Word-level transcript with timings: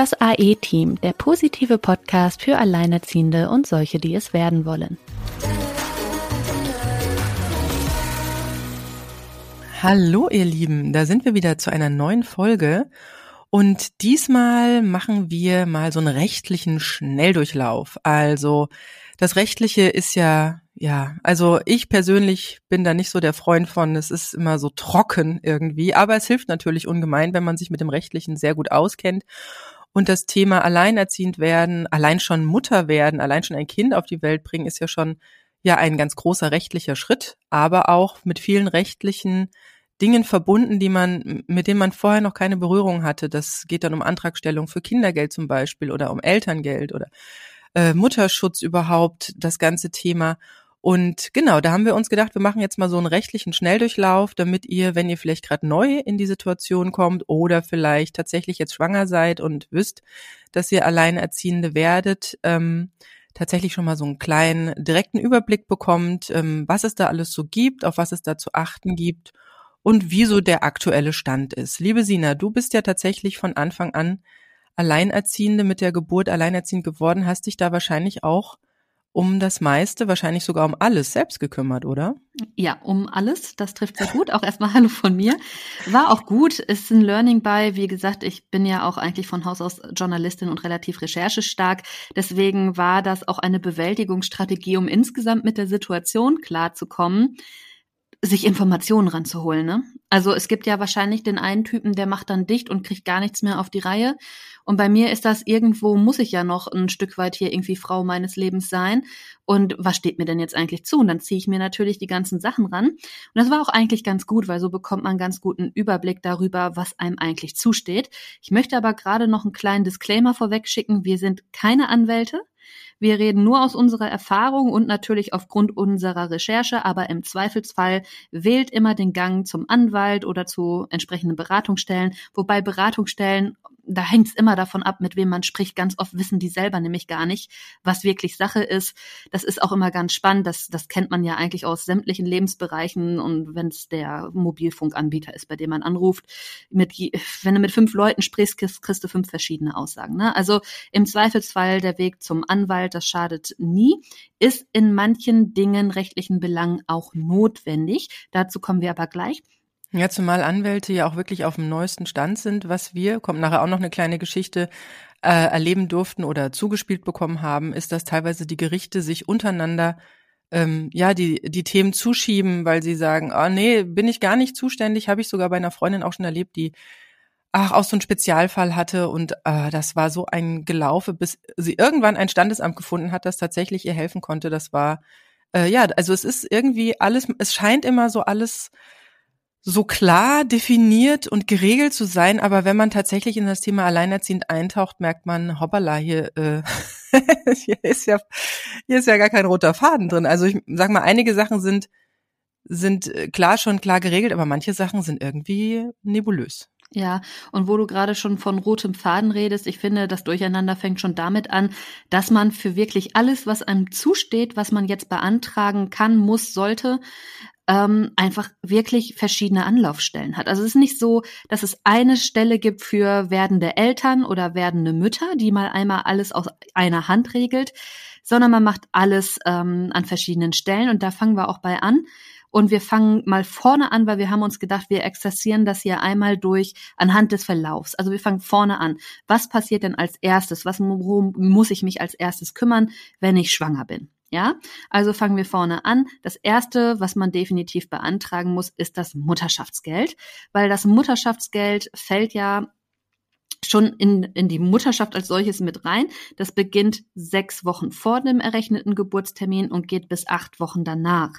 Das 0.00 0.18
AE-Team, 0.18 0.98
der 1.02 1.12
positive 1.12 1.76
Podcast 1.76 2.40
für 2.40 2.56
Alleinerziehende 2.56 3.50
und 3.50 3.66
solche, 3.66 3.98
die 3.98 4.14
es 4.14 4.32
werden 4.32 4.64
wollen. 4.64 4.96
Hallo 9.82 10.30
ihr 10.30 10.46
Lieben, 10.46 10.94
da 10.94 11.04
sind 11.04 11.26
wir 11.26 11.34
wieder 11.34 11.58
zu 11.58 11.70
einer 11.70 11.90
neuen 11.90 12.22
Folge 12.22 12.86
und 13.50 14.00
diesmal 14.00 14.80
machen 14.80 15.30
wir 15.30 15.66
mal 15.66 15.92
so 15.92 15.98
einen 15.98 16.08
rechtlichen 16.08 16.80
Schnelldurchlauf. 16.80 17.98
Also 18.02 18.68
das 19.18 19.36
Rechtliche 19.36 19.82
ist 19.82 20.14
ja, 20.14 20.62
ja, 20.72 21.16
also 21.22 21.60
ich 21.66 21.90
persönlich 21.90 22.60
bin 22.70 22.84
da 22.84 22.94
nicht 22.94 23.10
so 23.10 23.20
der 23.20 23.34
Freund 23.34 23.68
von, 23.68 23.94
es 23.96 24.10
ist 24.10 24.32
immer 24.32 24.58
so 24.58 24.70
trocken 24.70 25.40
irgendwie, 25.42 25.94
aber 25.94 26.16
es 26.16 26.26
hilft 26.26 26.48
natürlich 26.48 26.88
ungemein, 26.88 27.34
wenn 27.34 27.44
man 27.44 27.58
sich 27.58 27.68
mit 27.68 27.82
dem 27.82 27.90
Rechtlichen 27.90 28.38
sehr 28.38 28.54
gut 28.54 28.72
auskennt. 28.72 29.24
Und 29.92 30.08
das 30.08 30.26
Thema 30.26 30.64
alleinerziehend 30.64 31.38
werden, 31.38 31.86
allein 31.88 32.20
schon 32.20 32.44
Mutter 32.44 32.88
werden, 32.88 33.20
allein 33.20 33.42
schon 33.42 33.56
ein 33.56 33.66
Kind 33.66 33.94
auf 33.94 34.06
die 34.06 34.22
Welt 34.22 34.44
bringen, 34.44 34.66
ist 34.66 34.80
ja 34.80 34.88
schon 34.88 35.18
ja 35.62 35.76
ein 35.76 35.98
ganz 35.98 36.16
großer 36.16 36.50
rechtlicher 36.52 36.96
Schritt, 36.96 37.36
aber 37.50 37.88
auch 37.88 38.24
mit 38.24 38.38
vielen 38.38 38.68
rechtlichen 38.68 39.50
Dingen 40.00 40.24
verbunden, 40.24 40.78
die 40.78 40.88
man, 40.88 41.42
mit 41.46 41.66
denen 41.66 41.78
man 41.78 41.92
vorher 41.92 42.22
noch 42.22 42.34
keine 42.34 42.56
Berührung 42.56 43.02
hatte. 43.02 43.28
Das 43.28 43.64
geht 43.68 43.84
dann 43.84 43.92
um 43.92 44.00
Antragstellung 44.00 44.66
für 44.68 44.80
Kindergeld 44.80 45.32
zum 45.32 45.46
Beispiel 45.46 45.90
oder 45.90 46.10
um 46.10 46.20
Elterngeld 46.20 46.94
oder 46.94 47.08
äh, 47.74 47.92
Mutterschutz 47.92 48.62
überhaupt, 48.62 49.32
das 49.36 49.58
ganze 49.58 49.90
Thema. 49.90 50.38
Und 50.82 51.34
genau, 51.34 51.60
da 51.60 51.72
haben 51.72 51.84
wir 51.84 51.94
uns 51.94 52.08
gedacht, 52.08 52.34
wir 52.34 52.40
machen 52.40 52.62
jetzt 52.62 52.78
mal 52.78 52.88
so 52.88 52.96
einen 52.96 53.06
rechtlichen 53.06 53.52
Schnelldurchlauf, 53.52 54.34
damit 54.34 54.64
ihr, 54.64 54.94
wenn 54.94 55.10
ihr 55.10 55.18
vielleicht 55.18 55.46
gerade 55.46 55.66
neu 55.66 55.98
in 55.98 56.16
die 56.16 56.26
Situation 56.26 56.90
kommt 56.90 57.24
oder 57.26 57.62
vielleicht 57.62 58.16
tatsächlich 58.16 58.58
jetzt 58.58 58.74
schwanger 58.74 59.06
seid 59.06 59.40
und 59.40 59.68
wisst, 59.70 60.02
dass 60.52 60.72
ihr 60.72 60.86
Alleinerziehende 60.86 61.74
werdet, 61.74 62.38
ähm, 62.44 62.92
tatsächlich 63.34 63.74
schon 63.74 63.84
mal 63.84 63.96
so 63.96 64.04
einen 64.04 64.18
kleinen 64.18 64.72
direkten 64.82 65.18
Überblick 65.18 65.68
bekommt, 65.68 66.30
ähm, 66.30 66.64
was 66.66 66.84
es 66.84 66.94
da 66.94 67.08
alles 67.08 67.32
so 67.32 67.44
gibt, 67.44 67.84
auf 67.84 67.98
was 67.98 68.12
es 68.12 68.22
da 68.22 68.38
zu 68.38 68.50
achten 68.54 68.96
gibt 68.96 69.32
und 69.82 70.10
wieso 70.10 70.40
der 70.40 70.64
aktuelle 70.64 71.12
Stand 71.12 71.52
ist. 71.52 71.78
Liebe 71.78 72.04
Sina, 72.04 72.34
du 72.34 72.50
bist 72.50 72.72
ja 72.72 72.80
tatsächlich 72.80 73.36
von 73.36 73.54
Anfang 73.54 73.94
an 73.94 74.22
Alleinerziehende 74.76 75.62
mit 75.62 75.82
der 75.82 75.92
Geburt 75.92 76.30
alleinerziehend 76.30 76.84
geworden, 76.84 77.26
hast 77.26 77.46
dich 77.46 77.58
da 77.58 77.70
wahrscheinlich 77.70 78.24
auch 78.24 78.56
um 79.12 79.40
das 79.40 79.60
meiste, 79.60 80.06
wahrscheinlich 80.06 80.44
sogar 80.44 80.64
um 80.64 80.76
alles 80.78 81.12
selbst 81.12 81.40
gekümmert, 81.40 81.84
oder? 81.84 82.14
Ja, 82.54 82.78
um 82.82 83.08
alles. 83.08 83.56
Das 83.56 83.74
trifft 83.74 83.96
sehr 83.96 84.06
gut. 84.08 84.32
Auch 84.32 84.42
erstmal 84.42 84.72
Hallo 84.74 84.88
von 84.88 85.16
mir. 85.16 85.36
War 85.86 86.10
auch 86.10 86.26
gut. 86.26 86.60
Ist 86.60 86.90
ein 86.90 87.00
Learning 87.00 87.42
by. 87.42 87.72
Wie 87.74 87.88
gesagt, 87.88 88.22
ich 88.22 88.48
bin 88.50 88.64
ja 88.66 88.88
auch 88.88 88.96
eigentlich 88.96 89.26
von 89.26 89.44
Haus 89.44 89.60
aus 89.60 89.80
Journalistin 89.96 90.48
und 90.48 90.62
relativ 90.62 91.02
recherchestark. 91.02 91.82
Deswegen 92.14 92.76
war 92.76 93.02
das 93.02 93.26
auch 93.26 93.38
eine 93.38 93.58
Bewältigungsstrategie, 93.58 94.76
um 94.76 94.86
insgesamt 94.86 95.44
mit 95.44 95.58
der 95.58 95.66
Situation 95.66 96.40
klarzukommen 96.40 97.36
sich 98.22 98.44
Informationen 98.44 99.08
ranzuholen. 99.08 99.64
Ne? 99.64 99.82
Also 100.10 100.34
es 100.34 100.46
gibt 100.46 100.66
ja 100.66 100.78
wahrscheinlich 100.78 101.22
den 101.22 101.38
einen 101.38 101.64
Typen, 101.64 101.92
der 101.94 102.06
macht 102.06 102.28
dann 102.28 102.46
dicht 102.46 102.68
und 102.68 102.84
kriegt 102.84 103.04
gar 103.06 103.20
nichts 103.20 103.42
mehr 103.42 103.58
auf 103.58 103.70
die 103.70 103.78
Reihe. 103.78 104.16
Und 104.64 104.76
bei 104.76 104.90
mir 104.90 105.10
ist 105.10 105.24
das 105.24 105.42
irgendwo, 105.46 105.96
muss 105.96 106.18
ich 106.18 106.30
ja 106.30 106.44
noch 106.44 106.66
ein 106.66 106.90
Stück 106.90 107.16
weit 107.16 107.34
hier 107.34 107.52
irgendwie 107.52 107.76
Frau 107.76 108.04
meines 108.04 108.36
Lebens 108.36 108.68
sein. 108.68 109.04
Und 109.46 109.74
was 109.78 109.96
steht 109.96 110.18
mir 110.18 110.26
denn 110.26 110.38
jetzt 110.38 110.54
eigentlich 110.54 110.84
zu? 110.84 110.98
Und 110.98 111.08
dann 111.08 111.20
ziehe 111.20 111.38
ich 111.38 111.48
mir 111.48 111.58
natürlich 111.58 111.98
die 111.98 112.06
ganzen 112.06 112.40
Sachen 112.40 112.66
ran. 112.66 112.90
Und 112.90 112.98
das 113.34 113.50
war 113.50 113.62
auch 113.62 113.70
eigentlich 113.70 114.04
ganz 114.04 114.26
gut, 114.26 114.48
weil 114.48 114.60
so 114.60 114.68
bekommt 114.68 115.02
man 115.02 115.16
ganz 115.16 115.40
guten 115.40 115.70
Überblick 115.74 116.22
darüber, 116.22 116.76
was 116.76 116.98
einem 116.98 117.18
eigentlich 117.18 117.56
zusteht. 117.56 118.10
Ich 118.42 118.50
möchte 118.50 118.76
aber 118.76 118.92
gerade 118.92 119.28
noch 119.28 119.44
einen 119.44 119.52
kleinen 119.52 119.84
Disclaimer 119.84 120.34
vorweg 120.34 120.68
schicken. 120.68 121.04
Wir 121.04 121.16
sind 121.16 121.42
keine 121.52 121.88
Anwälte. 121.88 122.42
Wir 122.98 123.18
reden 123.18 123.44
nur 123.44 123.64
aus 123.64 123.74
unserer 123.74 124.08
Erfahrung 124.08 124.70
und 124.70 124.86
natürlich 124.86 125.32
aufgrund 125.32 125.76
unserer 125.76 126.30
Recherche, 126.30 126.84
aber 126.84 127.08
im 127.10 127.22
Zweifelsfall 127.22 128.02
wählt 128.30 128.70
immer 128.70 128.94
den 128.94 129.12
Gang 129.12 129.46
zum 129.46 129.64
Anwalt 129.68 130.24
oder 130.24 130.46
zu 130.46 130.86
entsprechenden 130.90 131.36
Beratungsstellen, 131.36 132.14
wobei 132.34 132.60
Beratungsstellen 132.60 133.56
da 133.84 134.02
hängt 134.02 134.28
es 134.28 134.34
immer 134.34 134.56
davon 134.56 134.82
ab, 134.82 135.00
mit 135.00 135.16
wem 135.16 135.28
man 135.28 135.42
spricht. 135.42 135.76
Ganz 135.76 135.94
oft 135.98 136.16
wissen 136.16 136.38
die 136.38 136.48
selber 136.48 136.80
nämlich 136.80 137.06
gar 137.06 137.26
nicht, 137.26 137.50
was 137.82 138.04
wirklich 138.04 138.36
Sache 138.36 138.62
ist. 138.62 138.96
Das 139.30 139.44
ist 139.44 139.62
auch 139.62 139.72
immer 139.72 139.90
ganz 139.90 140.12
spannend. 140.12 140.46
Das, 140.46 140.68
das 140.68 140.88
kennt 140.88 141.10
man 141.10 141.24
ja 141.24 141.36
eigentlich 141.36 141.66
aus 141.66 141.84
sämtlichen 141.84 142.26
Lebensbereichen. 142.26 143.18
Und 143.20 143.54
wenn 143.54 143.68
es 143.68 143.88
der 143.88 144.30
Mobilfunkanbieter 144.32 145.34
ist, 145.34 145.48
bei 145.48 145.56
dem 145.56 145.70
man 145.70 145.82
anruft, 145.82 146.24
mit, 146.70 146.98
wenn 147.42 147.54
du 147.54 147.60
mit 147.60 147.72
fünf 147.72 147.94
Leuten 147.94 148.22
sprichst, 148.22 148.58
kriegst, 148.58 148.82
kriegst 148.82 149.04
du 149.04 149.08
fünf 149.08 149.28
verschiedene 149.28 149.76
Aussagen. 149.76 150.16
Ne? 150.16 150.34
Also 150.34 150.60
im 150.92 151.06
Zweifelsfall 151.06 151.80
der 151.80 151.98
Weg 151.98 152.22
zum 152.22 152.44
Anwalt, 152.46 152.94
das 152.94 153.06
schadet 153.06 153.54
nie, 153.58 154.02
ist 154.38 154.66
in 154.72 154.94
manchen 154.94 155.54
Dingen, 155.54 155.90
rechtlichen 155.90 156.40
Belangen 156.40 156.82
auch 156.86 157.14
notwendig. 157.14 158.08
Dazu 158.30 158.60
kommen 158.60 158.80
wir 158.80 158.90
aber 158.90 159.06
gleich. 159.06 159.42
Ja, 159.92 160.08
zumal 160.08 160.42
Anwälte 160.42 160.92
ja 160.92 161.06
auch 161.06 161.16
wirklich 161.16 161.44
auf 161.44 161.56
dem 161.56 161.68
neuesten 161.68 162.06
Stand 162.06 162.38
sind, 162.38 162.68
was 162.68 162.94
wir, 162.94 163.18
kommt 163.18 163.40
nachher 163.40 163.60
auch 163.62 163.66
noch 163.66 163.78
eine 163.78 163.90
kleine 163.90 164.18
Geschichte, 164.18 164.68
äh, 165.22 165.28
erleben 165.30 165.88
durften 165.88 166.22
oder 166.24 166.52
zugespielt 166.52 167.04
bekommen 167.04 167.42
haben, 167.42 167.72
ist, 167.72 167.90
dass 167.92 168.04
teilweise 168.04 168.46
die 168.46 168.56
Gerichte 168.56 169.02
sich 169.02 169.28
untereinander 169.28 169.98
ähm, 170.52 170.90
ja 170.92 171.12
die 171.14 171.40
die 171.42 171.64
Themen 171.64 171.92
zuschieben, 171.92 172.64
weil 172.64 172.82
sie 172.82 172.94
sagen, 172.94 173.32
ah 173.32 173.46
oh, 173.46 173.48
nee, 173.50 173.82
bin 173.84 174.08
ich 174.08 174.20
gar 174.20 174.36
nicht 174.36 174.56
zuständig, 174.56 175.08
habe 175.08 175.20
ich 175.20 175.28
sogar 175.28 175.50
bei 175.50 175.56
einer 175.56 175.70
Freundin 175.72 176.02
auch 176.02 176.12
schon 176.12 176.24
erlebt, 176.24 176.56
die 176.56 176.72
ach 177.52 177.72
auch 177.72 177.84
so 177.84 177.96
einen 177.96 178.02
Spezialfall 178.02 178.76
hatte 178.76 179.08
und 179.08 179.32
äh, 179.44 179.70
das 179.70 179.96
war 179.96 180.10
so 180.10 180.26
ein 180.26 180.64
Gelaufe, 180.64 181.14
bis 181.14 181.38
sie 181.56 181.74
irgendwann 181.74 182.16
ein 182.16 182.28
Standesamt 182.28 182.76
gefunden 182.76 183.12
hat, 183.12 183.26
das 183.26 183.36
tatsächlich 183.38 183.86
ihr 183.86 183.92
helfen 183.94 184.20
konnte. 184.20 184.50
Das 184.50 184.72
war 184.72 185.02
äh, 185.56 185.68
ja, 185.68 185.84
also 185.96 186.12
es 186.12 186.24
ist 186.24 186.46
irgendwie 186.50 187.00
alles, 187.00 187.28
es 187.38 187.54
scheint 187.54 187.84
immer 187.84 188.10
so 188.10 188.22
alles 188.22 188.70
so 189.62 189.84
klar 189.84 190.44
definiert 190.44 191.26
und 191.26 191.46
geregelt 191.46 191.92
zu 191.92 192.04
sein, 192.04 192.40
aber 192.40 192.64
wenn 192.64 192.76
man 192.76 192.90
tatsächlich 192.90 193.36
in 193.36 193.46
das 193.46 193.60
Thema 193.60 193.84
alleinerziehend 193.84 194.48
eintaucht, 194.48 195.00
merkt 195.00 195.26
man, 195.26 195.60
hoppala, 195.60 195.96
hier, 195.96 196.30
äh, 196.36 196.62
hier 197.54 197.76
ist 197.82 198.06
ja 198.06 198.18
hier 198.86 198.98
ist 198.98 199.06
ja 199.06 199.18
gar 199.18 199.28
kein 199.28 199.46
roter 199.46 199.74
Faden 199.74 200.08
drin. 200.08 200.26
Also 200.26 200.46
ich 200.46 200.62
sag 200.66 200.90
mal, 200.90 201.02
einige 201.02 201.34
Sachen 201.34 201.60
sind 201.60 201.88
sind 202.64 203.12
äh, 203.14 203.28
klar 203.28 203.58
schon 203.58 203.80
klar 203.80 204.00
geregelt, 204.00 204.32
aber 204.32 204.46
manche 204.46 204.74
Sachen 204.74 205.02
sind 205.02 205.22
irgendwie 205.22 205.90
nebulös. 206.02 206.68
Ja, 206.92 207.20
und 207.52 207.68
wo 207.68 207.76
du 207.76 207.86
gerade 207.86 208.16
schon 208.16 208.36
von 208.36 208.58
rotem 208.58 208.94
Faden 208.94 209.30
redest, 209.30 209.68
ich 209.68 209.78
finde, 209.78 210.08
das 210.08 210.24
Durcheinander 210.24 210.74
fängt 210.74 211.00
schon 211.00 211.14
damit 211.14 211.50
an, 211.50 211.70
dass 212.10 212.32
man 212.32 212.50
für 212.50 212.74
wirklich 212.74 213.14
alles, 213.14 213.46
was 213.46 213.62
einem 213.62 213.92
zusteht, 213.92 214.56
was 214.56 214.72
man 214.72 214.86
jetzt 214.86 215.08
beantragen 215.08 215.90
kann, 215.90 216.16
muss, 216.16 216.52
sollte, 216.52 216.98
ähm, 217.70 218.10
einfach 218.16 218.50
wirklich 218.62 219.14
verschiedene 219.16 219.64
Anlaufstellen 219.64 220.36
hat. 220.36 220.48
Also 220.48 220.62
es 220.62 220.70
ist 220.70 220.74
nicht 220.74 220.98
so, 220.98 221.22
dass 221.48 221.62
es 221.62 221.78
eine 221.84 222.16
Stelle 222.16 222.58
gibt 222.58 222.82
für 222.82 223.30
werdende 223.30 223.76
Eltern 223.76 224.24
oder 224.24 224.56
werdende 224.56 224.92
Mütter, 224.92 225.36
die 225.36 225.52
mal 225.52 225.68
einmal 225.68 226.02
alles 226.02 226.32
aus 226.32 226.46
einer 226.74 227.06
Hand 227.06 227.32
regelt, 227.32 227.72
sondern 228.24 228.50
man 228.50 228.64
macht 228.64 228.88
alles 228.90 229.38
ähm, 229.46 229.90
an 229.92 230.04
verschiedenen 230.04 230.52
Stellen 230.52 230.90
und 230.90 231.04
da 231.04 231.12
fangen 231.12 231.36
wir 231.36 231.48
auch 231.48 231.58
bei 231.58 231.80
an. 231.80 232.00
Und 232.50 232.72
wir 232.72 232.80
fangen 232.80 233.22
mal 233.26 233.44
vorne 233.44 233.92
an, 233.92 234.08
weil 234.08 234.18
wir 234.18 234.30
haben 234.30 234.42
uns 234.42 234.58
gedacht, 234.58 234.86
wir 234.88 235.04
exerzieren 235.04 235.64
das 235.64 235.82
hier 235.82 236.00
einmal 236.00 236.36
durch 236.36 236.74
anhand 236.96 237.30
des 237.30 237.44
Verlaufs. 237.44 237.94
Also 237.94 238.10
wir 238.10 238.18
fangen 238.18 238.40
vorne 238.40 238.80
an. 238.80 238.96
Was 239.28 239.48
passiert 239.48 239.84
denn 239.84 239.94
als 239.94 240.16
erstes? 240.20 240.64
Was, 240.64 240.80
worum 240.80 241.32
muss 241.36 241.70
ich 241.70 241.84
mich 241.84 242.00
als 242.00 242.14
erstes 242.14 242.52
kümmern, 242.52 242.90
wenn 243.20 243.36
ich 243.36 243.52
schwanger 243.52 243.84
bin? 243.84 244.10
Ja, 244.30 244.54
also 244.90 245.12
fangen 245.12 245.36
wir 245.36 245.44
vorne 245.44 245.84
an. 245.84 246.06
Das 246.22 246.36
erste, 246.36 247.00
was 247.00 247.16
man 247.16 247.32
definitiv 247.32 247.90
beantragen 247.90 248.54
muss, 248.54 248.70
ist 248.76 248.96
das 248.96 249.14
Mutterschaftsgeld, 249.14 250.16
weil 250.52 250.68
das 250.68 250.84
Mutterschaftsgeld 250.84 251.90
fällt 251.94 252.32
ja 252.32 252.72
schon 253.70 253.86
in, 253.86 254.24
in 254.34 254.48
die 254.48 254.58
Mutterschaft 254.58 255.14
als 255.14 255.28
solches 255.28 255.60
mit 255.60 255.84
rein. 255.84 256.06
Das 256.36 256.52
beginnt 256.52 257.04
sechs 257.14 257.64
Wochen 257.64 257.92
vor 257.92 258.20
dem 258.20 258.40
errechneten 258.40 258.94
Geburtstermin 258.94 259.70
und 259.70 259.88
geht 259.88 260.08
bis 260.08 260.26
acht 260.26 260.60
Wochen 260.60 260.84
danach. 260.84 261.32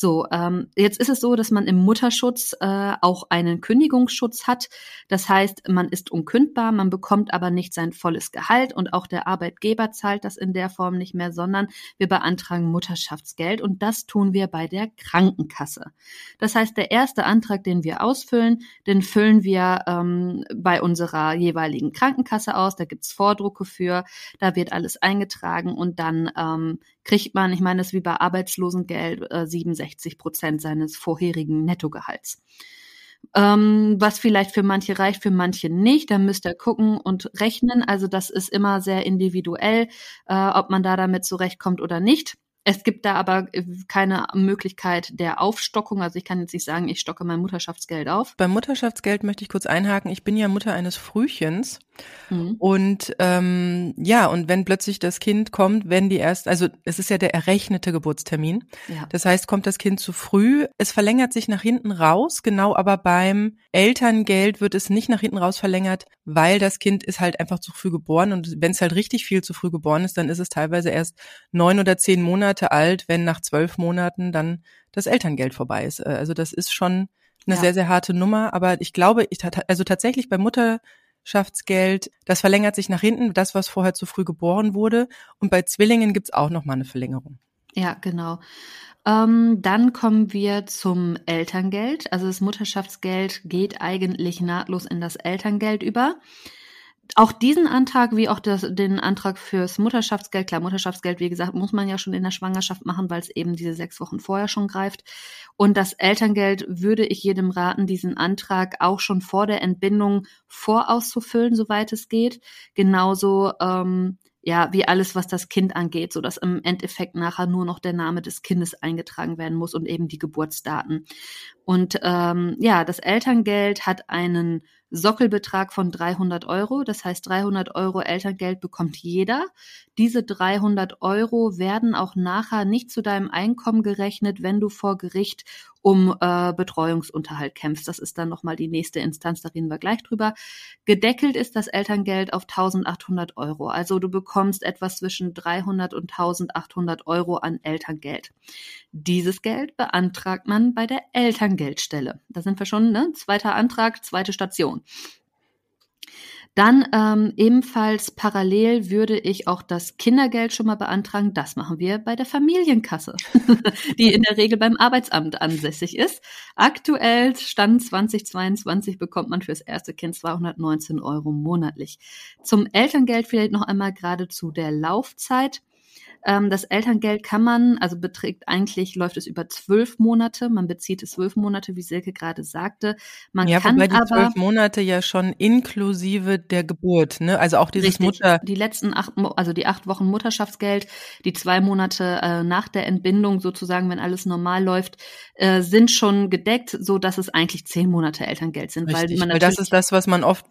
So, 0.00 0.26
ähm, 0.30 0.68
jetzt 0.76 1.00
ist 1.00 1.08
es 1.08 1.18
so, 1.18 1.34
dass 1.34 1.50
man 1.50 1.66
im 1.66 1.74
Mutterschutz 1.74 2.54
äh, 2.60 2.92
auch 3.00 3.24
einen 3.30 3.60
Kündigungsschutz 3.60 4.46
hat. 4.46 4.68
Das 5.08 5.28
heißt, 5.28 5.68
man 5.68 5.88
ist 5.88 6.12
unkündbar, 6.12 6.70
man 6.70 6.88
bekommt 6.88 7.34
aber 7.34 7.50
nicht 7.50 7.74
sein 7.74 7.90
volles 7.90 8.30
Gehalt 8.30 8.72
und 8.72 8.92
auch 8.92 9.08
der 9.08 9.26
Arbeitgeber 9.26 9.90
zahlt 9.90 10.24
das 10.24 10.36
in 10.36 10.52
der 10.52 10.70
Form 10.70 10.98
nicht 10.98 11.14
mehr, 11.14 11.32
sondern 11.32 11.66
wir 11.96 12.06
beantragen 12.06 12.70
Mutterschaftsgeld 12.70 13.60
und 13.60 13.82
das 13.82 14.06
tun 14.06 14.32
wir 14.32 14.46
bei 14.46 14.68
der 14.68 14.86
Krankenkasse. 14.96 15.86
Das 16.38 16.54
heißt, 16.54 16.76
der 16.76 16.92
erste 16.92 17.24
Antrag, 17.24 17.64
den 17.64 17.82
wir 17.82 18.00
ausfüllen, 18.00 18.60
den 18.86 19.02
füllen 19.02 19.42
wir 19.42 19.82
ähm, 19.88 20.44
bei 20.54 20.80
unserer 20.80 21.34
jeweiligen 21.34 21.57
Krankenkasse 21.92 22.56
aus. 22.56 22.76
Da 22.76 22.84
gibt's 22.84 23.12
Vordrucke 23.12 23.64
für, 23.64 24.04
da 24.38 24.54
wird 24.56 24.72
alles 24.72 24.96
eingetragen 24.96 25.72
und 25.72 25.98
dann 25.98 26.30
ähm, 26.36 26.80
kriegt 27.04 27.34
man, 27.34 27.52
ich 27.52 27.60
meine, 27.60 27.78
das 27.78 27.88
ist 27.88 27.92
wie 27.94 28.00
bei 28.00 28.20
Arbeitslosengeld, 28.20 29.30
äh, 29.30 29.46
67 29.46 30.18
Prozent 30.18 30.60
seines 30.62 30.96
vorherigen 30.96 31.64
Nettogehalts. 31.64 32.42
ähm, 33.34 33.96
was 33.98 34.18
vielleicht 34.18 34.52
für 34.52 34.62
manche 34.62 34.98
reicht, 34.98 35.22
für 35.22 35.30
manche 35.30 35.68
nicht. 35.70 36.10
Da 36.10 36.18
müsst 36.18 36.46
ihr 36.46 36.54
gucken 36.54 36.98
und 36.98 37.30
rechnen. 37.40 37.82
Also 37.82 38.06
das 38.06 38.30
ist 38.30 38.48
immer 38.50 38.80
sehr 38.80 39.06
individuell, 39.06 39.88
äh, 40.26 40.48
ob 40.50 40.70
man 40.70 40.82
da 40.82 40.96
damit 40.96 41.24
zurechtkommt 41.24 41.80
oder 41.80 42.00
nicht. 42.00 42.36
Es 42.68 42.82
gibt 42.82 43.06
da 43.06 43.14
aber 43.14 43.48
äh, 43.52 43.64
keine 43.88 44.26
Möglichkeit 44.34 45.18
der 45.18 45.40
Aufstockung. 45.40 46.02
Also 46.02 46.18
ich 46.18 46.24
kann 46.26 46.38
jetzt 46.38 46.52
nicht 46.52 46.66
sagen, 46.66 46.88
ich 46.88 47.00
stocke 47.00 47.24
mein 47.24 47.40
Mutterschaftsgeld 47.40 48.10
auf. 48.10 48.34
Beim 48.36 48.50
Mutterschaftsgeld 48.50 49.22
möchte 49.22 49.42
ich 49.42 49.48
kurz 49.48 49.64
einhaken. 49.64 50.10
Ich 50.10 50.22
bin 50.22 50.36
ja 50.36 50.48
Mutter 50.48 50.74
eines 50.74 50.94
Frühchens. 50.96 51.78
Mhm. 52.28 52.56
Und 52.58 53.16
ähm, 53.20 53.94
ja, 53.96 54.26
und 54.26 54.48
wenn 54.48 54.66
plötzlich 54.66 54.98
das 54.98 55.18
Kind 55.18 55.50
kommt, 55.50 55.88
wenn 55.88 56.10
die 56.10 56.18
erst, 56.18 56.46
also 56.46 56.68
es 56.84 56.98
ist 56.98 57.08
ja 57.08 57.16
der 57.16 57.32
errechnete 57.32 57.90
Geburtstermin. 57.90 58.64
Ja. 58.86 59.06
Das 59.08 59.24
heißt, 59.24 59.46
kommt 59.46 59.66
das 59.66 59.78
Kind 59.78 59.98
zu 59.98 60.12
früh, 60.12 60.66
es 60.76 60.92
verlängert 60.92 61.32
sich 61.32 61.48
nach 61.48 61.62
hinten 61.62 61.90
raus, 61.90 62.42
genau 62.42 62.76
aber 62.76 62.98
beim 62.98 63.56
Elterngeld 63.72 64.60
wird 64.60 64.74
es 64.74 64.90
nicht 64.90 65.08
nach 65.08 65.20
hinten 65.20 65.38
raus 65.38 65.56
verlängert, 65.56 66.04
weil 66.30 66.58
das 66.58 66.78
Kind 66.78 67.02
ist 67.02 67.20
halt 67.20 67.40
einfach 67.40 67.58
zu 67.58 67.72
früh 67.72 67.90
geboren. 67.90 68.32
Und 68.32 68.56
wenn 68.58 68.72
es 68.72 68.82
halt 68.82 68.94
richtig 68.94 69.24
viel 69.24 69.42
zu 69.42 69.54
früh 69.54 69.70
geboren 69.70 70.04
ist, 70.04 70.18
dann 70.18 70.28
ist 70.28 70.38
es 70.38 70.50
teilweise 70.50 70.90
erst 70.90 71.18
neun 71.52 71.80
oder 71.80 71.96
zehn 71.96 72.20
Monate 72.20 72.70
alt, 72.70 73.04
wenn 73.08 73.24
nach 73.24 73.40
zwölf 73.40 73.78
Monaten 73.78 74.30
dann 74.30 74.62
das 74.92 75.06
Elterngeld 75.06 75.54
vorbei 75.54 75.86
ist. 75.86 76.00
Äh, 76.00 76.10
also 76.10 76.34
das 76.34 76.52
ist 76.52 76.72
schon 76.72 77.08
eine 77.46 77.56
ja. 77.56 77.60
sehr, 77.62 77.74
sehr 77.74 77.88
harte 77.88 78.12
Nummer. 78.12 78.52
Aber 78.52 78.80
ich 78.82 78.92
glaube, 78.92 79.26
ich, 79.30 79.38
also 79.68 79.84
tatsächlich 79.84 80.28
bei 80.28 80.36
Mutter 80.36 80.80
Schaftsgeld, 81.24 82.10
das 82.26 82.40
verlängert 82.40 82.74
sich 82.74 82.88
nach 82.90 83.00
hinten, 83.00 83.32
das, 83.32 83.54
was 83.54 83.68
vorher 83.68 83.94
zu 83.94 84.04
früh 84.04 84.24
geboren 84.24 84.74
wurde. 84.74 85.08
Und 85.38 85.50
bei 85.50 85.62
Zwillingen 85.62 86.12
gibt's 86.12 86.32
auch 86.32 86.50
nochmal 86.50 86.76
eine 86.76 86.84
Verlängerung. 86.84 87.38
Ja, 87.74 87.94
genau. 87.94 88.40
Ähm, 89.08 89.62
dann 89.62 89.94
kommen 89.94 90.34
wir 90.34 90.66
zum 90.66 91.16
Elterngeld. 91.24 92.12
Also 92.12 92.26
das 92.26 92.42
Mutterschaftsgeld 92.42 93.40
geht 93.44 93.80
eigentlich 93.80 94.42
nahtlos 94.42 94.84
in 94.84 95.00
das 95.00 95.16
Elterngeld 95.16 95.82
über 95.82 96.16
auch 97.14 97.32
diesen 97.32 97.66
Antrag 97.66 98.14
wie 98.14 98.28
auch 98.28 98.38
das, 98.38 98.66
den 98.68 99.00
Antrag 99.00 99.38
fürs 99.38 99.78
Mutterschaftsgeld, 99.78 100.46
klar, 100.46 100.60
Mutterschaftsgeld, 100.60 101.20
wie 101.20 101.30
gesagt, 101.30 101.54
muss 101.54 101.72
man 101.72 101.88
ja 101.88 101.98
schon 101.98 102.12
in 102.12 102.22
der 102.22 102.30
Schwangerschaft 102.30 102.84
machen, 102.84 103.08
weil 103.08 103.20
es 103.20 103.30
eben 103.30 103.56
diese 103.56 103.74
sechs 103.74 103.98
Wochen 104.00 104.20
vorher 104.20 104.48
schon 104.48 104.68
greift. 104.68 105.04
Und 105.56 105.76
das 105.76 105.94
Elterngeld 105.94 106.66
würde 106.68 107.06
ich 107.06 107.22
jedem 107.22 107.50
raten, 107.50 107.86
diesen 107.86 108.16
Antrag 108.16 108.76
auch 108.80 109.00
schon 109.00 109.20
vor 109.20 109.46
der 109.46 109.62
Entbindung 109.62 110.26
vorauszufüllen, 110.46 111.54
soweit 111.54 111.92
es 111.92 112.08
geht. 112.08 112.40
Genauso 112.74 113.52
ähm, 113.60 114.18
ja, 114.42 114.72
wie 114.72 114.86
alles, 114.86 115.14
was 115.14 115.26
das 115.26 115.48
Kind 115.48 115.76
angeht, 115.76 116.12
so 116.12 116.20
dass 116.20 116.36
im 116.36 116.60
Endeffekt 116.62 117.14
nachher 117.14 117.46
nur 117.46 117.64
noch 117.64 117.78
der 117.78 117.92
Name 117.92 118.22
des 118.22 118.42
Kindes 118.42 118.74
eingetragen 118.74 119.36
werden 119.38 119.56
muss 119.56 119.74
und 119.74 119.86
eben 119.86 120.08
die 120.08 120.18
Geburtsdaten. 120.18 121.06
Und 121.64 121.98
ähm, 122.02 122.56
ja, 122.58 122.84
das 122.84 122.98
Elterngeld 122.98 123.86
hat 123.86 124.08
einen 124.08 124.62
Sockelbetrag 124.90 125.72
von 125.72 125.90
300 125.90 126.46
Euro. 126.46 126.84
Das 126.84 127.04
heißt, 127.04 127.28
300 127.28 127.74
Euro 127.74 128.00
Elterngeld 128.00 128.60
bekommt 128.60 128.96
jeder. 128.96 129.46
Diese 129.98 130.22
300 130.22 131.02
Euro 131.02 131.58
werden 131.58 131.94
auch 131.94 132.16
nachher 132.16 132.64
nicht 132.64 132.90
zu 132.90 133.02
deinem 133.02 133.30
Einkommen 133.30 133.82
gerechnet, 133.82 134.42
wenn 134.42 134.60
du 134.60 134.68
vor 134.68 134.96
Gericht 134.96 135.44
um 135.82 136.14
äh, 136.20 136.52
Betreuungsunterhalt 136.52 137.54
kämpfst. 137.54 137.88
Das 137.88 137.98
ist 137.98 138.18
dann 138.18 138.28
nochmal 138.28 138.56
die 138.56 138.68
nächste 138.68 139.00
Instanz, 139.00 139.42
da 139.42 139.48
reden 139.48 139.68
wir 139.68 139.78
gleich 139.78 140.02
drüber. 140.02 140.34
Gedeckelt 140.84 141.36
ist 141.36 141.56
das 141.56 141.66
Elterngeld 141.66 142.32
auf 142.32 142.42
1800 142.42 143.36
Euro. 143.36 143.68
Also 143.68 143.98
du 143.98 144.08
bekommst 144.08 144.62
etwas 144.62 144.98
zwischen 144.98 145.34
300 145.34 145.94
und 145.94 146.12
1800 146.12 147.06
Euro 147.06 147.36
an 147.36 147.60
Elterngeld. 147.62 148.32
Dieses 148.92 149.42
Geld 149.42 149.76
beantragt 149.76 150.46
man 150.46 150.74
bei 150.74 150.86
der 150.86 151.00
Elterngeldstelle. 151.12 152.20
Da 152.28 152.42
sind 152.42 152.58
wir 152.58 152.66
schon, 152.66 152.90
ne? 152.90 153.12
Zweiter 153.14 153.54
Antrag, 153.54 154.04
zweite 154.04 154.32
Station. 154.32 154.77
Dann 156.58 156.88
ähm, 156.92 157.34
ebenfalls 157.36 158.10
parallel 158.10 158.90
würde 158.90 159.16
ich 159.16 159.46
auch 159.46 159.62
das 159.62 159.96
Kindergeld 159.96 160.52
schon 160.52 160.66
mal 160.66 160.74
beantragen. 160.74 161.32
Das 161.32 161.54
machen 161.54 161.78
wir 161.78 161.98
bei 161.98 162.16
der 162.16 162.26
Familienkasse, 162.26 163.14
die 163.96 164.12
in 164.12 164.22
der 164.22 164.36
Regel 164.36 164.58
beim 164.58 164.76
Arbeitsamt 164.76 165.40
ansässig 165.40 165.96
ist. 165.96 166.20
Aktuell, 166.56 167.36
Stand 167.36 167.84
2022, 167.84 168.98
bekommt 168.98 169.28
man 169.28 169.40
fürs 169.40 169.60
erste 169.60 169.94
Kind 169.94 170.16
219 170.16 170.98
Euro 170.98 171.30
monatlich. 171.30 172.00
Zum 172.42 172.66
Elterngeld 172.72 173.28
vielleicht 173.28 173.52
noch 173.52 173.62
einmal 173.62 173.92
gerade 173.92 174.26
zu 174.26 174.50
der 174.50 174.72
Laufzeit. 174.72 175.62
Ähm, 176.24 176.50
das 176.50 176.64
Elterngeld 176.64 177.22
kann 177.22 177.42
man, 177.42 177.78
also 177.78 177.98
beträgt 177.98 178.44
eigentlich, 178.46 178.94
läuft 178.96 179.16
es 179.16 179.26
über 179.26 179.48
zwölf 179.48 179.98
Monate. 179.98 180.48
Man 180.48 180.66
bezieht 180.66 181.02
es 181.02 181.12
zwölf 181.12 181.36
Monate, 181.36 181.76
wie 181.76 181.82
Silke 181.82 182.12
gerade 182.12 182.44
sagte. 182.44 182.96
Man 183.32 183.48
ja, 183.48 183.60
kann 183.60 183.76
wobei 183.76 183.88
die 183.88 183.94
aber, 183.94 184.06
zwölf 184.06 184.34
Monate 184.36 184.80
ja 184.80 185.02
schon 185.02 185.32
inklusive 185.32 186.38
der 186.38 186.64
Geburt, 186.64 187.20
ne? 187.20 187.38
Also 187.38 187.58
auch 187.58 187.70
dieses 187.70 188.00
richtig, 188.00 188.06
Mutter. 188.06 188.40
Die 188.42 188.54
letzten 188.54 188.94
acht, 188.94 189.12
also 189.36 189.52
die 189.52 189.66
acht 189.66 189.86
Wochen 189.86 190.06
Mutterschaftsgeld, 190.06 190.86
die 191.24 191.32
zwei 191.32 191.60
Monate 191.60 192.20
äh, 192.22 192.42
nach 192.42 192.68
der 192.68 192.86
Entbindung 192.86 193.40
sozusagen, 193.40 193.88
wenn 193.90 193.98
alles 193.98 194.26
normal 194.26 194.62
läuft, 194.64 194.96
äh, 195.34 195.62
sind 195.62 195.90
schon 195.90 196.30
gedeckt, 196.30 196.76
so 196.78 196.98
dass 196.98 197.18
es 197.18 197.28
eigentlich 197.28 197.66
zehn 197.66 197.90
Monate 197.90 198.26
Elterngeld 198.26 198.70
sind. 198.70 198.88
Richtig, 198.88 199.10
weil, 199.12 199.18
man 199.18 199.30
weil 199.30 199.38
das 199.38 199.58
ist 199.58 199.72
das, 199.72 199.92
was 199.92 200.06
man 200.06 200.24
oft, 200.24 200.46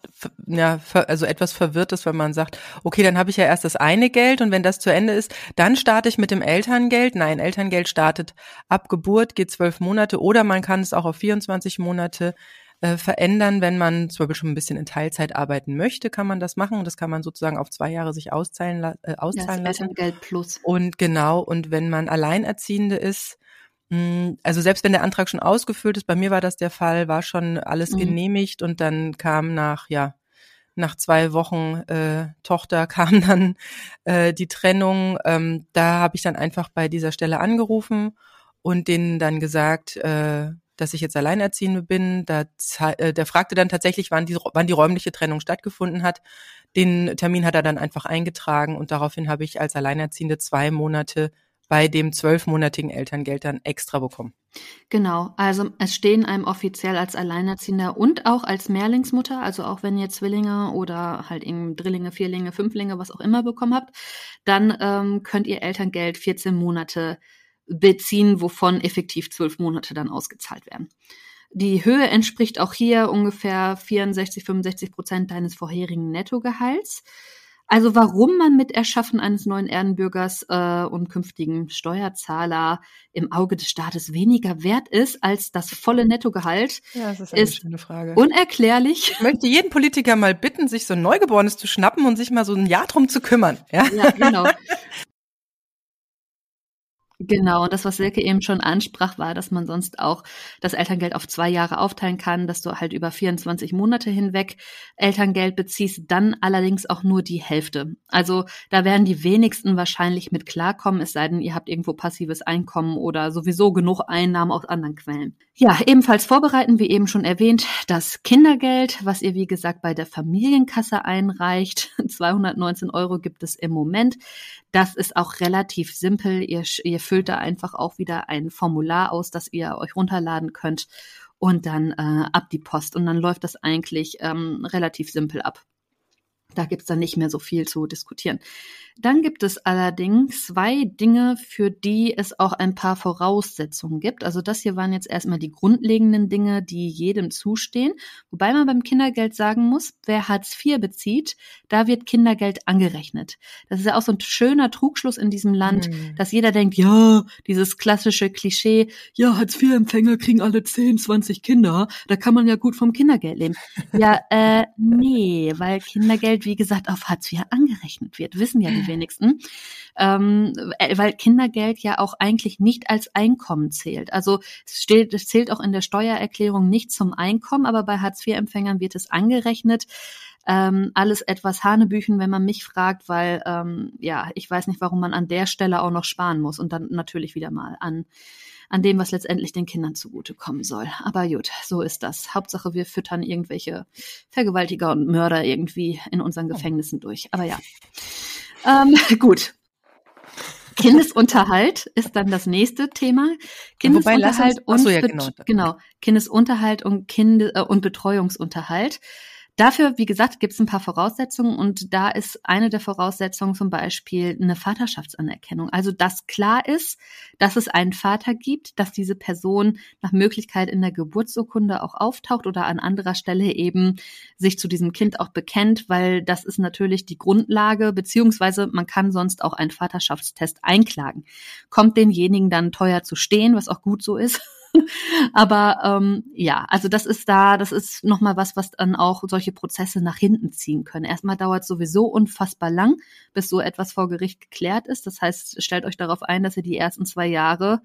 ja, 0.46 0.80
also 0.92 1.26
etwas 1.26 1.52
verwirrt 1.52 1.92
ist, 1.92 2.06
wenn 2.06 2.16
man 2.16 2.32
sagt, 2.32 2.58
okay, 2.84 3.02
dann 3.02 3.18
habe 3.18 3.30
ich 3.30 3.36
ja 3.36 3.44
erst 3.44 3.64
das 3.64 3.76
eine 3.76 4.10
Geld 4.10 4.40
und 4.40 4.50
wenn 4.50 4.62
das 4.62 4.78
zu 4.78 4.92
Ende 4.92 5.12
ist, 5.12 5.34
dann 5.58 5.76
starte 5.76 6.08
ich 6.08 6.18
mit 6.18 6.30
dem 6.30 6.42
Elterngeld. 6.42 7.14
Nein, 7.14 7.38
Elterngeld 7.38 7.88
startet 7.88 8.34
ab 8.68 8.88
Geburt, 8.88 9.34
geht 9.34 9.50
zwölf 9.50 9.80
Monate 9.80 10.20
oder 10.20 10.44
man 10.44 10.62
kann 10.62 10.80
es 10.80 10.92
auch 10.92 11.04
auf 11.04 11.16
24 11.16 11.78
Monate 11.78 12.34
äh, 12.80 12.96
verändern. 12.96 13.60
Wenn 13.60 13.76
man 13.76 14.08
zum 14.08 14.24
Beispiel 14.24 14.36
schon 14.36 14.50
ein 14.50 14.54
bisschen 14.54 14.76
in 14.76 14.86
Teilzeit 14.86 15.34
arbeiten 15.34 15.76
möchte, 15.76 16.10
kann 16.10 16.26
man 16.28 16.38
das 16.38 16.56
machen. 16.56 16.78
Und 16.78 16.84
das 16.84 16.96
kann 16.96 17.10
man 17.10 17.22
sozusagen 17.22 17.58
auf 17.58 17.70
zwei 17.70 17.90
Jahre 17.90 18.12
sich 18.12 18.32
auszahlen, 18.32 18.84
äh, 19.02 19.16
auszahlen 19.16 19.62
ja, 19.62 19.68
lassen. 19.68 19.88
Elterngeld 19.88 20.20
plus. 20.20 20.60
Und 20.62 20.96
genau, 20.96 21.40
und 21.40 21.70
wenn 21.70 21.90
man 21.90 22.08
Alleinerziehende 22.08 22.96
ist, 22.96 23.38
hm, 23.90 24.38
also 24.42 24.60
selbst 24.60 24.84
wenn 24.84 24.92
der 24.92 25.02
Antrag 25.02 25.28
schon 25.28 25.40
ausgefüllt 25.40 25.96
ist, 25.96 26.06
bei 26.06 26.14
mir 26.14 26.30
war 26.30 26.40
das 26.40 26.56
der 26.56 26.70
Fall, 26.70 27.08
war 27.08 27.22
schon 27.22 27.58
alles 27.58 27.92
mhm. 27.92 27.98
genehmigt 27.98 28.62
und 28.62 28.80
dann 28.80 29.16
kam 29.16 29.54
nach, 29.54 29.86
ja, 29.88 30.14
nach 30.78 30.96
zwei 30.96 31.32
Wochen 31.32 31.82
äh, 31.88 32.28
Tochter 32.42 32.86
kam 32.86 33.20
dann 33.26 33.56
äh, 34.04 34.32
die 34.32 34.48
Trennung. 34.48 35.18
Ähm, 35.24 35.66
da 35.72 36.00
habe 36.00 36.16
ich 36.16 36.22
dann 36.22 36.36
einfach 36.36 36.68
bei 36.68 36.88
dieser 36.88 37.12
Stelle 37.12 37.40
angerufen 37.40 38.16
und 38.62 38.88
denen 38.88 39.18
dann 39.18 39.40
gesagt, 39.40 39.96
äh, 39.96 40.50
dass 40.76 40.94
ich 40.94 41.00
jetzt 41.00 41.16
Alleinerziehende 41.16 41.82
bin. 41.82 42.24
Da, 42.24 42.44
äh, 42.98 43.12
der 43.12 43.26
fragte 43.26 43.54
dann 43.54 43.68
tatsächlich, 43.68 44.10
wann 44.10 44.26
die, 44.26 44.36
wann 44.54 44.66
die 44.66 44.72
räumliche 44.72 45.12
Trennung 45.12 45.40
stattgefunden 45.40 46.02
hat. 46.02 46.22
Den 46.76 47.16
Termin 47.16 47.44
hat 47.44 47.54
er 47.54 47.62
dann 47.62 47.78
einfach 47.78 48.04
eingetragen 48.04 48.76
und 48.76 48.90
daraufhin 48.90 49.28
habe 49.28 49.44
ich 49.44 49.60
als 49.60 49.76
Alleinerziehende 49.76 50.38
zwei 50.38 50.70
Monate 50.70 51.32
bei 51.68 51.88
dem 51.88 52.12
zwölfmonatigen 52.12 52.90
Elterngeld 52.90 53.44
dann 53.44 53.60
extra 53.64 53.98
bekommen. 53.98 54.32
Genau, 54.90 55.34
also 55.36 55.70
es 55.78 55.94
stehen 55.94 56.24
einem 56.24 56.44
offiziell 56.44 56.96
als 56.96 57.14
Alleinerziehender 57.14 57.98
und 57.98 58.24
auch 58.24 58.44
als 58.44 58.68
Mehrlingsmutter, 58.68 59.42
also 59.42 59.64
auch 59.64 59.82
wenn 59.82 59.98
ihr 59.98 60.08
Zwillinge 60.08 60.72
oder 60.72 61.28
halt 61.28 61.44
eben 61.44 61.76
Drillinge, 61.76 62.10
Vierlinge, 62.10 62.52
Fünflinge, 62.52 62.98
was 62.98 63.10
auch 63.10 63.20
immer 63.20 63.42
bekommen 63.42 63.74
habt, 63.74 63.94
dann 64.44 64.76
ähm, 64.80 65.22
könnt 65.22 65.46
ihr 65.46 65.62
Elterngeld 65.62 66.16
14 66.16 66.54
Monate 66.54 67.18
beziehen, 67.66 68.40
wovon 68.40 68.80
effektiv 68.80 69.30
zwölf 69.30 69.58
Monate 69.58 69.92
dann 69.92 70.08
ausgezahlt 70.08 70.66
werden. 70.66 70.88
Die 71.50 71.84
Höhe 71.84 72.06
entspricht 72.08 72.60
auch 72.60 72.74
hier 72.74 73.10
ungefähr 73.10 73.76
64, 73.76 74.44
65 74.44 74.92
Prozent 74.92 75.30
deines 75.30 75.54
vorherigen 75.54 76.10
Nettogehalts. 76.10 77.04
Also 77.68 77.94
warum 77.94 78.38
man 78.38 78.56
mit 78.56 78.72
Erschaffen 78.72 79.20
eines 79.20 79.44
neuen 79.44 79.66
Erdenbürgers 79.66 80.46
äh, 80.48 80.84
und 80.84 81.10
künftigen 81.10 81.68
Steuerzahler 81.68 82.80
im 83.12 83.30
Auge 83.30 83.56
des 83.56 83.68
Staates 83.68 84.14
weniger 84.14 84.62
wert 84.62 84.88
ist 84.88 85.22
als 85.22 85.52
das 85.52 85.70
volle 85.70 86.06
Nettogehalt, 86.06 86.80
ja, 86.94 87.10
das 87.10 87.20
ist, 87.20 87.34
eine 87.34 87.42
ist 87.42 87.56
schöne 87.56 87.78
Frage. 87.78 88.14
unerklärlich. 88.14 89.12
Ich 89.12 89.20
möchte 89.20 89.46
jeden 89.46 89.68
Politiker 89.68 90.16
mal 90.16 90.34
bitten, 90.34 90.66
sich 90.66 90.86
so 90.86 90.94
ein 90.94 91.02
Neugeborenes 91.02 91.58
zu 91.58 91.66
schnappen 91.66 92.06
und 92.06 92.16
sich 92.16 92.30
mal 92.30 92.46
so 92.46 92.54
ein 92.54 92.66
Jahr 92.66 92.86
drum 92.86 93.08
zu 93.08 93.20
kümmern. 93.20 93.58
Ja, 93.70 93.86
ja 93.92 94.10
genau. 94.12 94.46
Genau, 97.20 97.64
und 97.64 97.72
das, 97.72 97.84
was 97.84 97.96
Silke 97.96 98.22
eben 98.22 98.42
schon 98.42 98.60
ansprach, 98.60 99.18
war, 99.18 99.34
dass 99.34 99.50
man 99.50 99.66
sonst 99.66 99.98
auch 99.98 100.22
das 100.60 100.72
Elterngeld 100.72 101.16
auf 101.16 101.26
zwei 101.26 101.48
Jahre 101.48 101.78
aufteilen 101.80 102.16
kann, 102.16 102.46
dass 102.46 102.62
du 102.62 102.70
halt 102.80 102.92
über 102.92 103.10
24 103.10 103.72
Monate 103.72 104.08
hinweg 104.08 104.56
Elterngeld 104.96 105.56
beziehst, 105.56 106.02
dann 106.06 106.36
allerdings 106.40 106.88
auch 106.88 107.02
nur 107.02 107.22
die 107.22 107.42
Hälfte. 107.42 107.96
Also 108.06 108.44
da 108.70 108.84
werden 108.84 109.04
die 109.04 109.24
wenigsten 109.24 109.76
wahrscheinlich 109.76 110.30
mit 110.30 110.46
klarkommen, 110.46 111.00
es 111.00 111.12
sei 111.12 111.26
denn, 111.26 111.40
ihr 111.40 111.56
habt 111.56 111.68
irgendwo 111.68 111.92
passives 111.92 112.40
Einkommen 112.42 112.96
oder 112.96 113.32
sowieso 113.32 113.72
genug 113.72 114.02
Einnahmen 114.06 114.52
aus 114.52 114.64
anderen 114.66 114.94
Quellen. 114.94 115.36
Ja, 115.60 115.76
ebenfalls 115.84 116.24
vorbereiten, 116.24 116.78
wie 116.78 116.88
eben 116.88 117.08
schon 117.08 117.24
erwähnt, 117.24 117.66
das 117.88 118.22
Kindergeld, 118.22 119.04
was 119.04 119.22
ihr 119.22 119.34
wie 119.34 119.48
gesagt 119.48 119.82
bei 119.82 119.92
der 119.92 120.06
Familienkasse 120.06 121.04
einreicht. 121.04 121.90
219 122.08 122.90
Euro 122.90 123.18
gibt 123.18 123.42
es 123.42 123.56
im 123.56 123.72
Moment. 123.72 124.18
Das 124.70 124.94
ist 124.94 125.16
auch 125.16 125.40
relativ 125.40 125.92
simpel. 125.96 126.48
Ihr, 126.48 126.62
ihr 126.84 127.00
füllt 127.08 127.28
da 127.28 127.36
einfach 127.38 127.74
auch 127.74 127.98
wieder 127.98 128.28
ein 128.28 128.50
Formular 128.50 129.12
aus, 129.12 129.30
das 129.30 129.52
ihr 129.52 129.76
euch 129.78 129.96
runterladen 129.96 130.52
könnt. 130.52 130.86
und 131.40 131.66
dann 131.66 131.92
äh, 131.92 132.28
ab 132.32 132.50
die 132.50 132.58
Post. 132.58 132.96
Und 132.96 133.06
dann 133.06 133.16
läuft 133.18 133.44
das 133.44 133.56
eigentlich 133.56 134.16
ähm, 134.20 134.64
relativ 134.64 135.10
simpel 135.10 135.40
ab. 135.42 135.64
Da 136.54 136.64
gibt's 136.64 136.86
dann 136.86 136.98
nicht 136.98 137.16
mehr 137.16 137.30
so 137.30 137.38
viel 137.38 137.68
zu 137.68 137.86
diskutieren. 137.86 138.40
Dann 139.00 139.22
gibt 139.22 139.44
es 139.44 139.58
allerdings 139.58 140.46
zwei 140.46 140.84
Dinge, 140.84 141.36
für 141.36 141.70
die 141.70 142.18
es 142.18 142.36
auch 142.40 142.52
ein 142.52 142.74
paar 142.74 142.96
Voraussetzungen 142.96 144.00
gibt. 144.00 144.24
Also 144.24 144.42
das 144.42 144.62
hier 144.62 144.74
waren 144.74 144.92
jetzt 144.92 145.08
erstmal 145.08 145.38
die 145.38 145.52
grundlegenden 145.52 146.28
Dinge, 146.28 146.64
die 146.64 146.88
jedem 146.88 147.30
zustehen. 147.30 147.92
Wobei 148.32 148.52
man 148.52 148.66
beim 148.66 148.82
Kindergeld 148.82 149.36
sagen 149.36 149.68
muss, 149.68 149.92
wer 150.04 150.26
Hartz 150.26 150.56
IV 150.64 150.80
bezieht, 150.80 151.36
da 151.68 151.86
wird 151.86 152.06
Kindergeld 152.06 152.66
angerechnet. 152.66 153.36
Das 153.68 153.78
ist 153.78 153.86
ja 153.86 153.96
auch 153.96 154.02
so 154.02 154.10
ein 154.10 154.20
schöner 154.20 154.72
Trugschluss 154.72 155.16
in 155.16 155.30
diesem 155.30 155.54
Land, 155.54 155.88
mhm. 155.88 156.16
dass 156.16 156.32
jeder 156.32 156.50
denkt, 156.50 156.76
ja, 156.76 157.24
dieses 157.46 157.76
klassische 157.76 158.30
Klischee, 158.30 158.88
ja, 159.14 159.36
Hartz 159.36 159.62
IV-Empfänger 159.62 160.16
kriegen 160.16 160.40
alle 160.40 160.64
10, 160.64 160.98
20 160.98 161.42
Kinder, 161.42 161.86
da 162.08 162.16
kann 162.16 162.34
man 162.34 162.48
ja 162.48 162.56
gut 162.56 162.74
vom 162.74 162.92
Kindergeld 162.92 163.38
leben. 163.38 163.54
ja, 163.92 164.18
äh, 164.30 164.64
nee, 164.76 165.52
weil 165.56 165.78
Kindergeld, 165.78 166.37
wie 166.44 166.56
gesagt, 166.56 166.88
auf 166.88 167.04
Hartz 167.04 167.32
IV 167.32 167.42
angerechnet 167.50 168.18
wird, 168.18 168.38
wissen 168.38 168.60
ja 168.60 168.70
die 168.70 168.86
wenigsten, 168.86 169.40
ähm, 169.96 170.52
äh, 170.78 170.96
weil 170.96 171.12
Kindergeld 171.12 171.78
ja 171.80 171.98
auch 171.98 172.14
eigentlich 172.18 172.60
nicht 172.60 172.90
als 172.90 173.14
Einkommen 173.14 173.70
zählt. 173.70 174.12
Also 174.12 174.40
es, 174.66 174.82
steht, 174.82 175.14
es 175.14 175.26
zählt 175.26 175.50
auch 175.50 175.60
in 175.60 175.72
der 175.72 175.82
Steuererklärung 175.82 176.68
nicht 176.68 176.90
zum 176.90 177.14
Einkommen, 177.14 177.66
aber 177.66 177.82
bei 177.82 177.98
Hartz-IV-Empfängern 177.98 178.80
wird 178.80 178.94
es 178.94 179.10
angerechnet. 179.10 179.86
Ähm, 180.46 180.92
alles 180.94 181.20
etwas 181.20 181.62
Hanebüchen, 181.62 182.18
wenn 182.18 182.30
man 182.30 182.44
mich 182.44 182.64
fragt, 182.64 183.08
weil 183.08 183.42
ähm, 183.44 183.92
ja, 183.98 184.30
ich 184.34 184.50
weiß 184.50 184.66
nicht, 184.66 184.80
warum 184.80 184.98
man 185.00 185.12
an 185.12 185.28
der 185.28 185.46
Stelle 185.46 185.82
auch 185.82 185.90
noch 185.90 186.04
sparen 186.04 186.40
muss 186.40 186.58
und 186.58 186.72
dann 186.72 186.88
natürlich 186.90 187.34
wieder 187.34 187.50
mal 187.50 187.76
an 187.80 188.06
an 188.68 188.82
dem, 188.82 188.98
was 188.98 189.10
letztendlich 189.10 189.52
den 189.52 189.66
Kindern 189.66 189.94
zugutekommen 189.94 190.62
soll. 190.62 190.86
Aber 191.02 191.26
gut, 191.26 191.50
so 191.64 191.82
ist 191.82 192.02
das. 192.02 192.34
Hauptsache, 192.34 192.74
wir 192.74 192.86
füttern 192.86 193.22
irgendwelche 193.22 193.86
Vergewaltiger 194.30 194.92
und 194.92 195.06
Mörder 195.06 195.44
irgendwie 195.44 196.00
in 196.10 196.20
unseren 196.20 196.48
Gefängnissen 196.48 197.00
durch. 197.00 197.28
Aber 197.32 197.44
ja. 197.44 197.58
Ähm, 198.66 198.94
gut. 199.18 199.54
Kindesunterhalt 200.76 201.86
ist 201.94 202.14
dann 202.14 202.30
das 202.30 202.46
nächste 202.46 202.88
Thema. 202.88 203.30
Kindesunterhalt 203.80 204.60
uns, 204.64 204.84
und 204.86 204.92
ja, 204.92 205.00
genau, 205.00 205.28
genau, 205.44 205.78
Kindesunterhalt 206.00 206.84
und 206.84 207.08
Kind 207.08 207.42
äh, 207.42 207.60
und 207.60 207.80
Betreuungsunterhalt. 207.80 209.00
Dafür, 209.58 209.98
wie 209.98 210.06
gesagt, 210.06 210.38
gibt 210.38 210.52
es 210.52 210.60
ein 210.60 210.66
paar 210.66 210.78
Voraussetzungen 210.78 211.56
und 211.56 211.92
da 211.92 212.10
ist 212.10 212.38
eine 212.44 212.70
der 212.70 212.78
Voraussetzungen 212.78 213.56
zum 213.56 213.70
Beispiel 213.70 214.38
eine 214.40 214.54
Vaterschaftsanerkennung. 214.54 215.68
Also, 215.70 215.90
dass 215.90 216.28
klar 216.28 216.68
ist, 216.68 216.96
dass 217.40 217.56
es 217.56 217.66
einen 217.66 217.92
Vater 217.92 218.36
gibt, 218.36 218.78
dass 218.78 218.92
diese 218.92 219.16
Person 219.16 219.80
nach 220.00 220.12
Möglichkeit 220.12 220.70
in 220.70 220.80
der 220.80 220.92
Geburtsurkunde 220.92 221.82
auch 221.82 221.94
auftaucht 221.94 222.46
oder 222.46 222.66
an 222.66 222.78
anderer 222.78 223.16
Stelle 223.16 223.52
eben 223.52 223.96
sich 224.36 224.60
zu 224.60 224.68
diesem 224.68 224.92
Kind 224.92 225.18
auch 225.18 225.30
bekennt, 225.30 225.88
weil 225.88 226.22
das 226.22 226.44
ist 226.44 226.60
natürlich 226.60 227.04
die 227.04 227.18
Grundlage, 227.18 227.92
beziehungsweise 227.92 228.68
man 228.68 228.86
kann 228.86 229.10
sonst 229.10 229.42
auch 229.42 229.54
einen 229.54 229.72
Vaterschaftstest 229.72 230.60
einklagen. 230.62 231.24
Kommt 231.68 231.96
denjenigen 231.96 232.48
dann 232.48 232.70
teuer 232.70 233.02
zu 233.02 233.16
stehen, 233.16 233.56
was 233.56 233.66
auch 233.66 233.82
gut 233.82 234.04
so 234.04 234.18
ist. 234.18 234.40
Aber 235.32 235.78
ähm, 235.82 236.24
ja, 236.34 236.64
also 236.68 236.88
das 236.88 237.06
ist 237.06 237.28
da, 237.28 237.56
das 237.56 237.72
ist 237.72 238.04
nochmal 238.04 238.36
was, 238.36 238.56
was 238.56 238.70
dann 238.70 238.96
auch 238.96 239.24
solche 239.28 239.52
Prozesse 239.52 240.00
nach 240.00 240.16
hinten 240.16 240.52
ziehen 240.52 240.84
können. 240.84 241.04
Erstmal 241.04 241.36
dauert 241.36 241.62
es 241.62 241.68
sowieso 241.68 242.04
unfassbar 242.04 242.70
lang, 242.70 242.96
bis 243.32 243.48
so 243.48 243.60
etwas 243.60 243.92
vor 243.92 244.08
Gericht 244.08 244.40
geklärt 244.40 244.86
ist. 244.86 245.06
Das 245.06 245.20
heißt, 245.20 245.62
stellt 245.62 245.84
euch 245.84 245.96
darauf 245.96 246.22
ein, 246.22 246.42
dass 246.42 246.56
ihr 246.56 246.62
die 246.62 246.76
ersten 246.76 247.06
zwei 247.06 247.26
Jahre 247.26 247.82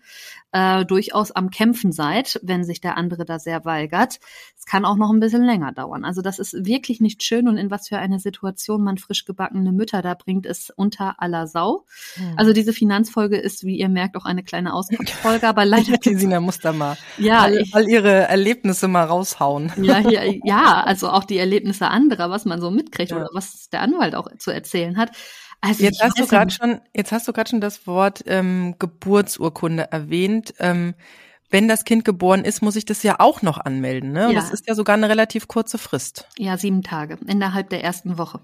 äh, 0.52 0.86
durchaus 0.86 1.32
am 1.32 1.50
Kämpfen 1.50 1.92
seid, 1.92 2.40
wenn 2.44 2.64
sich 2.64 2.82
der 2.82 2.98
andere 2.98 3.26
da 3.26 3.40
sehr 3.40 3.66
weigert. 3.66 4.20
Es 4.58 4.66
kann 4.66 4.86
auch 4.86 4.98
noch 4.98 5.12
ein 5.12 5.20
bisschen 5.20 5.44
länger 5.44 5.72
dauern. 5.72 6.06
Also 6.06 6.22
das 6.22 6.40
ist 6.40 6.66
wirklich 6.66 7.02
nicht 7.02 7.24
schön 7.24 7.48
und 7.48 7.58
in 7.58 7.72
was 7.72 7.88
für 7.88 7.98
eine 7.98 8.20
Situation 8.20 8.84
man 8.84 8.98
frisch 8.98 9.26
gebackene 9.26 9.72
Mütter 9.72 10.02
da 10.02 10.14
bringt, 10.14 10.46
ist 10.46 10.72
unter 10.76 11.22
aller 11.22 11.48
Sau. 11.48 11.86
Hm. 12.16 12.34
Also 12.38 12.54
diese 12.54 12.74
Finanzfolge 12.74 13.38
ist, 13.38 13.64
wie 13.64 13.78
ihr 13.78 13.90
merkt, 13.90 14.16
auch 14.18 14.26
eine 14.26 14.44
kleine 14.44 14.74
Auskunftsfolge, 14.74 15.48
aber 15.48 15.66
leider. 15.66 15.98
Gesina 15.98 16.40
muss 16.40 16.60
da 16.60 16.73
mal 16.74 16.98
ja, 17.18 17.42
all, 17.42 17.58
ich, 17.58 17.74
all 17.74 17.88
ihre 17.88 18.28
Erlebnisse 18.28 18.88
mal 18.88 19.06
raushauen. 19.06 19.72
Ja, 19.78 19.98
hier, 19.98 20.40
ja, 20.44 20.84
also 20.84 21.10
auch 21.10 21.24
die 21.24 21.38
Erlebnisse 21.38 21.88
anderer, 21.88 22.30
was 22.30 22.46
man 22.46 22.62
so 22.62 22.72
mitkriegt 22.72 23.12
ja. 23.12 23.18
oder 23.18 23.30
was 23.34 23.70
der 23.70 23.82
Anwalt 23.82 24.16
auch 24.16 24.28
zu 24.38 24.52
erzählen 24.52 24.98
hat. 24.98 25.12
Also 25.62 25.84
jetzt 25.84 26.04
hast 26.04 26.20
du 26.20 26.28
gerade 26.28 26.52
schon, 26.52 26.82
jetzt 26.94 27.12
hast 27.12 27.28
du 27.28 27.32
gerade 27.32 27.50
schon 27.50 27.62
das 27.62 27.88
Wort 27.88 28.24
ähm, 28.28 28.76
Geburtsurkunde 28.80 29.92
erwähnt. 29.92 30.54
Ähm, 30.60 30.94
wenn 31.50 31.68
das 31.68 31.86
Kind 31.86 32.04
geboren 32.04 32.44
ist, 32.44 32.62
muss 32.62 32.76
ich 32.76 32.84
das 32.84 33.04
ja 33.04 33.20
auch 33.20 33.44
noch 33.44 33.60
anmelden, 33.60 34.12
ne? 34.12 34.30
Ja. 34.30 34.34
das 34.34 34.52
ist 34.52 34.68
ja 34.68 34.76
sogar 34.76 34.96
eine 34.96 35.08
relativ 35.08 35.48
kurze 35.48 35.78
Frist. 35.78 36.28
Ja, 36.38 36.58
sieben 36.58 36.82
Tage 36.82 37.18
innerhalb 37.28 37.70
der 37.70 37.84
ersten 37.84 38.18
Woche. 38.18 38.42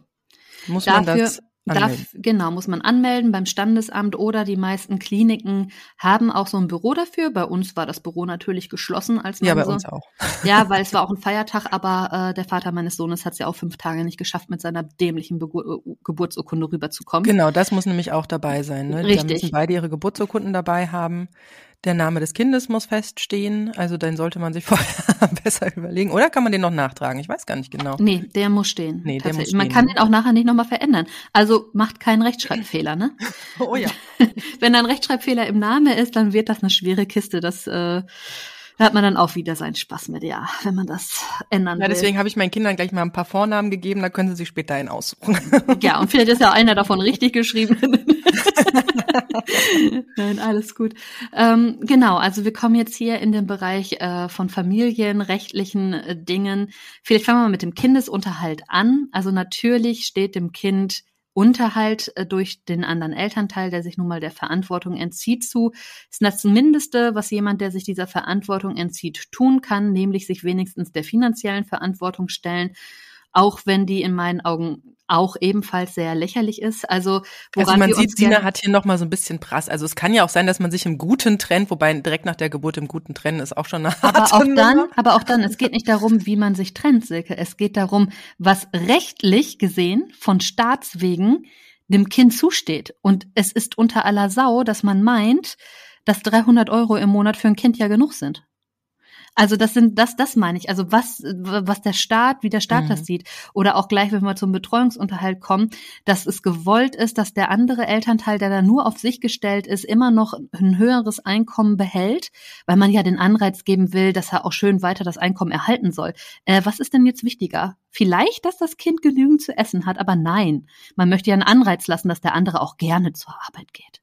Muss 0.68 0.86
Dafür, 0.86 1.02
man 1.02 1.18
das 1.18 1.42
Darf, 1.74 1.92
genau, 2.14 2.52
muss 2.52 2.68
man 2.68 2.82
anmelden 2.82 3.32
beim 3.32 3.46
Standesamt 3.46 4.18
oder 4.18 4.44
die 4.44 4.58
meisten 4.58 5.00
Kliniken 5.00 5.72
haben 5.98 6.32
auch 6.32 6.48
so 6.48 6.58
ein 6.58 6.68
Büro 6.68 6.94
dafür. 6.94 7.32
Bei 7.32 7.44
uns 7.44 7.76
war 7.76 7.86
das 7.86 8.00
Büro 8.00 8.26
natürlich 8.26 8.70
geschlossen 8.70 9.20
als 9.20 9.40
Ja, 9.40 9.56
bei 9.56 9.64
so. 9.64 9.72
uns 9.72 9.86
auch. 9.86 10.02
Ja, 10.44 10.70
weil 10.70 10.82
es 10.82 10.94
war 10.94 11.04
auch 11.04 11.10
ein 11.10 11.18
Feiertag, 11.18 11.68
aber 11.72 12.30
äh, 12.30 12.34
der 12.34 12.46
Vater 12.46 12.72
meines 12.72 12.96
Sohnes 12.96 13.26
hat 13.26 13.34
es 13.34 13.40
ja 13.40 13.48
auch 13.48 13.56
fünf 13.56 13.78
Tage 13.78 14.04
nicht 14.06 14.18
geschafft, 14.18 14.50
mit 14.50 14.62
seiner 14.62 14.84
dämlichen 14.84 15.38
Begu 15.40 15.82
Geburtsurkunde 16.04 16.72
rüberzukommen. 16.72 17.24
Genau, 17.24 17.52
das 17.52 17.72
muss 17.72 17.86
nämlich 17.86 18.12
auch 18.12 18.26
dabei 18.26 18.64
sein. 18.64 18.90
Ne? 18.90 19.04
Richtig. 19.04 19.28
Die 19.28 19.34
müssen 19.34 19.52
beide 19.52 19.74
ihre 19.74 19.90
Geburtsurkunden 19.90 20.54
dabei 20.54 20.88
haben. 20.88 21.28
Der 21.86 21.94
Name 21.94 22.20
des 22.20 22.34
Kindes 22.34 22.68
muss 22.68 22.88
feststehen, 22.88 23.72
also 23.78 23.96
dann 23.96 24.18
sollte 24.18 24.38
man 24.38 24.52
sich 24.52 24.66
vorher 24.66 25.30
besser 25.44 25.74
überlegen. 25.76 26.12
Oder 26.12 26.30
kann 26.30 26.44
man 26.44 26.52
den 26.52 26.60
noch 26.60 26.72
nachtragen? 26.72 27.22
Ich 27.22 27.30
weiß 27.30 27.46
gar 27.46 27.56
nicht 27.56 27.72
genau. 27.72 27.96
Nee, 28.00 28.26
der 28.36 28.50
muss 28.50 28.68
stehen. 28.68 29.02
Nee, 29.06 29.20
der 29.20 29.34
muss 29.34 29.44
stehen. 29.48 29.58
Man 29.58 29.70
kann 29.70 29.88
den 29.88 29.98
auch 29.98 30.10
nachher 30.10 30.34
nicht 30.34 30.46
nochmal 30.46 30.66
verändern. 30.66 31.06
Also 31.32 31.70
macht 31.74 32.02
keinen 32.02 32.22
Rechtschreibfehler, 32.22 32.96
ne? 32.98 33.12
Oh 33.60 33.76
ja. 33.76 33.90
Wenn 34.60 34.74
da 34.74 34.80
ein 34.80 34.86
Rechtschreibfehler 34.86 35.48
im 35.48 35.60
Namen 35.60 35.88
ist, 35.88 36.16
dann 36.18 36.34
wird 36.34 36.50
das 36.50 36.62
eine 36.62 36.70
schwere 36.70 37.06
Kiste. 37.06 37.40
Das 37.40 37.66
äh, 37.68 38.02
da 38.80 38.86
hat 38.86 38.94
man 38.94 39.04
dann 39.04 39.18
auch 39.18 39.36
wieder 39.36 39.58
seinen 39.58 39.76
Spaß 39.76 40.08
mit, 40.08 40.24
ja, 40.24 40.48
wenn 40.64 40.74
man 40.74 40.88
das 40.88 41.26
ändern 41.50 41.80
will. 41.80 41.84
Ja, 41.84 41.90
deswegen 41.90 42.18
habe 42.18 42.30
ich 42.30 42.38
meinen 42.38 42.50
Kindern 42.50 42.78
gleich 42.78 42.94
mal 42.94 43.02
ein 43.02 43.12
paar 43.12 43.26
Vornamen 43.26 43.70
gegeben, 43.72 44.02
da 44.02 44.10
können 44.10 44.30
sie 44.30 44.36
sich 44.36 44.48
später 44.48 44.74
einen 44.74 44.88
aussuchen. 44.88 45.38
Ja, 45.82 46.00
und 46.00 46.10
vielleicht 46.10 46.30
ist 46.30 46.42
ja 46.42 46.52
einer 46.52 46.76
davon 46.76 47.02
richtig 47.02 47.34
geschrieben. 47.34 47.78
Nein, 50.16 50.40
alles 50.40 50.76
gut. 50.76 50.94
Ähm, 51.34 51.80
genau, 51.82 52.18
also 52.18 52.46
wir 52.46 52.54
kommen 52.54 52.76
jetzt 52.76 52.96
hier 52.96 53.20
in 53.20 53.32
den 53.32 53.48
Bereich 53.48 54.00
äh, 54.00 54.30
von 54.30 54.50
familienrechtlichen 54.50 55.94
äh, 55.94 56.16
Dingen. 56.16 56.72
Vielleicht 57.04 57.26
fangen 57.26 57.40
wir 57.40 57.44
mal 57.44 57.50
mit 57.50 57.62
dem 57.62 57.74
Kindesunterhalt 57.74 58.64
an. 58.68 59.08
Also 59.12 59.32
natürlich 59.32 60.06
steht 60.06 60.36
dem 60.36 60.52
Kind 60.52 61.04
Unterhalt 61.40 62.12
äh, 62.18 62.26
durch 62.26 62.66
den 62.66 62.84
anderen 62.84 63.14
Elternteil, 63.14 63.70
der 63.72 63.82
sich 63.82 63.98
nun 63.98 64.10
mal 64.10 64.20
der 64.20 64.32
Verantwortung 64.32 64.98
entzieht, 64.98 65.46
zu. 65.46 65.72
Ist 66.12 66.22
das 66.22 66.44
Mindeste, 66.44 67.16
was 67.16 67.32
jemand, 67.32 67.62
der 67.62 67.72
sich 67.72 67.86
dieser 67.86 68.08
Verantwortung 68.08 68.76
entzieht, 68.76 69.32
tun 69.32 69.62
kann, 69.62 69.94
nämlich 69.94 70.28
sich 70.28 70.44
wenigstens 70.44 70.92
der 70.92 71.06
finanziellen 71.06 71.64
Verantwortung 71.64 72.28
stellen 72.28 72.72
auch 73.32 73.62
wenn 73.66 73.86
die 73.86 74.02
in 74.02 74.14
meinen 74.14 74.42
Augen 74.42 74.98
auch 75.10 75.36
ebenfalls 75.40 75.96
sehr 75.96 76.16
lächerlich 76.16 76.62
ist. 76.62 76.90
Also, 76.90 77.22
woran 77.56 77.70
also 77.70 77.78
man 77.78 77.94
sieht, 77.94 78.18
Sina 78.18 78.44
hat 78.44 78.58
hier 78.60 78.70
noch 78.70 78.86
mal 78.86 78.98
so 78.98 79.06
ein 79.06 79.10
bisschen 79.10 79.40
Prass. 79.40 79.70
Also 79.70 79.86
es 79.86 79.96
kann 79.96 80.14
ja 80.14 80.24
auch 80.24 80.30
sein, 80.30 80.48
dass 80.48 80.60
man 80.60 80.72
sich 80.72 80.86
im 80.86 80.98
Guten 80.98 81.40
trennt, 81.40 81.72
wobei 81.72 81.94
direkt 81.94 82.26
nach 82.26 82.36
der 82.36 82.50
Geburt 82.50 82.78
im 82.78 82.88
Guten 82.88 83.14
trennen 83.14 83.40
ist 83.40 83.56
auch 83.58 83.66
schon 83.66 83.86
eine 83.86 83.96
Aber 84.04 84.24
auch 84.26 84.44
dann, 84.56 84.86
aber 84.96 85.16
auch 85.16 85.24
dann, 85.24 85.42
es 85.44 85.58
geht 85.58 85.72
nicht 85.72 85.88
darum, 85.88 86.26
wie 86.26 86.36
man 86.36 86.56
sich 86.56 86.74
trennt, 86.74 87.06
Silke. 87.06 87.38
Es 87.38 87.58
geht 87.58 87.78
darum, 87.78 88.10
was 88.38 88.68
rechtlich 88.74 89.58
gesehen 89.60 90.12
von 90.18 90.40
Staatswegen 90.40 91.46
dem 91.88 92.10
Kind 92.10 92.34
zusteht. 92.34 92.96
Und 93.02 93.28
es 93.36 93.52
ist 93.52 93.78
unter 93.78 94.06
aller 94.06 94.30
Sau, 94.30 94.64
dass 94.64 94.84
man 94.84 95.04
meint, 95.04 95.58
dass 96.06 96.22
300 96.24 96.70
Euro 96.70 96.96
im 96.96 97.10
Monat 97.10 97.38
für 97.38 97.48
ein 97.48 97.56
Kind 97.56 97.78
ja 97.78 97.88
genug 97.88 98.14
sind. 98.14 98.44
Also 99.40 99.56
das 99.56 99.74
sind, 99.74 99.98
das, 99.98 100.18
das 100.18 100.36
meine 100.36 100.58
ich. 100.58 100.68
Also 100.68 100.92
was, 100.92 101.24
was 101.24 101.82
der 101.82 101.94
Staat, 101.94 102.44
wie 102.44 102.50
der 102.50 102.60
Staat 102.60 102.84
mhm. 102.84 102.90
das 102.90 103.06
sieht. 103.06 103.24
Oder 103.54 103.78
auch 103.78 103.88
gleich, 103.88 104.12
wenn 104.12 104.24
wir 104.24 104.36
zum 104.36 104.52
Betreuungsunterhalt 104.52 105.40
kommen, 105.40 105.70
dass 106.04 106.26
es 106.26 106.42
gewollt 106.42 106.94
ist, 106.94 107.18
dass 107.18 107.34
der 107.34 107.50
andere 107.50 107.88
Elternteil, 107.88 108.38
der 108.38 108.50
da 108.50 108.62
nur 108.62 108.86
auf 108.86 108.98
sich 108.98 109.22
gestellt 109.22 109.66
ist, 109.66 109.86
immer 109.86 110.12
noch 110.12 110.34
ein 110.52 110.78
höheres 110.78 111.20
Einkommen 111.26 111.78
behält, 111.78 112.32
weil 112.66 112.76
man 112.76 112.92
ja 112.92 113.02
den 113.02 113.18
Anreiz 113.18 113.64
geben 113.64 113.94
will, 113.94 114.12
dass 114.12 114.34
er 114.34 114.46
auch 114.46 114.52
schön 114.52 114.82
weiter 114.82 115.06
das 115.06 115.18
Einkommen 115.18 115.52
erhalten 115.52 115.94
soll. 115.94 116.12
Äh, 116.44 116.64
was 116.66 116.82
ist 116.82 116.94
denn 116.94 117.06
jetzt 117.06 117.24
wichtiger? 117.24 117.78
Vielleicht, 117.92 118.44
dass 118.44 118.58
das 118.58 118.76
Kind 118.76 119.02
genügend 119.02 119.42
zu 119.42 119.58
essen 119.58 119.86
hat, 119.86 120.00
aber 120.00 120.18
nein. 120.18 120.68
Man 120.98 121.08
möchte 121.08 121.30
ja 121.30 121.36
einen 121.36 121.44
Anreiz 121.44 121.88
lassen, 121.88 122.10
dass 122.10 122.20
der 122.20 122.34
andere 122.34 122.60
auch 122.60 122.76
gerne 122.76 123.14
zur 123.14 123.34
Arbeit 123.48 123.72
geht. 123.72 124.02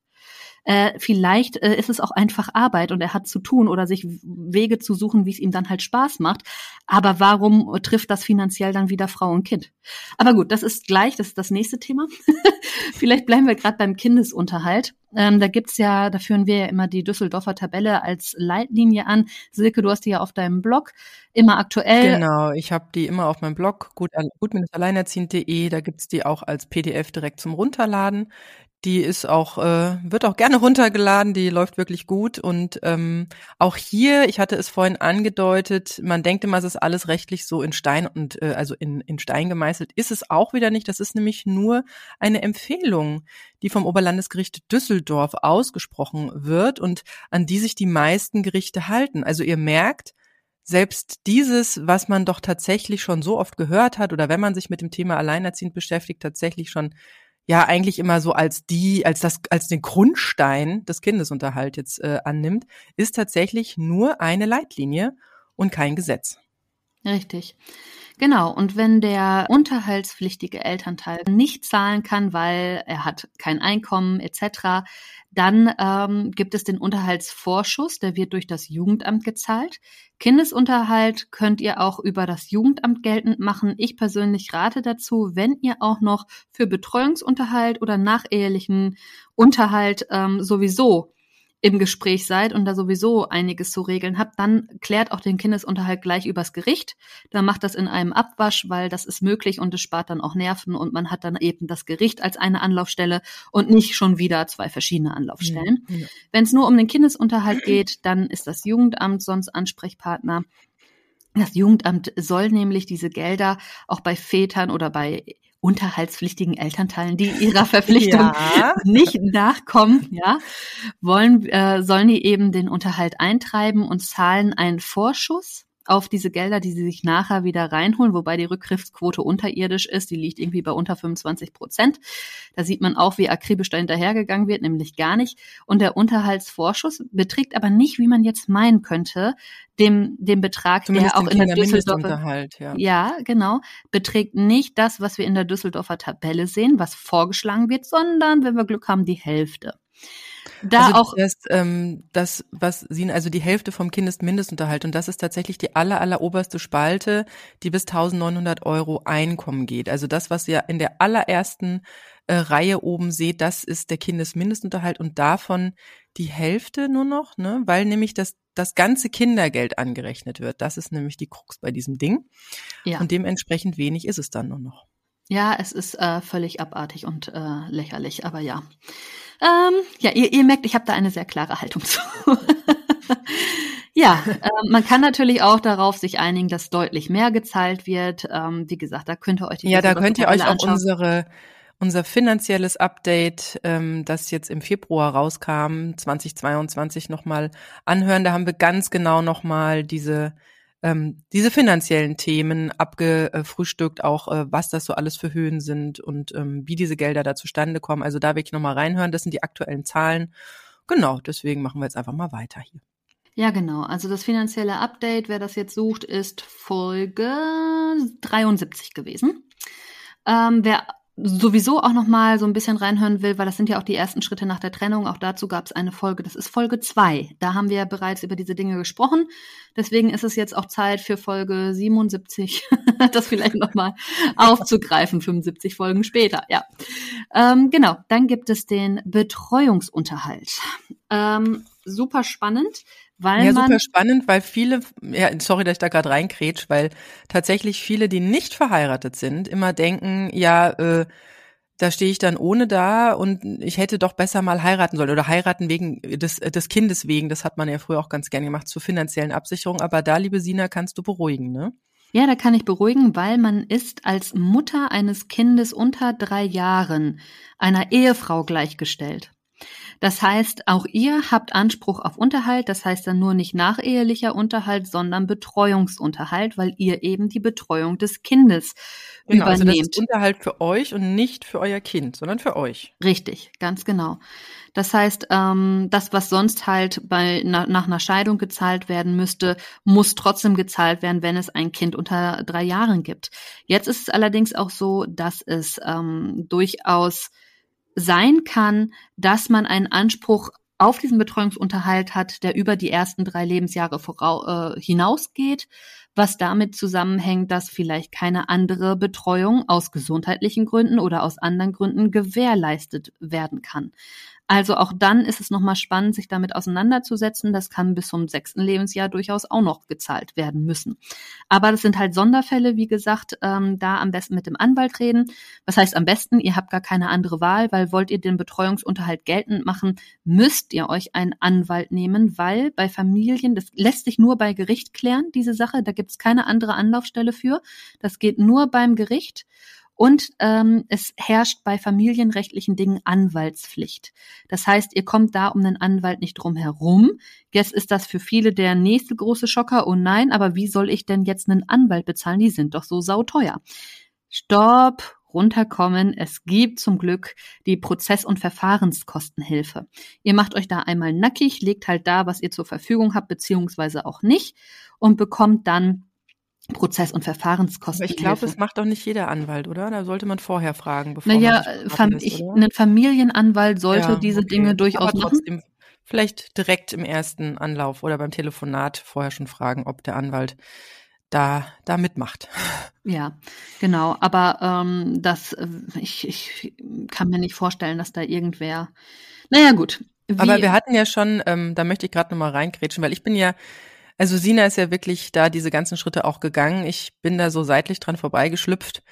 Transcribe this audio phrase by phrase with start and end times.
[0.67, 4.05] Äh, vielleicht äh, ist es auch einfach Arbeit und er hat zu tun oder sich
[4.25, 6.43] Wege zu suchen, wie es ihm dann halt Spaß macht.
[6.89, 9.71] Aber warum trifft das finanziell dann wieder Frau und Kind?
[10.19, 12.09] Aber gut, das ist gleich, das ist das nächste Thema.
[12.95, 14.95] vielleicht bleiben wir gerade beim Kindesunterhalt.
[15.15, 19.27] Ähm, da gibt's ja, da führen wir ja immer die Düsseldorfer Tabelle als Leitlinie an.
[19.53, 20.93] Silke, du hast die ja auf deinem Blog
[21.33, 22.19] immer aktuell.
[22.19, 26.67] Genau, ich habe die immer auf meinem Blog, gut, gut-alleinerziehend.de, da gibt's die auch als
[26.67, 28.33] PDF direkt zum Runterladen.
[28.87, 32.39] Die ist auch, äh, wird auch gerne runtergeladen, die läuft wirklich gut.
[32.39, 33.27] Und ähm,
[33.59, 37.63] auch hier, ich hatte es vorhin angedeutet, man denkt immer, es ist alles rechtlich so
[37.63, 39.91] in Stein und äh, also in, in Stein gemeißelt.
[39.97, 40.87] Ist es auch wieder nicht.
[40.87, 41.83] Das ist nämlich nur
[42.21, 43.25] eine Empfehlung,
[43.61, 47.03] die vom Oberlandesgericht Düsseldorf ausgesprochen wird und
[47.33, 49.25] an die sich die meisten Gerichte halten.
[49.25, 50.15] Also ihr merkt,
[50.63, 54.71] selbst dieses, was man doch tatsächlich schon so oft gehört hat oder wenn man sich
[54.71, 56.95] mit dem Thema Alleinerziehend beschäftigt, tatsächlich schon
[57.47, 62.21] ja eigentlich immer so als die, als das, als den Grundstein des Kindesunterhalt jetzt äh,
[62.25, 65.17] annimmt, ist tatsächlich nur eine Leitlinie
[65.55, 66.39] und kein Gesetz.
[67.05, 67.57] Richtig.
[68.19, 74.89] Genau, und wenn der unterhaltspflichtige Elternteil nicht zahlen kann, weil er hat kein Einkommen etc.,
[75.33, 79.81] dann ähm, gibt es den Unterhaltsvorschuss, der wird durch das Jugendamt gezahlt.
[80.19, 83.75] Kindesunterhalt könnt ihr auch über das Jugendamt geltend machen.
[83.77, 88.97] Ich persönlich rate dazu, wenn ihr auch noch für Betreuungsunterhalt oder nachehelichen
[89.35, 91.13] Unterhalt ähm, sowieso
[91.63, 96.03] im Gespräch seid und da sowieso einiges zu regeln habt, dann klärt auch den Kindesunterhalt
[96.03, 96.97] gleich übers Gericht.
[97.31, 100.35] Dann macht das in einem Abwasch, weil das ist möglich und es spart dann auch
[100.35, 103.23] Nerven und man hat dann eben das Gericht als eine Anlaufstelle
[103.53, 105.85] und nicht schon wieder zwei verschiedene Anlaufstellen.
[105.89, 106.07] Ja, ja.
[106.31, 110.45] Wenn es nur um den Kindesunterhalt geht, dann ist das Jugendamt sonst Ansprechpartner.
[111.35, 113.59] Das Jugendamt soll nämlich diese Gelder
[113.89, 115.25] auch bei Vätern oder bei
[115.67, 118.75] unterhaltspflichtigen Elternteilen, die ihrer Verpflichtung ja.
[118.85, 120.39] nicht nachkommen, ja,
[121.01, 126.61] wollen, äh, sollen die eben den Unterhalt eintreiben und zahlen einen Vorschuss auf diese Gelder,
[126.61, 130.73] die sie sich nachher wieder reinholen, wobei die Rückgriffsquote unterirdisch ist, die liegt irgendwie bei
[130.73, 131.99] unter 25 Prozent.
[132.55, 135.39] Da sieht man auch, wie akribisch da hinterhergegangen wird, nämlich gar nicht.
[135.67, 139.35] Und der Unterhaltsvorschuss beträgt aber nicht, wie man jetzt meinen könnte,
[139.79, 142.75] dem, dem Betrag, Zumindest der auch in der Düsseldorfer, ja.
[142.77, 147.85] ja, genau, beträgt nicht das, was wir in der Düsseldorfer Tabelle sehen, was vorgeschlagen wird,
[147.85, 149.75] sondern, wenn wir Glück haben, die Hälfte.
[150.63, 155.09] Da also auch das, ähm, das, was Sie, also die Hälfte vom Kindesmindestunterhalt und das
[155.09, 157.27] ist tatsächlich die aller, aller oberste Spalte,
[157.63, 159.89] die bis 1900 Euro Einkommen geht.
[159.89, 161.83] Also das, was ihr in der allerersten
[162.27, 165.75] äh, Reihe oben seht, das ist der Kindesmindestunterhalt und davon
[166.17, 170.63] die Hälfte nur noch, ne, weil nämlich das das ganze Kindergeld angerechnet wird.
[170.63, 172.25] Das ist nämlich die Krux bei diesem Ding.
[172.85, 173.01] Ja.
[173.01, 174.87] Und dementsprechend wenig ist es dann nur noch.
[175.29, 178.63] Ja, es ist äh, völlig abartig und äh, lächerlich, aber ja.
[179.43, 182.01] Ähm, ja, ihr, ihr merkt, ich habe da eine sehr klare Haltung zu.
[183.93, 188.27] ja, äh, man kann natürlich auch darauf sich einigen, dass deutlich mehr gezahlt wird.
[188.31, 190.73] Ähm, wie gesagt, da könnt ihr euch die Ja, da könnt ihr euch auch anschauen.
[190.73, 191.27] unsere
[191.79, 197.51] unser finanzielles Update, ähm, das jetzt im Februar rauskam, 2022 nochmal
[197.85, 198.25] anhören.
[198.25, 200.33] Da haben wir ganz genau nochmal diese
[200.87, 206.33] ähm, diese finanziellen Themen abgefrühstückt, auch äh, was das so alles für Höhen sind und
[206.37, 208.05] ähm, wie diese Gelder da zustande kommen.
[208.05, 210.33] Also da wirklich nochmal reinhören, das sind die aktuellen Zahlen.
[210.87, 212.81] Genau, deswegen machen wir jetzt einfach mal weiter hier.
[213.35, 213.83] Ja, genau.
[213.83, 217.35] Also das finanzielle Update, wer das jetzt sucht, ist Folge
[218.21, 219.43] 73 gewesen.
[220.25, 223.79] Ähm, wer sowieso auch noch mal so ein bisschen reinhören will, weil das sind ja
[223.79, 225.07] auch die ersten Schritte nach der Trennung.
[225.07, 226.23] Auch dazu gab es eine Folge.
[226.23, 227.31] Das ist Folge zwei.
[227.39, 229.27] Da haben wir ja bereits über diese Dinge gesprochen.
[229.77, 232.69] Deswegen ist es jetzt auch Zeit für Folge 77,
[233.13, 233.95] das vielleicht noch mal
[234.37, 235.23] aufzugreifen.
[235.23, 236.43] 75 Folgen später.
[236.51, 236.65] Ja,
[237.35, 237.97] ähm, genau.
[238.09, 240.59] Dann gibt es den Betreuungsunterhalt.
[241.09, 242.85] Ähm, super spannend.
[243.19, 246.91] Weil ja, super spannend, weil viele, ja, sorry, dass ich da gerade reinkrätsch, weil
[247.29, 251.07] tatsächlich viele, die nicht verheiratet sind, immer denken, ja, äh,
[251.79, 255.29] da stehe ich dann ohne da und ich hätte doch besser mal heiraten sollen oder
[255.29, 257.29] heiraten wegen des, des Kindes wegen.
[257.29, 259.81] Das hat man ja früher auch ganz gerne gemacht zur finanziellen Absicherung.
[259.81, 261.73] Aber da, liebe Sina, kannst du beruhigen, ne?
[262.13, 267.21] Ja, da kann ich beruhigen, weil man ist als Mutter eines Kindes unter drei Jahren
[267.59, 269.33] einer Ehefrau gleichgestellt.
[270.01, 274.87] Das heißt, auch ihr habt Anspruch auf Unterhalt, das heißt dann nur nicht nachehelicher Unterhalt,
[274.87, 278.75] sondern Betreuungsunterhalt, weil ihr eben die Betreuung des Kindes
[279.27, 279.69] genau, übernehmt.
[279.69, 282.95] Also das ist Unterhalt für euch und nicht für euer Kind, sondern für euch.
[283.03, 284.19] Richtig, ganz genau.
[284.75, 289.57] Das heißt, ähm, das, was sonst halt bei na, nach einer Scheidung gezahlt werden müsste,
[289.85, 293.31] muss trotzdem gezahlt werden, wenn es ein Kind unter drei Jahren gibt.
[293.65, 297.31] Jetzt ist es allerdings auch so, dass es ähm, durchaus
[297.97, 303.45] sein kann, dass man einen Anspruch auf diesen Betreuungsunterhalt hat, der über die ersten drei
[303.47, 305.69] Lebensjahre äh, hinausgeht,
[306.15, 312.11] was damit zusammenhängt, dass vielleicht keine andere Betreuung aus gesundheitlichen Gründen oder aus anderen Gründen
[312.11, 313.93] gewährleistet werden kann.
[314.49, 317.53] Also auch dann ist es nochmal spannend, sich damit auseinanderzusetzen.
[317.53, 320.99] Das kann bis zum sechsten Lebensjahr durchaus auch noch gezahlt werden müssen.
[321.49, 325.33] Aber das sind halt Sonderfälle, wie gesagt, ähm, da am besten mit dem Anwalt reden.
[325.65, 326.39] Was heißt am besten?
[326.39, 330.89] Ihr habt gar keine andere Wahl, weil wollt ihr den Betreuungsunterhalt geltend machen, müsst ihr
[330.89, 335.55] euch einen Anwalt nehmen, weil bei Familien, das lässt sich nur bei Gericht klären, diese
[335.55, 335.83] Sache.
[335.83, 337.63] Da gibt es keine andere Anlaufstelle für.
[337.99, 339.45] Das geht nur beim Gericht.
[339.97, 344.13] Und ähm, es herrscht bei familienrechtlichen Dingen Anwaltspflicht.
[344.49, 347.13] Das heißt, ihr kommt da um einen Anwalt nicht drum herum.
[347.51, 349.87] Jetzt ist das für viele der nächste große Schocker.
[349.87, 352.39] Oh nein, aber wie soll ich denn jetzt einen Anwalt bezahlen?
[352.39, 353.63] Die sind doch so sauteuer.
[354.29, 356.15] Stopp, runterkommen.
[356.17, 357.35] Es gibt zum Glück
[357.67, 359.87] die Prozess- und Verfahrenskostenhilfe.
[360.23, 364.07] Ihr macht euch da einmal nackig, legt halt da, was ihr zur Verfügung habt, beziehungsweise
[364.07, 364.57] auch nicht
[364.99, 366.05] und bekommt dann
[366.73, 368.05] Prozess- und Verfahrenskosten.
[368.05, 369.91] Aber ich glaube, das macht doch nicht jeder Anwalt, oder?
[369.91, 374.17] Da sollte man vorher fragen, bevor naja, man Fam ist, ich, ein Familienanwalt sollte ja,
[374.17, 374.49] diese okay.
[374.49, 375.73] Dinge durchaus Aber trotzdem, machen.
[376.09, 380.57] Vielleicht direkt im ersten Anlauf oder beim Telefonat vorher schon fragen, ob der Anwalt
[381.31, 382.49] da, da mitmacht.
[383.03, 383.39] Ja,
[383.81, 384.17] genau.
[384.21, 385.67] Aber ähm, das, äh,
[386.01, 386.75] ich, ich
[387.11, 388.89] kann mir nicht vorstellen, dass da irgendwer.
[389.51, 390.05] Naja, gut.
[390.29, 393.23] Wie, Aber wir hatten ja schon, ähm, da möchte ich gerade nochmal reingrätschen, weil ich
[393.23, 393.55] bin ja
[394.19, 396.87] also Sina ist ja wirklich da diese ganzen Schritte auch gegangen.
[396.87, 399.03] Ich bin da so seitlich dran vorbeigeschlüpft.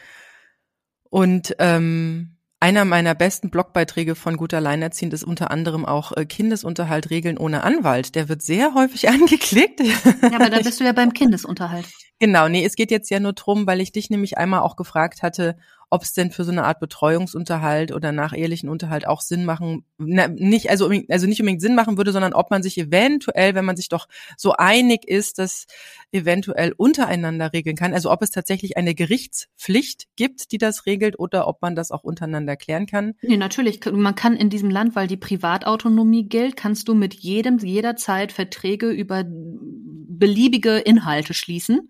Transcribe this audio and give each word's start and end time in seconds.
Und 1.10 1.54
ähm, 1.58 2.36
einer 2.60 2.86
meiner 2.86 3.14
besten 3.14 3.50
Blogbeiträge 3.50 4.14
von 4.14 4.38
Gut 4.38 4.54
Alleinerziehend 4.54 5.12
ist 5.12 5.22
unter 5.22 5.50
anderem 5.50 5.84
auch 5.84 6.16
äh, 6.16 6.24
Kindesunterhalt 6.24 7.10
regeln 7.10 7.36
ohne 7.36 7.62
Anwalt. 7.62 8.14
Der 8.14 8.30
wird 8.30 8.40
sehr 8.40 8.72
häufig 8.72 9.08
angeklickt. 9.10 9.80
Ja, 9.80 10.34
aber 10.34 10.48
da 10.48 10.60
bist 10.60 10.80
du 10.80 10.84
ja 10.84 10.92
beim 10.92 11.12
Kindesunterhalt. 11.12 11.86
Genau, 12.18 12.48
nee, 12.48 12.64
es 12.64 12.74
geht 12.74 12.90
jetzt 12.90 13.10
ja 13.10 13.20
nur 13.20 13.34
drum, 13.34 13.66
weil 13.66 13.82
ich 13.82 13.92
dich 13.92 14.08
nämlich 14.08 14.38
einmal 14.38 14.60
auch 14.60 14.76
gefragt 14.76 15.22
hatte, 15.22 15.58
ob 15.94 16.02
es 16.02 16.12
denn 16.12 16.32
für 16.32 16.42
so 16.42 16.50
eine 16.50 16.64
Art 16.64 16.80
Betreuungsunterhalt 16.80 17.92
oder 17.92 18.10
nachehelichen 18.10 18.68
Unterhalt 18.68 19.06
auch 19.06 19.20
Sinn 19.20 19.44
machen, 19.44 19.84
na, 19.96 20.26
nicht, 20.26 20.68
also, 20.68 20.90
also 21.08 21.28
nicht 21.28 21.38
unbedingt 21.38 21.62
Sinn 21.62 21.76
machen 21.76 21.96
würde, 21.96 22.10
sondern 22.10 22.32
ob 22.32 22.50
man 22.50 22.64
sich 22.64 22.76
eventuell, 22.76 23.54
wenn 23.54 23.64
man 23.64 23.76
sich 23.76 23.88
doch 23.88 24.08
so 24.36 24.54
einig 24.54 25.06
ist, 25.06 25.38
das 25.38 25.66
eventuell 26.10 26.74
untereinander 26.76 27.52
regeln 27.52 27.76
kann. 27.76 27.94
Also 27.94 28.10
ob 28.10 28.22
es 28.22 28.32
tatsächlich 28.32 28.76
eine 28.76 28.96
Gerichtspflicht 28.96 30.06
gibt, 30.16 30.50
die 30.50 30.58
das 30.58 30.84
regelt 30.84 31.16
oder 31.16 31.46
ob 31.46 31.62
man 31.62 31.76
das 31.76 31.92
auch 31.92 32.02
untereinander 32.02 32.56
klären 32.56 32.86
kann. 32.86 33.12
Nee, 33.22 33.36
natürlich. 33.36 33.78
Man 33.84 34.16
kann 34.16 34.34
in 34.34 34.50
diesem 34.50 34.70
Land, 34.70 34.96
weil 34.96 35.06
die 35.06 35.16
Privatautonomie 35.16 36.28
gilt, 36.28 36.56
kannst 36.56 36.88
du 36.88 36.94
mit 36.94 37.14
jedem 37.14 37.58
jederzeit 37.58 38.32
Verträge 38.32 38.90
über 38.90 39.22
beliebige 39.24 40.78
Inhalte 40.78 41.34
schließen. 41.34 41.88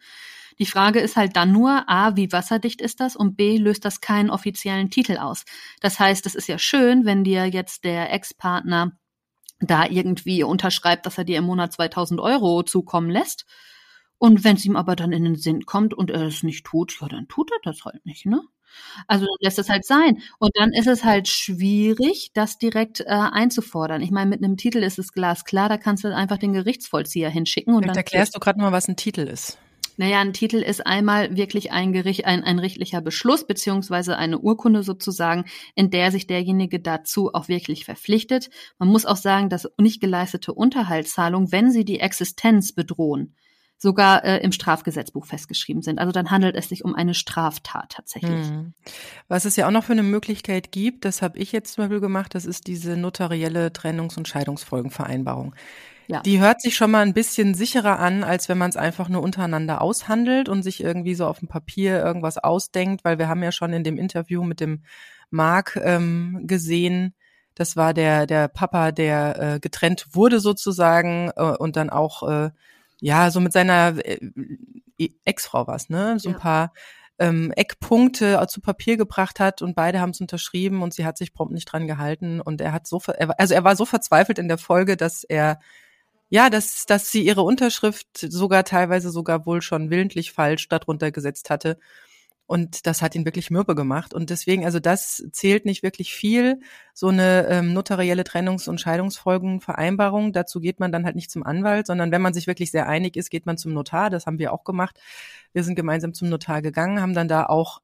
Die 0.58 0.66
Frage 0.66 1.00
ist 1.00 1.16
halt 1.16 1.36
dann 1.36 1.52
nur, 1.52 1.88
a, 1.88 2.16
wie 2.16 2.32
wasserdicht 2.32 2.80
ist 2.80 3.00
das 3.00 3.16
und 3.16 3.36
b, 3.36 3.56
löst 3.56 3.84
das 3.84 4.00
keinen 4.00 4.30
offiziellen 4.30 4.90
Titel 4.90 5.16
aus. 5.16 5.44
Das 5.80 5.98
heißt, 5.98 6.26
es 6.26 6.34
ist 6.34 6.48
ja 6.48 6.58
schön, 6.58 7.04
wenn 7.04 7.24
dir 7.24 7.46
jetzt 7.46 7.84
der 7.84 8.12
Ex-Partner 8.12 8.92
da 9.60 9.86
irgendwie 9.86 10.42
unterschreibt, 10.42 11.06
dass 11.06 11.18
er 11.18 11.24
dir 11.24 11.38
im 11.38 11.44
Monat 11.44 11.72
2000 11.72 12.20
Euro 12.20 12.62
zukommen 12.62 13.10
lässt. 13.10 13.46
Und 14.18 14.44
wenn 14.44 14.56
es 14.56 14.64
ihm 14.64 14.76
aber 14.76 14.96
dann 14.96 15.12
in 15.12 15.24
den 15.24 15.36
Sinn 15.36 15.66
kommt 15.66 15.92
und 15.92 16.10
er 16.10 16.22
es 16.22 16.42
nicht 16.42 16.64
tut, 16.64 16.98
ja, 17.00 17.08
dann 17.08 17.28
tut 17.28 17.50
er 17.52 17.58
das 17.62 17.84
halt 17.84 18.04
nicht, 18.06 18.26
ne? 18.26 18.42
Also 19.06 19.26
lässt 19.40 19.58
es 19.58 19.68
halt 19.68 19.84
sein. 19.84 20.20
Und 20.38 20.50
dann 20.54 20.72
ist 20.72 20.86
es 20.86 21.04
halt 21.04 21.28
schwierig, 21.28 22.30
das 22.34 22.58
direkt 22.58 23.00
äh, 23.00 23.04
einzufordern. 23.06 24.02
Ich 24.02 24.10
meine, 24.10 24.30
mit 24.30 24.42
einem 24.42 24.56
Titel 24.56 24.78
ist 24.78 24.98
es 24.98 25.12
glasklar, 25.12 25.68
da 25.68 25.78
kannst 25.78 26.04
du 26.04 26.14
einfach 26.14 26.38
den 26.38 26.52
Gerichtsvollzieher 26.52 27.30
hinschicken. 27.30 27.74
Und 27.74 27.82
Vielleicht 27.82 27.96
dann 27.96 28.00
erklärst 28.00 28.34
du 28.34 28.40
gerade 28.40 28.60
mal, 28.60 28.72
was 28.72 28.88
ein 28.88 28.96
Titel 28.96 29.22
ist. 29.22 29.58
Naja, 29.96 30.20
ein 30.20 30.32
Titel 30.32 30.56
ist 30.56 30.86
einmal 30.86 31.36
wirklich 31.36 31.70
ein 31.70 31.92
Gericht, 31.92 32.24
ein, 32.24 32.42
ein 32.42 32.58
richtlicher 32.58 33.00
Beschluss 33.00 33.46
beziehungsweise 33.46 34.16
eine 34.16 34.38
Urkunde 34.40 34.82
sozusagen, 34.82 35.44
in 35.74 35.90
der 35.90 36.10
sich 36.10 36.26
derjenige 36.26 36.80
dazu 36.80 37.32
auch 37.32 37.48
wirklich 37.48 37.84
verpflichtet. 37.84 38.50
Man 38.78 38.88
muss 38.88 39.06
auch 39.06 39.16
sagen, 39.16 39.48
dass 39.48 39.68
nicht 39.78 40.00
geleistete 40.00 40.52
Unterhaltszahlungen, 40.52 41.52
wenn 41.52 41.70
sie 41.70 41.84
die 41.84 42.00
Existenz 42.00 42.72
bedrohen, 42.72 43.36
sogar 43.84 44.24
äh, 44.24 44.38
im 44.38 44.50
Strafgesetzbuch 44.50 45.26
festgeschrieben 45.26 45.82
sind. 45.82 45.98
Also 45.98 46.10
dann 46.10 46.30
handelt 46.30 46.56
es 46.56 46.70
sich 46.70 46.84
um 46.84 46.94
eine 46.94 47.12
Straftat 47.12 47.92
tatsächlich. 47.92 48.48
Hm. 48.48 48.72
Was 49.28 49.44
es 49.44 49.56
ja 49.56 49.66
auch 49.68 49.70
noch 49.70 49.84
für 49.84 49.92
eine 49.92 50.02
Möglichkeit 50.02 50.72
gibt, 50.72 51.04
das 51.04 51.20
habe 51.20 51.38
ich 51.38 51.52
jetzt 51.52 51.74
zum 51.74 51.84
Beispiel 51.84 52.00
gemacht, 52.00 52.34
das 52.34 52.46
ist 52.46 52.66
diese 52.66 52.96
notarielle 52.96 53.68
Trennungs- 53.68 54.16
und 54.16 54.26
Scheidungsfolgenvereinbarung. 54.26 55.54
Ja. 56.06 56.20
Die 56.22 56.40
hört 56.40 56.62
sich 56.62 56.76
schon 56.76 56.90
mal 56.90 57.02
ein 57.02 57.12
bisschen 57.12 57.54
sicherer 57.54 57.98
an, 57.98 58.24
als 58.24 58.48
wenn 58.48 58.58
man 58.58 58.70
es 58.70 58.76
einfach 58.76 59.10
nur 59.10 59.22
untereinander 59.22 59.82
aushandelt 59.82 60.48
und 60.48 60.62
sich 60.62 60.82
irgendwie 60.82 61.14
so 61.14 61.26
auf 61.26 61.38
dem 61.38 61.48
Papier 61.48 62.02
irgendwas 62.02 62.38
ausdenkt, 62.38 63.04
weil 63.04 63.18
wir 63.18 63.28
haben 63.28 63.42
ja 63.42 63.52
schon 63.52 63.72
in 63.74 63.84
dem 63.84 63.98
Interview 63.98 64.42
mit 64.44 64.60
dem 64.60 64.82
Marc 65.30 65.78
ähm, 65.82 66.40
gesehen, 66.44 67.14
das 67.54 67.76
war 67.76 67.94
der 67.94 68.26
der 68.26 68.48
Papa, 68.48 68.92
der 68.92 69.54
äh, 69.54 69.60
getrennt 69.60 70.06
wurde 70.12 70.40
sozusagen 70.40 71.30
äh, 71.36 71.54
und 71.56 71.76
dann 71.76 71.90
auch 71.90 72.28
äh, 72.28 72.50
ja 73.04 73.30
so 73.30 73.40
mit 73.40 73.52
seiner 73.52 73.94
äh, 74.04 74.18
Ex-Frau 75.24 75.66
was, 75.66 75.90
ne, 75.90 76.18
so 76.18 76.30
ja. 76.30 76.34
ein 76.34 76.40
paar 76.40 76.72
ähm, 77.18 77.52
Eckpunkte 77.52 78.44
zu 78.48 78.60
Papier 78.60 78.96
gebracht 78.96 79.40
hat 79.40 79.62
und 79.62 79.74
beide 79.74 80.00
haben 80.00 80.10
es 80.10 80.20
unterschrieben 80.20 80.82
und 80.82 80.94
sie 80.94 81.04
hat 81.04 81.18
sich 81.18 81.34
prompt 81.34 81.52
nicht 81.52 81.66
dran 81.66 81.86
gehalten 81.86 82.40
und 82.40 82.60
er 82.60 82.72
hat 82.72 82.86
so 82.86 83.00
also 83.38 83.54
er 83.54 83.64
war 83.64 83.76
so 83.76 83.84
verzweifelt 83.84 84.38
in 84.38 84.48
der 84.48 84.58
Folge, 84.58 84.96
dass 84.96 85.22
er 85.22 85.60
ja, 86.30 86.50
dass, 86.50 86.86
dass 86.86 87.12
sie 87.12 87.24
ihre 87.24 87.42
Unterschrift 87.42 88.08
sogar 88.18 88.64
teilweise 88.64 89.10
sogar 89.10 89.46
wohl 89.46 89.62
schon 89.62 89.90
willentlich 89.90 90.32
falsch 90.32 90.68
darunter 90.68 91.12
gesetzt 91.12 91.50
hatte. 91.50 91.78
Und 92.46 92.86
das 92.86 93.00
hat 93.00 93.14
ihn 93.14 93.24
wirklich 93.24 93.50
mürbe 93.50 93.74
gemacht. 93.74 94.12
Und 94.12 94.28
deswegen, 94.28 94.66
also 94.66 94.78
das 94.78 95.24
zählt 95.32 95.64
nicht 95.64 95.82
wirklich 95.82 96.12
viel. 96.12 96.60
So 96.92 97.08
eine 97.08 97.46
ähm, 97.48 97.72
notarielle 97.72 98.22
Trennungs- 98.22 98.68
und 98.68 98.80
Scheidungsfolgenvereinbarung, 98.80 100.32
dazu 100.32 100.60
geht 100.60 100.78
man 100.78 100.92
dann 100.92 101.06
halt 101.06 101.16
nicht 101.16 101.30
zum 101.30 101.42
Anwalt, 101.42 101.86
sondern 101.86 102.12
wenn 102.12 102.20
man 102.20 102.34
sich 102.34 102.46
wirklich 102.46 102.70
sehr 102.70 102.86
einig 102.86 103.16
ist, 103.16 103.30
geht 103.30 103.46
man 103.46 103.56
zum 103.56 103.72
Notar. 103.72 104.10
Das 104.10 104.26
haben 104.26 104.38
wir 104.38 104.52
auch 104.52 104.64
gemacht. 104.64 105.00
Wir 105.54 105.64
sind 105.64 105.74
gemeinsam 105.74 106.12
zum 106.12 106.28
Notar 106.28 106.60
gegangen, 106.60 107.00
haben 107.00 107.14
dann 107.14 107.28
da 107.28 107.46
auch 107.46 107.80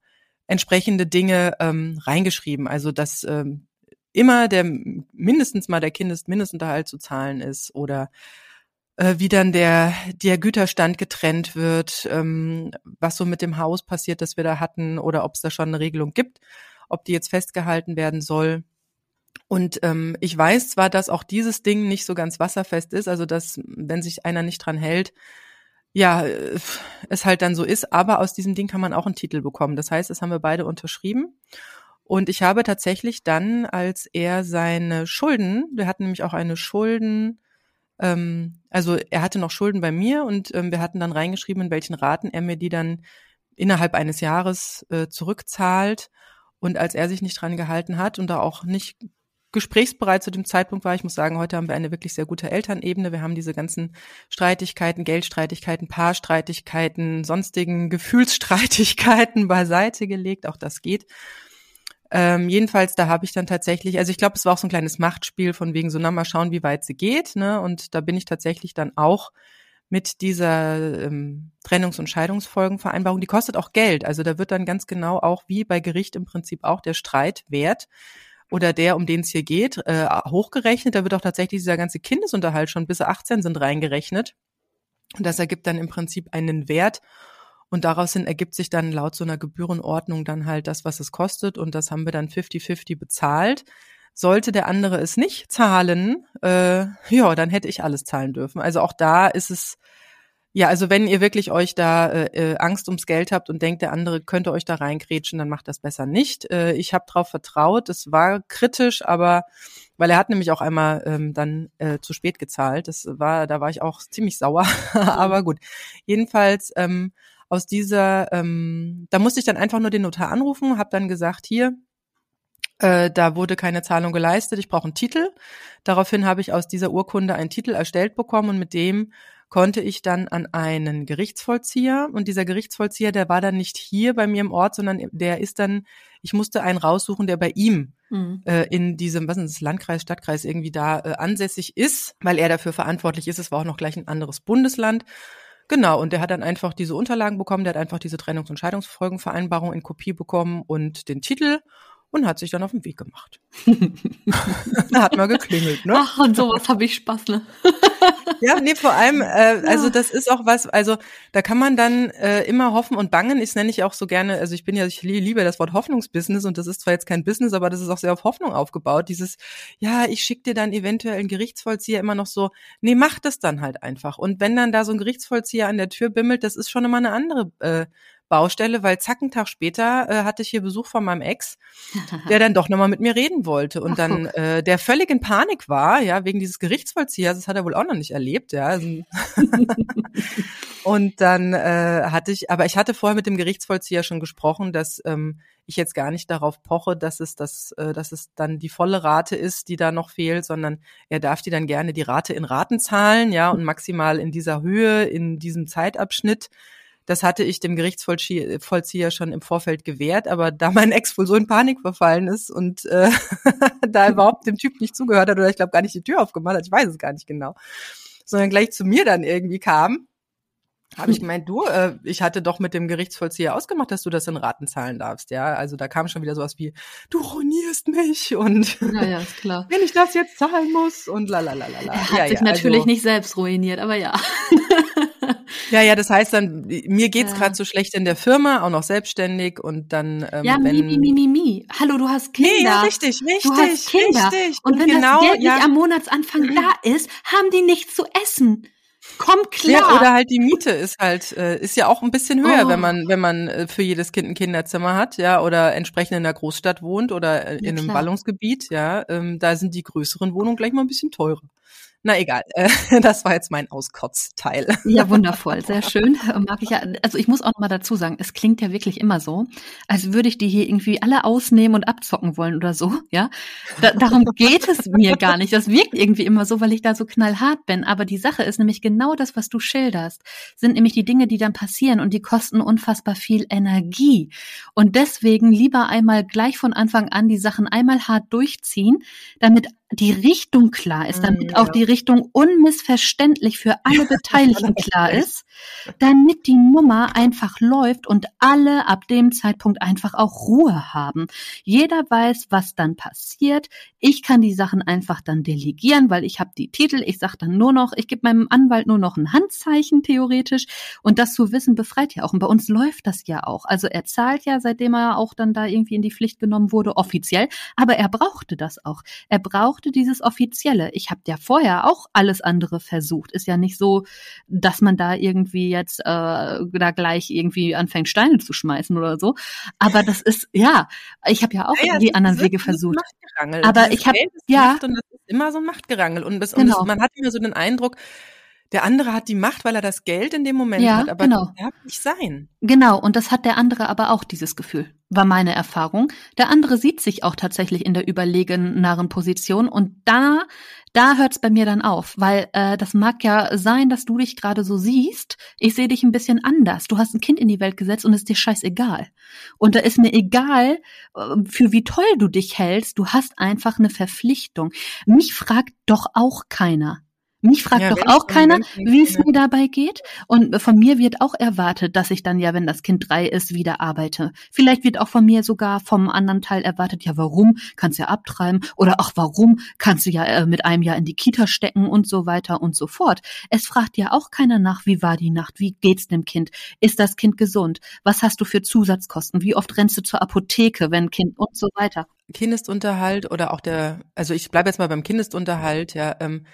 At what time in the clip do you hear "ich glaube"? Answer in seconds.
64.11-64.35, 215.51-215.73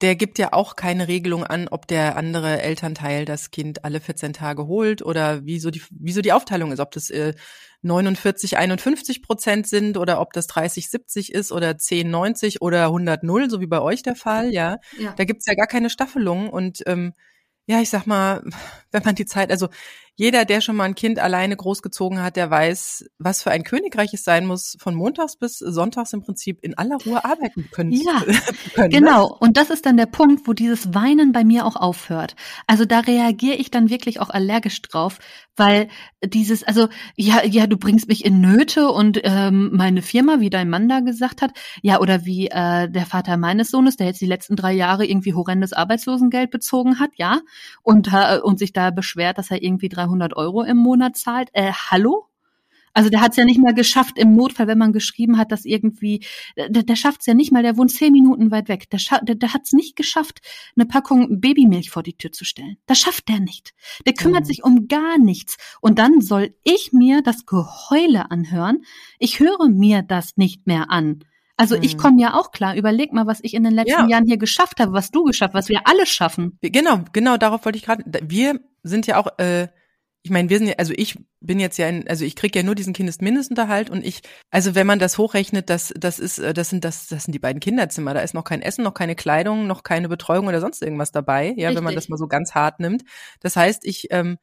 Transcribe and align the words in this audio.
der 0.00 0.14
gibt 0.14 0.38
ja 0.38 0.52
auch 0.52 0.76
keine 0.76 1.08
Regelung 1.08 1.44
an, 1.44 1.68
ob 1.68 1.86
der 1.86 2.16
andere 2.16 2.62
Elternteil 2.62 3.24
das 3.24 3.50
Kind 3.50 3.84
alle 3.84 4.00
14 4.00 4.32
Tage 4.32 4.66
holt 4.66 5.02
oder 5.02 5.44
wie 5.44 5.58
so 5.58 5.70
die, 5.70 5.82
wie 5.90 6.12
so 6.12 6.20
die 6.20 6.32
Aufteilung 6.32 6.70
ist, 6.70 6.80
ob 6.80 6.92
das 6.92 7.10
äh, 7.10 7.34
49, 7.82 8.56
51 8.56 9.22
Prozent 9.22 9.66
sind 9.66 9.96
oder 9.96 10.20
ob 10.20 10.32
das 10.32 10.46
30, 10.46 10.90
70 10.90 11.32
ist 11.32 11.52
oder 11.52 11.78
10, 11.78 12.10
90 12.10 12.62
oder 12.62 12.84
100, 12.86 13.22
0, 13.22 13.50
so 13.50 13.60
wie 13.60 13.66
bei 13.66 13.80
euch 13.80 14.02
der 14.02 14.16
Fall, 14.16 14.52
ja. 14.52 14.78
Ja. 14.98 15.14
Da 15.16 15.24
gibt's 15.24 15.46
ja 15.46 15.54
gar 15.54 15.66
keine 15.66 15.90
Staffelung 15.90 16.48
und 16.48 16.82
ähm, 16.86 17.12
ja, 17.66 17.80
ich 17.80 17.90
sag 17.90 18.06
mal, 18.06 18.42
wenn 18.90 19.02
man 19.04 19.14
die 19.14 19.26
Zeit, 19.26 19.50
also 19.50 19.68
jeder, 20.18 20.44
der 20.44 20.60
schon 20.60 20.74
mal 20.74 20.82
ein 20.82 20.96
Kind 20.96 21.20
alleine 21.20 21.54
großgezogen 21.54 22.20
hat, 22.20 22.34
der 22.34 22.50
weiß, 22.50 23.08
was 23.20 23.44
für 23.44 23.52
ein 23.52 23.62
Königreich 23.62 24.12
es 24.12 24.24
sein 24.24 24.46
muss, 24.46 24.76
von 24.80 24.96
montags 24.96 25.36
bis 25.36 25.58
sonntags 25.58 26.12
im 26.12 26.22
Prinzip 26.22 26.58
in 26.62 26.76
aller 26.76 26.96
Ruhe 27.06 27.24
arbeiten 27.24 27.68
können. 27.70 27.92
Ja, 27.92 28.22
können, 28.74 28.88
ne? 28.88 28.98
Genau, 28.98 29.36
und 29.38 29.56
das 29.56 29.70
ist 29.70 29.86
dann 29.86 29.96
der 29.96 30.06
Punkt, 30.06 30.48
wo 30.48 30.54
dieses 30.54 30.92
Weinen 30.92 31.30
bei 31.30 31.44
mir 31.44 31.64
auch 31.64 31.76
aufhört. 31.76 32.34
Also 32.66 32.84
da 32.84 32.98
reagiere 32.98 33.54
ich 33.54 33.70
dann 33.70 33.90
wirklich 33.90 34.18
auch 34.18 34.30
allergisch 34.30 34.82
drauf, 34.82 35.20
weil 35.54 35.88
dieses, 36.24 36.64
also 36.64 36.88
ja, 37.14 37.44
ja, 37.44 37.68
du 37.68 37.76
bringst 37.76 38.08
mich 38.08 38.24
in 38.24 38.40
Nöte 38.40 38.90
und 38.90 39.20
ähm, 39.22 39.70
meine 39.72 40.02
Firma, 40.02 40.40
wie 40.40 40.50
dein 40.50 40.68
Mann 40.68 40.88
da 40.88 40.98
gesagt 40.98 41.42
hat, 41.42 41.52
ja, 41.80 42.00
oder 42.00 42.24
wie 42.24 42.48
äh, 42.48 42.90
der 42.90 43.06
Vater 43.06 43.36
meines 43.36 43.70
Sohnes, 43.70 43.96
der 43.96 44.08
jetzt 44.08 44.20
die 44.20 44.26
letzten 44.26 44.56
drei 44.56 44.72
Jahre 44.72 45.06
irgendwie 45.06 45.34
horrendes 45.34 45.72
Arbeitslosengeld 45.72 46.50
bezogen 46.50 46.98
hat, 46.98 47.10
ja, 47.16 47.40
und, 47.82 48.12
äh, 48.12 48.40
und 48.40 48.58
sich 48.58 48.72
da 48.78 48.90
beschwert, 48.90 49.38
dass 49.38 49.50
er 49.50 49.62
irgendwie 49.62 49.88
300 49.88 50.36
Euro 50.36 50.62
im 50.62 50.76
Monat 50.76 51.16
zahlt. 51.16 51.48
Äh, 51.52 51.72
hallo? 51.72 52.26
Also 52.94 53.10
der 53.10 53.20
hat 53.20 53.32
es 53.32 53.36
ja 53.36 53.44
nicht 53.44 53.60
mal 53.60 53.74
geschafft 53.74 54.18
im 54.18 54.34
Notfall, 54.34 54.66
wenn 54.66 54.78
man 54.78 54.92
geschrieben 54.92 55.36
hat, 55.38 55.52
dass 55.52 55.64
irgendwie, 55.64 56.24
der, 56.56 56.82
der 56.82 56.96
schafft 56.96 57.20
es 57.20 57.26
ja 57.26 57.34
nicht 57.34 57.52
mal, 57.52 57.62
der 57.62 57.76
wohnt 57.76 57.92
zehn 57.92 58.12
Minuten 58.12 58.50
weit 58.50 58.68
weg. 58.68 58.90
Der, 58.90 58.98
der, 59.22 59.36
der 59.36 59.52
hat 59.54 59.62
es 59.64 59.72
nicht 59.72 59.94
geschafft, 59.94 60.40
eine 60.74 60.86
Packung 60.86 61.40
Babymilch 61.40 61.90
vor 61.90 62.02
die 62.02 62.16
Tür 62.16 62.32
zu 62.32 62.44
stellen. 62.44 62.76
Das 62.86 62.98
schafft 62.98 63.28
der 63.28 63.40
nicht. 63.40 63.72
Der 64.06 64.14
kümmert 64.14 64.44
Mhm. 64.44 64.46
sich 64.46 64.64
um 64.64 64.88
gar 64.88 65.18
nichts. 65.18 65.58
Und 65.80 65.98
dann 65.98 66.20
soll 66.20 66.54
ich 66.64 66.92
mir 66.92 67.22
das 67.22 67.46
Geheule 67.46 68.30
anhören. 68.30 68.82
Ich 69.18 69.38
höre 69.38 69.68
mir 69.68 70.02
das 70.02 70.36
nicht 70.36 70.66
mehr 70.66 70.90
an. 70.90 71.20
Also 71.58 71.74
ich 71.76 71.94
Mhm. 71.94 71.98
komme 71.98 72.22
ja 72.22 72.34
auch 72.34 72.50
klar. 72.52 72.74
Überleg 72.76 73.12
mal, 73.12 73.26
was 73.26 73.40
ich 73.42 73.52
in 73.52 73.64
den 73.64 73.74
letzten 73.74 74.02
Ja. 74.02 74.08
Jahren 74.08 74.26
hier 74.26 74.38
geschafft 74.38 74.80
habe, 74.80 74.92
was 74.92 75.10
du 75.10 75.24
geschafft, 75.24 75.52
was 75.54 75.68
wir 75.68 75.82
alle 75.86 76.06
schaffen. 76.06 76.56
Genau, 76.62 77.00
genau, 77.12 77.36
darauf 77.36 77.64
wollte 77.66 77.76
ich 77.76 77.84
gerade. 77.84 78.04
Wir 78.22 78.60
sind 78.82 79.06
ja 79.06 79.16
auch, 79.18 79.38
äh, 79.38 79.68
ich 80.22 80.30
meine, 80.30 80.48
wir 80.50 80.58
sind 80.58 80.68
ja, 80.68 80.74
also 80.78 80.92
ich 80.96 81.18
bin 81.40 81.58
jetzt 81.60 81.76
ja 81.78 81.88
in, 81.88 82.06
also 82.08 82.24
ich 82.24 82.36
kriege 82.36 82.58
ja 82.58 82.64
nur 82.64 82.74
diesen 82.74 82.92
Kindesmindestunterhalt 82.92 83.90
und 83.90 84.04
ich, 84.04 84.22
also 84.50 84.74
wenn 84.74 84.86
man 84.86 84.98
das 84.98 85.18
hochrechnet, 85.18 85.68
das, 85.70 85.92
das 85.96 86.18
ist, 86.18 86.38
äh, 86.38 86.54
das 86.54 86.70
sind, 86.70 86.84
das, 86.84 87.08
das 87.08 87.24
sind 87.24 87.32
die 87.34 87.38
beiden 87.38 87.60
Kinderzimmer. 87.60 88.14
Da 88.14 88.20
ist 88.20 88.34
noch 88.34 88.44
kein 88.44 88.62
Essen, 88.62 88.84
noch 88.84 88.94
keine 88.94 89.14
Kleidung, 89.16 89.66
noch 89.66 89.82
keine 89.82 90.08
Betreuung 90.08 90.46
oder 90.46 90.60
sonst 90.60 90.80
irgendwas 90.82 91.12
dabei, 91.12 91.54
ja, 91.56 91.68
wenn 91.68 91.74
man 91.76 91.86
Richtig. 91.86 92.04
das 92.04 92.08
mal 92.08 92.16
so 92.18 92.28
ganz 92.28 92.54
hart 92.54 92.80
nimmt. 92.80 93.02
Das 93.40 93.56
heißt, 93.56 93.84
ich, 93.84 94.08
ähm, 94.10 94.38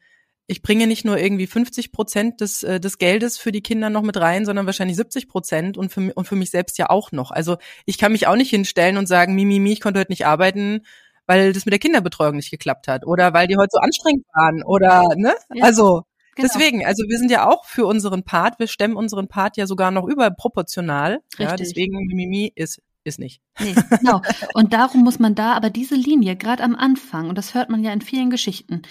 ich 0.47 0.61
bringe 0.61 0.87
nicht 0.87 1.05
nur 1.05 1.17
irgendwie 1.17 1.47
50 1.47 1.91
Prozent 1.91 2.41
des, 2.41 2.63
äh, 2.63 2.79
des 2.79 2.97
Geldes 2.97 3.37
für 3.37 3.51
die 3.51 3.61
Kinder 3.61 3.89
noch 3.89 4.03
mit 4.03 4.17
rein, 4.17 4.45
sondern 4.45 4.65
wahrscheinlich 4.65 4.97
70 4.97 5.27
Prozent 5.27 5.77
und 5.77 5.91
für, 5.91 6.01
mi- 6.01 6.13
und 6.13 6.27
für 6.27 6.35
mich 6.35 6.51
selbst 6.51 6.77
ja 6.77 6.89
auch 6.89 7.11
noch. 7.11 7.31
Also 7.31 7.57
ich 7.85 7.97
kann 7.97 8.11
mich 8.11 8.27
auch 8.27 8.35
nicht 8.35 8.51
hinstellen 8.51 8.97
und 8.97 9.07
sagen, 9.07 9.33
Mimi, 9.33 9.59
mi, 9.59 9.73
ich 9.73 9.81
konnte 9.81 9.99
heute 9.99 10.11
nicht 10.11 10.27
arbeiten, 10.27 10.81
weil 11.25 11.53
das 11.53 11.65
mit 11.65 11.71
der 11.71 11.79
Kinderbetreuung 11.79 12.35
nicht 12.35 12.51
geklappt 12.51 12.87
hat 12.87 13.05
oder 13.07 13.33
weil 13.33 13.47
die 13.47 13.57
heute 13.57 13.71
so 13.71 13.79
anstrengend 13.79 14.25
waren 14.33 14.63
oder 14.63 15.09
ne? 15.15 15.33
Ja, 15.53 15.63
also 15.63 16.03
genau. 16.35 16.47
deswegen, 16.53 16.85
also 16.85 17.03
wir 17.07 17.17
sind 17.17 17.31
ja 17.31 17.49
auch 17.49 17.65
für 17.65 17.87
unseren 17.87 18.23
Part, 18.23 18.59
wir 18.59 18.67
stemmen 18.67 18.95
unseren 18.95 19.27
Part 19.27 19.57
ja 19.57 19.65
sogar 19.65 19.89
noch 19.89 20.07
überproportional. 20.07 21.21
Ja, 21.39 21.49
Richtig. 21.49 21.69
deswegen 21.69 22.05
Mimi 22.05 22.51
ist 22.53 22.81
ist 23.05 23.19
nicht. 23.19 23.39
Nee, 23.59 23.75
genau. 23.99 24.21
Und 24.55 24.73
darum 24.73 25.03
muss 25.03 25.19
man 25.19 25.35
da 25.35 25.53
aber 25.53 25.69
diese 25.69 25.93
Linie, 25.93 26.35
gerade 26.35 26.63
am 26.63 26.75
Anfang, 26.75 27.29
und 27.29 27.37
das 27.37 27.53
hört 27.53 27.69
man 27.69 27.83
ja 27.83 27.93
in 27.93 28.01
vielen 28.01 28.31
Geschichten, 28.31 28.81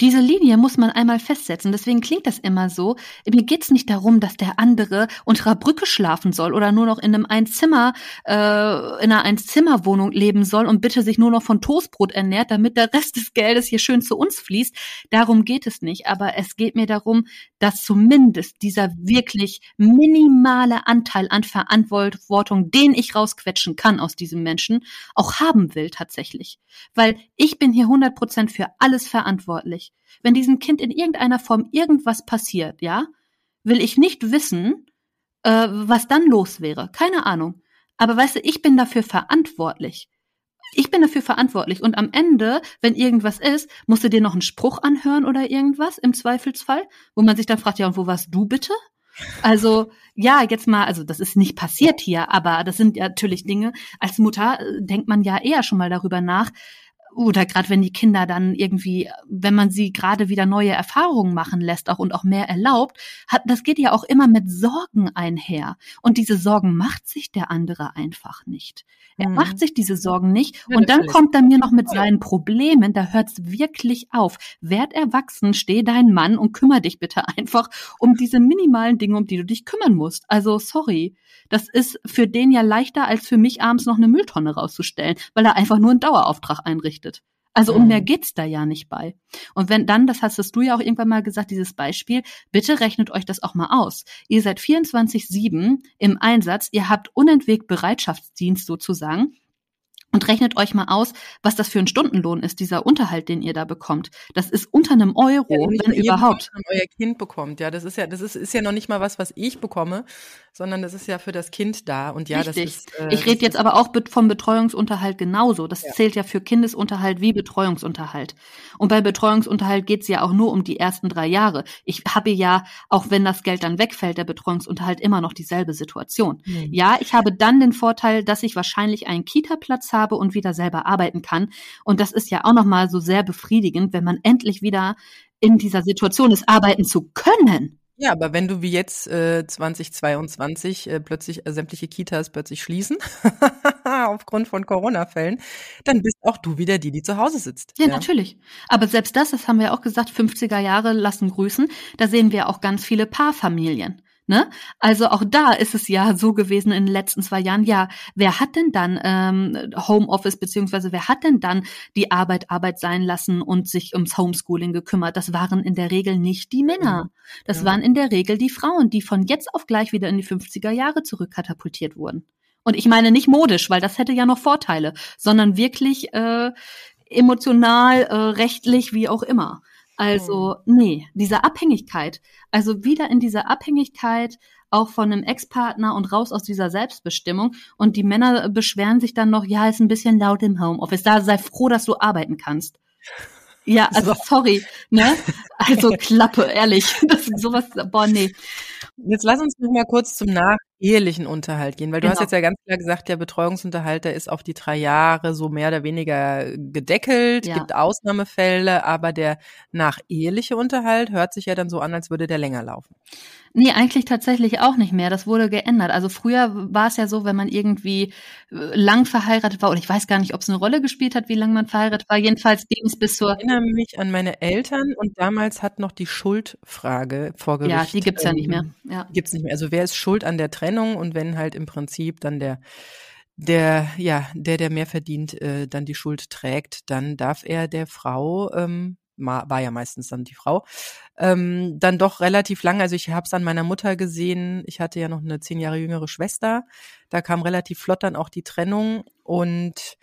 diese 0.00 0.20
Linie 0.20 0.56
muss 0.56 0.78
man 0.78 0.90
einmal 0.90 1.20
festsetzen. 1.20 1.70
Deswegen 1.70 2.00
klingt 2.00 2.26
das 2.26 2.38
immer 2.38 2.70
so. 2.70 2.96
Mir 3.30 3.44
geht's 3.44 3.70
nicht 3.70 3.88
darum, 3.90 4.20
dass 4.20 4.36
der 4.36 4.58
andere 4.58 5.06
unter 5.24 5.46
einer 5.46 5.56
Brücke 5.56 5.86
schlafen 5.86 6.32
soll 6.32 6.54
oder 6.54 6.72
nur 6.72 6.86
noch 6.86 6.98
in 6.98 7.14
einem 7.14 7.26
Einzimmer, 7.26 7.92
äh, 8.24 8.32
in 8.32 9.12
einer 9.12 9.24
Einzimmerwohnung 9.24 10.10
leben 10.10 10.44
soll 10.44 10.66
und 10.66 10.80
bitte 10.80 11.02
sich 11.02 11.18
nur 11.18 11.30
noch 11.30 11.42
von 11.42 11.60
Toastbrot 11.60 12.12
ernährt, 12.12 12.50
damit 12.50 12.76
der 12.76 12.92
Rest 12.92 13.16
des 13.16 13.32
Geldes 13.34 13.66
hier 13.66 13.78
schön 13.78 14.02
zu 14.02 14.16
uns 14.16 14.40
fließt. 14.40 14.74
Darum 15.10 15.44
geht 15.44 15.66
es 15.66 15.82
nicht. 15.82 16.06
Aber 16.06 16.36
es 16.36 16.56
geht 16.56 16.74
mir 16.74 16.86
darum, 16.86 17.26
dass 17.58 17.82
zumindest 17.82 18.62
dieser 18.62 18.90
wirklich 18.96 19.60
minimale 19.76 20.86
Anteil 20.86 21.28
an 21.30 21.44
Verantwortung, 21.44 22.70
den 22.70 22.94
ich 22.94 23.14
rausquetschen 23.14 23.76
kann 23.76 24.00
aus 24.00 24.16
diesem 24.16 24.42
Menschen, 24.42 24.84
auch 25.14 25.34
haben 25.34 25.74
will 25.74 25.90
tatsächlich. 25.90 26.58
Weil 26.94 27.16
ich 27.36 27.58
bin 27.58 27.72
hier 27.72 27.86
100% 27.86 28.50
für 28.50 28.66
alles 28.78 29.06
verantwortlich. 29.06 29.81
Wenn 30.22 30.34
diesem 30.34 30.58
Kind 30.58 30.80
in 30.80 30.90
irgendeiner 30.90 31.38
Form 31.38 31.68
irgendwas 31.72 32.24
passiert, 32.24 32.82
ja, 32.82 33.06
will 33.64 33.80
ich 33.80 33.96
nicht 33.96 34.30
wissen, 34.30 34.86
äh, 35.42 35.68
was 35.70 36.08
dann 36.08 36.26
los 36.26 36.60
wäre. 36.60 36.90
Keine 36.92 37.26
Ahnung. 37.26 37.62
Aber 37.96 38.16
weißt 38.16 38.36
du, 38.36 38.40
ich 38.40 38.62
bin 38.62 38.76
dafür 38.76 39.02
verantwortlich. 39.02 40.08
Ich 40.74 40.90
bin 40.90 41.02
dafür 41.02 41.22
verantwortlich. 41.22 41.82
Und 41.82 41.98
am 41.98 42.08
Ende, 42.12 42.62
wenn 42.80 42.94
irgendwas 42.94 43.38
ist, 43.38 43.68
musst 43.86 44.04
du 44.04 44.10
dir 44.10 44.20
noch 44.20 44.32
einen 44.32 44.40
Spruch 44.42 44.82
anhören 44.82 45.24
oder 45.24 45.50
irgendwas 45.50 45.98
im 45.98 46.14
Zweifelsfall, 46.14 46.82
wo 47.14 47.22
man 47.22 47.36
sich 47.36 47.46
dann 47.46 47.58
fragt, 47.58 47.78
ja, 47.78 47.86
und 47.86 47.96
wo 47.96 48.06
warst 48.06 48.28
du 48.30 48.46
bitte? 48.46 48.72
Also, 49.42 49.90
ja, 50.14 50.42
jetzt 50.48 50.66
mal, 50.66 50.84
also 50.86 51.04
das 51.04 51.20
ist 51.20 51.36
nicht 51.36 51.54
passiert 51.56 52.00
hier, 52.00 52.32
aber 52.32 52.64
das 52.64 52.78
sind 52.78 52.96
ja 52.96 53.08
natürlich 53.08 53.44
Dinge. 53.44 53.72
Als 54.00 54.18
Mutter 54.18 54.58
äh, 54.58 54.80
denkt 54.80 55.06
man 55.06 55.22
ja 55.22 55.38
eher 55.38 55.62
schon 55.62 55.78
mal 55.78 55.90
darüber 55.90 56.22
nach, 56.22 56.50
oder 57.14 57.46
gerade 57.46 57.68
wenn 57.68 57.82
die 57.82 57.92
Kinder 57.92 58.26
dann 58.26 58.54
irgendwie, 58.54 59.08
wenn 59.28 59.54
man 59.54 59.70
sie 59.70 59.92
gerade 59.92 60.28
wieder 60.28 60.46
neue 60.46 60.70
Erfahrungen 60.70 61.34
machen 61.34 61.60
lässt 61.60 61.90
auch 61.90 61.98
und 61.98 62.12
auch 62.12 62.24
mehr 62.24 62.48
erlaubt, 62.48 62.98
hat, 63.28 63.42
das 63.46 63.62
geht 63.62 63.78
ja 63.78 63.92
auch 63.92 64.04
immer 64.04 64.28
mit 64.28 64.50
Sorgen 64.50 65.10
einher. 65.14 65.76
Und 66.02 66.18
diese 66.18 66.36
Sorgen 66.36 66.76
macht 66.76 67.08
sich 67.08 67.30
der 67.32 67.50
andere 67.50 67.96
einfach 67.96 68.46
nicht. 68.46 68.84
Er 69.18 69.28
Mhm. 69.28 69.34
macht 69.34 69.58
sich 69.58 69.74
diese 69.74 69.96
Sorgen 69.96 70.32
nicht. 70.32 70.56
Ja, 70.68 70.76
und 70.78 70.88
dann 70.88 70.98
natürlich. 71.00 71.12
kommt 71.12 71.34
er 71.34 71.42
mir 71.42 71.58
noch 71.58 71.70
mit 71.70 71.88
seinen 71.88 72.18
Problemen, 72.18 72.92
da 72.92 73.08
hört's 73.08 73.34
wirklich 73.44 74.08
auf. 74.10 74.38
Werd 74.60 74.92
erwachsen, 74.94 75.54
steh 75.54 75.82
dein 75.82 76.12
Mann 76.12 76.38
und 76.38 76.52
kümmere 76.52 76.80
dich 76.80 76.98
bitte 76.98 77.22
einfach 77.38 77.68
um 77.98 78.14
diese 78.14 78.40
minimalen 78.40 78.98
Dinge, 78.98 79.16
um 79.16 79.26
die 79.26 79.36
du 79.36 79.44
dich 79.44 79.64
kümmern 79.64 79.94
musst. 79.94 80.24
Also 80.28 80.58
sorry. 80.58 81.14
Das 81.48 81.68
ist 81.70 82.00
für 82.06 82.26
den 82.26 82.50
ja 82.50 82.62
leichter, 82.62 83.06
als 83.06 83.26
für 83.28 83.36
mich 83.36 83.60
abends 83.60 83.84
noch 83.84 83.96
eine 83.98 84.08
Mülltonne 84.08 84.54
rauszustellen, 84.54 85.16
weil 85.34 85.44
er 85.44 85.56
einfach 85.56 85.78
nur 85.78 85.90
einen 85.90 86.00
Dauerauftrag 86.00 86.60
einrichtet. 86.64 87.01
Also 87.54 87.74
um 87.74 87.82
Mhm. 87.82 87.88
mehr 87.88 88.00
geht's 88.00 88.32
da 88.32 88.44
ja 88.44 88.64
nicht 88.64 88.88
bei. 88.88 89.14
Und 89.54 89.68
wenn 89.68 89.86
dann, 89.86 90.06
das 90.06 90.22
hast 90.22 90.38
du 90.56 90.60
ja 90.62 90.74
auch 90.74 90.80
irgendwann 90.80 91.08
mal 91.08 91.22
gesagt, 91.22 91.50
dieses 91.50 91.74
Beispiel, 91.74 92.22
bitte 92.50 92.80
rechnet 92.80 93.10
euch 93.10 93.26
das 93.26 93.42
auch 93.42 93.54
mal 93.54 93.68
aus. 93.70 94.04
Ihr 94.28 94.40
seid 94.40 94.58
24-7 94.58 95.82
im 95.98 96.16
Einsatz, 96.18 96.68
ihr 96.72 96.88
habt 96.88 97.10
unentwegt 97.14 97.66
Bereitschaftsdienst 97.66 98.66
sozusagen. 98.66 99.34
Und 100.14 100.28
rechnet 100.28 100.58
euch 100.58 100.74
mal 100.74 100.84
aus, 100.88 101.14
was 101.42 101.56
das 101.56 101.70
für 101.70 101.78
ein 101.78 101.86
Stundenlohn 101.86 102.42
ist, 102.42 102.60
dieser 102.60 102.84
Unterhalt, 102.84 103.30
den 103.30 103.40
ihr 103.40 103.54
da 103.54 103.64
bekommt. 103.64 104.10
Das 104.34 104.50
ist 104.50 104.66
unter 104.70 104.92
einem 104.92 105.16
Euro, 105.16 105.46
ja, 105.48 105.86
wenn 105.86 105.94
überhaupt. 105.94 106.50
Bekommt, 106.52 106.66
euer 106.68 106.86
Kind 106.98 107.16
bekommt, 107.16 107.60
ja. 107.60 107.70
Das 107.70 107.84
ist 107.84 107.96
ja, 107.96 108.06
das 108.06 108.20
ist, 108.20 108.36
ist 108.36 108.52
ja 108.52 108.60
noch 108.60 108.72
nicht 108.72 108.90
mal 108.90 109.00
was, 109.00 109.18
was 109.18 109.32
ich 109.36 109.58
bekomme, 109.58 110.04
sondern 110.52 110.82
das 110.82 110.92
ist 110.92 111.06
ja 111.06 111.18
für 111.18 111.32
das 111.32 111.50
Kind 111.50 111.88
da. 111.88 112.10
Und 112.10 112.28
ja, 112.28 112.40
Richtig. 112.40 112.64
das 112.64 112.74
ist. 112.74 113.00
Äh, 113.00 113.14
ich 113.14 113.24
rede 113.24 113.40
jetzt 113.40 113.56
aber 113.56 113.74
auch 113.74 113.88
vom 114.10 114.28
Betreuungsunterhalt 114.28 115.16
genauso. 115.16 115.66
Das 115.66 115.82
ja. 115.82 115.92
zählt 115.92 116.14
ja 116.14 116.24
für 116.24 116.42
Kindesunterhalt 116.42 117.22
wie 117.22 117.32
Betreuungsunterhalt. 117.32 118.34
Und 118.76 118.88
bei 118.88 119.00
Betreuungsunterhalt 119.00 119.86
geht's 119.86 120.08
ja 120.08 120.20
auch 120.20 120.34
nur 120.34 120.52
um 120.52 120.62
die 120.62 120.78
ersten 120.78 121.08
drei 121.08 121.26
Jahre. 121.26 121.64
Ich 121.86 122.02
habe 122.06 122.28
ja, 122.28 122.64
auch 122.90 123.06
wenn 123.08 123.24
das 123.24 123.42
Geld 123.44 123.62
dann 123.62 123.78
wegfällt, 123.78 124.18
der 124.18 124.24
Betreuungsunterhalt 124.24 125.00
immer 125.00 125.22
noch 125.22 125.32
dieselbe 125.32 125.72
Situation. 125.72 126.42
Mhm. 126.44 126.68
Ja, 126.70 126.98
ich 127.00 127.14
habe 127.14 127.32
dann 127.32 127.60
den 127.60 127.72
Vorteil, 127.72 128.24
dass 128.24 128.42
ich 128.42 128.56
wahrscheinlich 128.56 129.06
einen 129.06 129.24
Kita-Platz 129.24 129.94
habe 129.94 130.01
habe 130.02 130.16
und 130.16 130.34
wieder 130.34 130.52
selber 130.52 130.86
arbeiten 130.86 131.22
kann. 131.22 131.50
Und 131.84 132.00
das 132.00 132.12
ist 132.12 132.30
ja 132.30 132.40
auch 132.44 132.52
nochmal 132.52 132.90
so 132.90 132.98
sehr 132.98 133.22
befriedigend, 133.22 133.92
wenn 133.92 134.04
man 134.04 134.18
endlich 134.22 134.60
wieder 134.60 134.96
in 135.40 135.58
dieser 135.58 135.82
Situation 135.82 136.32
ist, 136.32 136.48
arbeiten 136.48 136.84
zu 136.84 137.10
können. 137.14 137.78
Ja, 137.96 138.10
aber 138.10 138.32
wenn 138.32 138.48
du 138.48 138.62
wie 138.62 138.70
jetzt 138.70 139.06
äh, 139.06 139.46
2022 139.46 140.90
äh, 140.90 140.98
plötzlich 141.00 141.46
äh, 141.46 141.52
sämtliche 141.52 141.86
Kitas 141.86 142.30
plötzlich 142.30 142.62
schließen, 142.62 142.96
aufgrund 143.84 144.48
von 144.48 144.66
Corona-Fällen, 144.66 145.40
dann 145.84 146.02
bist 146.02 146.16
auch 146.22 146.38
du 146.38 146.58
wieder 146.58 146.78
die, 146.78 146.90
die 146.90 147.02
zu 147.02 147.16
Hause 147.16 147.38
sitzt. 147.38 147.74
Ja, 147.78 147.86
ja, 147.86 147.92
natürlich. 147.92 148.38
Aber 148.68 148.88
selbst 148.88 149.14
das, 149.14 149.30
das 149.30 149.46
haben 149.46 149.60
wir 149.60 149.72
auch 149.72 149.82
gesagt, 149.82 150.10
50er 150.10 150.58
Jahre 150.58 150.92
lassen 150.92 151.30
grüßen, 151.30 151.68
da 151.96 152.08
sehen 152.08 152.32
wir 152.32 152.48
auch 152.48 152.60
ganz 152.60 152.84
viele 152.84 153.06
Paarfamilien. 153.06 154.02
Ne? 154.28 154.48
Also 154.78 155.08
auch 155.08 155.24
da 155.26 155.50
ist 155.52 155.74
es 155.74 155.88
ja 155.88 156.16
so 156.16 156.32
gewesen 156.32 156.70
in 156.70 156.86
den 156.86 156.92
letzten 156.92 157.22
zwei 157.22 157.40
Jahren, 157.40 157.64
ja, 157.64 157.88
wer 158.14 158.38
hat 158.38 158.54
denn 158.54 158.70
dann 158.70 159.00
ähm, 159.02 159.72
Homeoffice 159.76 160.38
beziehungsweise 160.38 160.92
wer 160.92 161.08
hat 161.08 161.24
denn 161.24 161.40
dann 161.40 161.64
die 161.96 162.12
Arbeit 162.12 162.48
Arbeit 162.48 162.78
sein 162.78 163.02
lassen 163.02 163.42
und 163.42 163.68
sich 163.68 163.94
ums 163.94 164.16
Homeschooling 164.16 164.72
gekümmert? 164.72 165.16
Das 165.16 165.32
waren 165.32 165.64
in 165.64 165.74
der 165.74 165.90
Regel 165.90 166.18
nicht 166.18 166.52
die 166.52 166.62
Männer. 166.62 167.10
Das 167.46 167.60
ja. 167.60 167.64
waren 167.64 167.82
in 167.82 167.94
der 167.94 168.12
Regel 168.12 168.38
die 168.38 168.50
Frauen, 168.50 168.90
die 168.90 169.02
von 169.02 169.24
jetzt 169.24 169.52
auf 169.54 169.66
gleich 169.66 169.92
wieder 169.92 170.08
in 170.08 170.18
die 170.18 170.24
50er 170.24 170.70
Jahre 170.70 171.02
zurückkatapultiert 171.02 171.96
wurden. 171.96 172.24
Und 172.62 172.76
ich 172.76 172.86
meine 172.86 173.10
nicht 173.10 173.26
modisch, 173.26 173.70
weil 173.70 173.80
das 173.80 173.98
hätte 173.98 174.12
ja 174.12 174.24
noch 174.24 174.38
Vorteile, 174.38 174.94
sondern 175.18 175.56
wirklich 175.56 176.14
äh, 176.14 176.52
emotional, 177.10 178.02
äh, 178.02 178.14
rechtlich, 178.14 178.92
wie 178.92 179.08
auch 179.08 179.22
immer. 179.22 179.62
Also, 179.96 180.56
mhm. 180.64 180.76
nee, 180.76 181.06
diese 181.14 181.44
Abhängigkeit. 181.44 182.20
Also 182.50 182.84
wieder 182.84 183.10
in 183.10 183.20
diese 183.20 183.46
Abhängigkeit 183.46 184.38
auch 184.72 184.88
von 184.88 185.12
einem 185.12 185.22
Ex-Partner 185.22 185.94
und 185.94 186.12
raus 186.12 186.32
aus 186.32 186.42
dieser 186.42 186.70
Selbstbestimmung. 186.70 187.54
Und 187.76 187.96
die 187.96 188.02
Männer 188.02 188.48
beschweren 188.48 189.00
sich 189.00 189.14
dann 189.14 189.30
noch, 189.30 189.44
ja, 189.44 189.68
ist 189.68 189.80
ein 189.80 189.88
bisschen 189.88 190.18
laut 190.18 190.42
im 190.42 190.60
Homeoffice. 190.60 191.02
Da 191.02 191.20
sei 191.20 191.38
froh, 191.38 191.68
dass 191.68 191.84
du 191.84 191.96
arbeiten 191.98 192.38
kannst. 192.38 192.78
Ja, 193.64 193.88
also 193.94 194.14
sorry, 194.24 194.64
ne? 194.90 195.14
Also 195.58 195.90
Klappe, 195.98 196.44
ehrlich. 196.44 196.86
Das 197.06 197.28
ist 197.28 197.40
sowas, 197.40 197.66
boah, 197.90 198.06
nee. 198.06 198.34
Jetzt 198.96 199.24
lass 199.24 199.40
uns 199.40 199.54
noch 199.58 199.70
mal 199.70 199.84
kurz 199.84 200.16
zum 200.16 200.28
nachehelichen 200.82 201.26
Unterhalt 201.26 201.76
gehen, 201.76 201.92
weil 201.92 202.00
du 202.00 202.08
genau. 202.08 202.14
hast 202.14 202.20
jetzt 202.20 202.32
ja 202.32 202.40
ganz 202.40 202.58
klar 202.66 202.78
gesagt, 202.78 203.08
der 203.08 203.16
Betreuungsunterhalt, 203.16 204.04
der 204.04 204.14
ist 204.14 204.30
auf 204.30 204.42
die 204.42 204.54
drei 204.54 204.76
Jahre 204.76 205.34
so 205.34 205.48
mehr 205.48 205.68
oder 205.68 205.82
weniger 205.84 206.56
gedeckelt, 206.56 207.46
ja. 207.46 207.58
gibt 207.58 207.74
Ausnahmefälle, 207.74 208.84
aber 208.84 209.12
der 209.12 209.38
nacheheliche 209.70 210.56
Unterhalt 210.56 211.10
hört 211.10 211.32
sich 211.34 211.46
ja 211.46 211.54
dann 211.54 211.70
so 211.70 211.80
an, 211.80 211.94
als 211.94 212.10
würde 212.10 212.26
der 212.26 212.38
länger 212.38 212.62
laufen. 212.62 212.94
Nee, 213.54 213.72
eigentlich 213.72 214.06
tatsächlich 214.06 214.60
auch 214.60 214.78
nicht 214.78 214.94
mehr. 214.94 215.10
Das 215.10 215.26
wurde 215.26 215.50
geändert. 215.50 215.90
Also 215.90 216.08
früher 216.08 216.50
war 216.54 216.88
es 216.88 216.96
ja 216.96 217.06
so, 217.06 217.24
wenn 217.24 217.36
man 217.36 217.48
irgendwie 217.48 218.14
äh, 218.50 218.54
lang 218.74 219.04
verheiratet 219.04 219.60
war, 219.60 219.70
oder 219.70 219.78
ich 219.78 219.88
weiß 219.88 220.06
gar 220.06 220.18
nicht, 220.18 220.32
ob 220.32 220.40
es 220.40 220.48
eine 220.48 220.56
Rolle 220.56 220.80
gespielt 220.80 221.14
hat, 221.14 221.28
wie 221.28 221.34
lange 221.34 221.52
man 221.52 221.66
verheiratet 221.66 222.08
war. 222.08 222.16
Jedenfalls 222.16 222.66
ging 222.66 222.86
es 222.86 222.98
bis 222.98 223.16
zur. 223.16 223.32
Ich 223.32 223.44
erinnere 223.44 223.60
mich 223.60 223.98
an 223.98 224.10
meine 224.10 224.40
Eltern 224.40 224.94
und 224.96 225.18
damals 225.18 225.62
hat 225.62 225.78
noch 225.78 225.92
die 225.92 226.06
Schuldfrage 226.06 227.34
vor 227.36 227.58
Gericht. 227.58 227.76
Ja, 227.76 227.86
die 227.92 228.00
gibt's 228.00 228.22
ja 228.22 228.32
nicht 228.32 228.48
mehr. 228.48 228.60
Ähm, 228.60 228.74
ja. 228.90 229.06
Gibt's 229.12 229.34
nicht 229.34 229.42
mehr. 229.42 229.52
Also 229.52 229.70
wer 229.70 229.84
ist 229.84 229.96
schuld 229.96 230.24
an 230.24 230.38
der 230.38 230.50
Trennung 230.50 230.71
und 230.78 231.14
wenn 231.14 231.38
halt 231.38 231.54
im 231.54 231.66
Prinzip 231.66 232.20
dann 232.20 232.38
der 232.38 232.60
der, 233.36 233.88
ja, 233.96 234.28
der, 234.34 234.58
der 234.58 234.70
mehr 234.70 234.86
verdient, 234.86 235.40
äh, 235.40 235.66
dann 235.66 235.86
die 235.86 235.94
Schuld 235.94 236.30
trägt, 236.30 236.90
dann 236.90 237.16
darf 237.16 237.42
er 237.44 237.66
der 237.66 237.86
Frau 237.86 238.52
ähm, 238.52 238.98
war 239.16 239.60
ja 239.60 239.70
meistens 239.70 240.08
dann 240.08 240.24
die 240.24 240.34
Frau, 240.34 240.64
ähm, 241.18 241.78
dann 241.78 241.98
doch 241.98 242.20
relativ 242.20 242.62
lang. 242.62 242.80
Also 242.80 242.96
ich 242.96 243.10
habe 243.10 243.24
es 243.26 243.34
an 243.34 243.44
meiner 243.44 243.62
Mutter 243.62 243.96
gesehen. 243.96 244.62
Ich 244.66 244.80
hatte 244.80 245.00
ja 245.00 245.08
noch 245.08 245.20
eine 245.20 245.40
zehn 245.40 245.60
Jahre 245.60 245.76
jüngere 245.76 246.08
Schwester. 246.08 246.64
Da 247.10 247.22
kam 247.22 247.42
relativ 247.42 247.78
flott 247.78 248.02
dann 248.02 248.16
auch 248.16 248.28
die 248.28 248.42
Trennung 248.42 249.04
und 249.22 249.96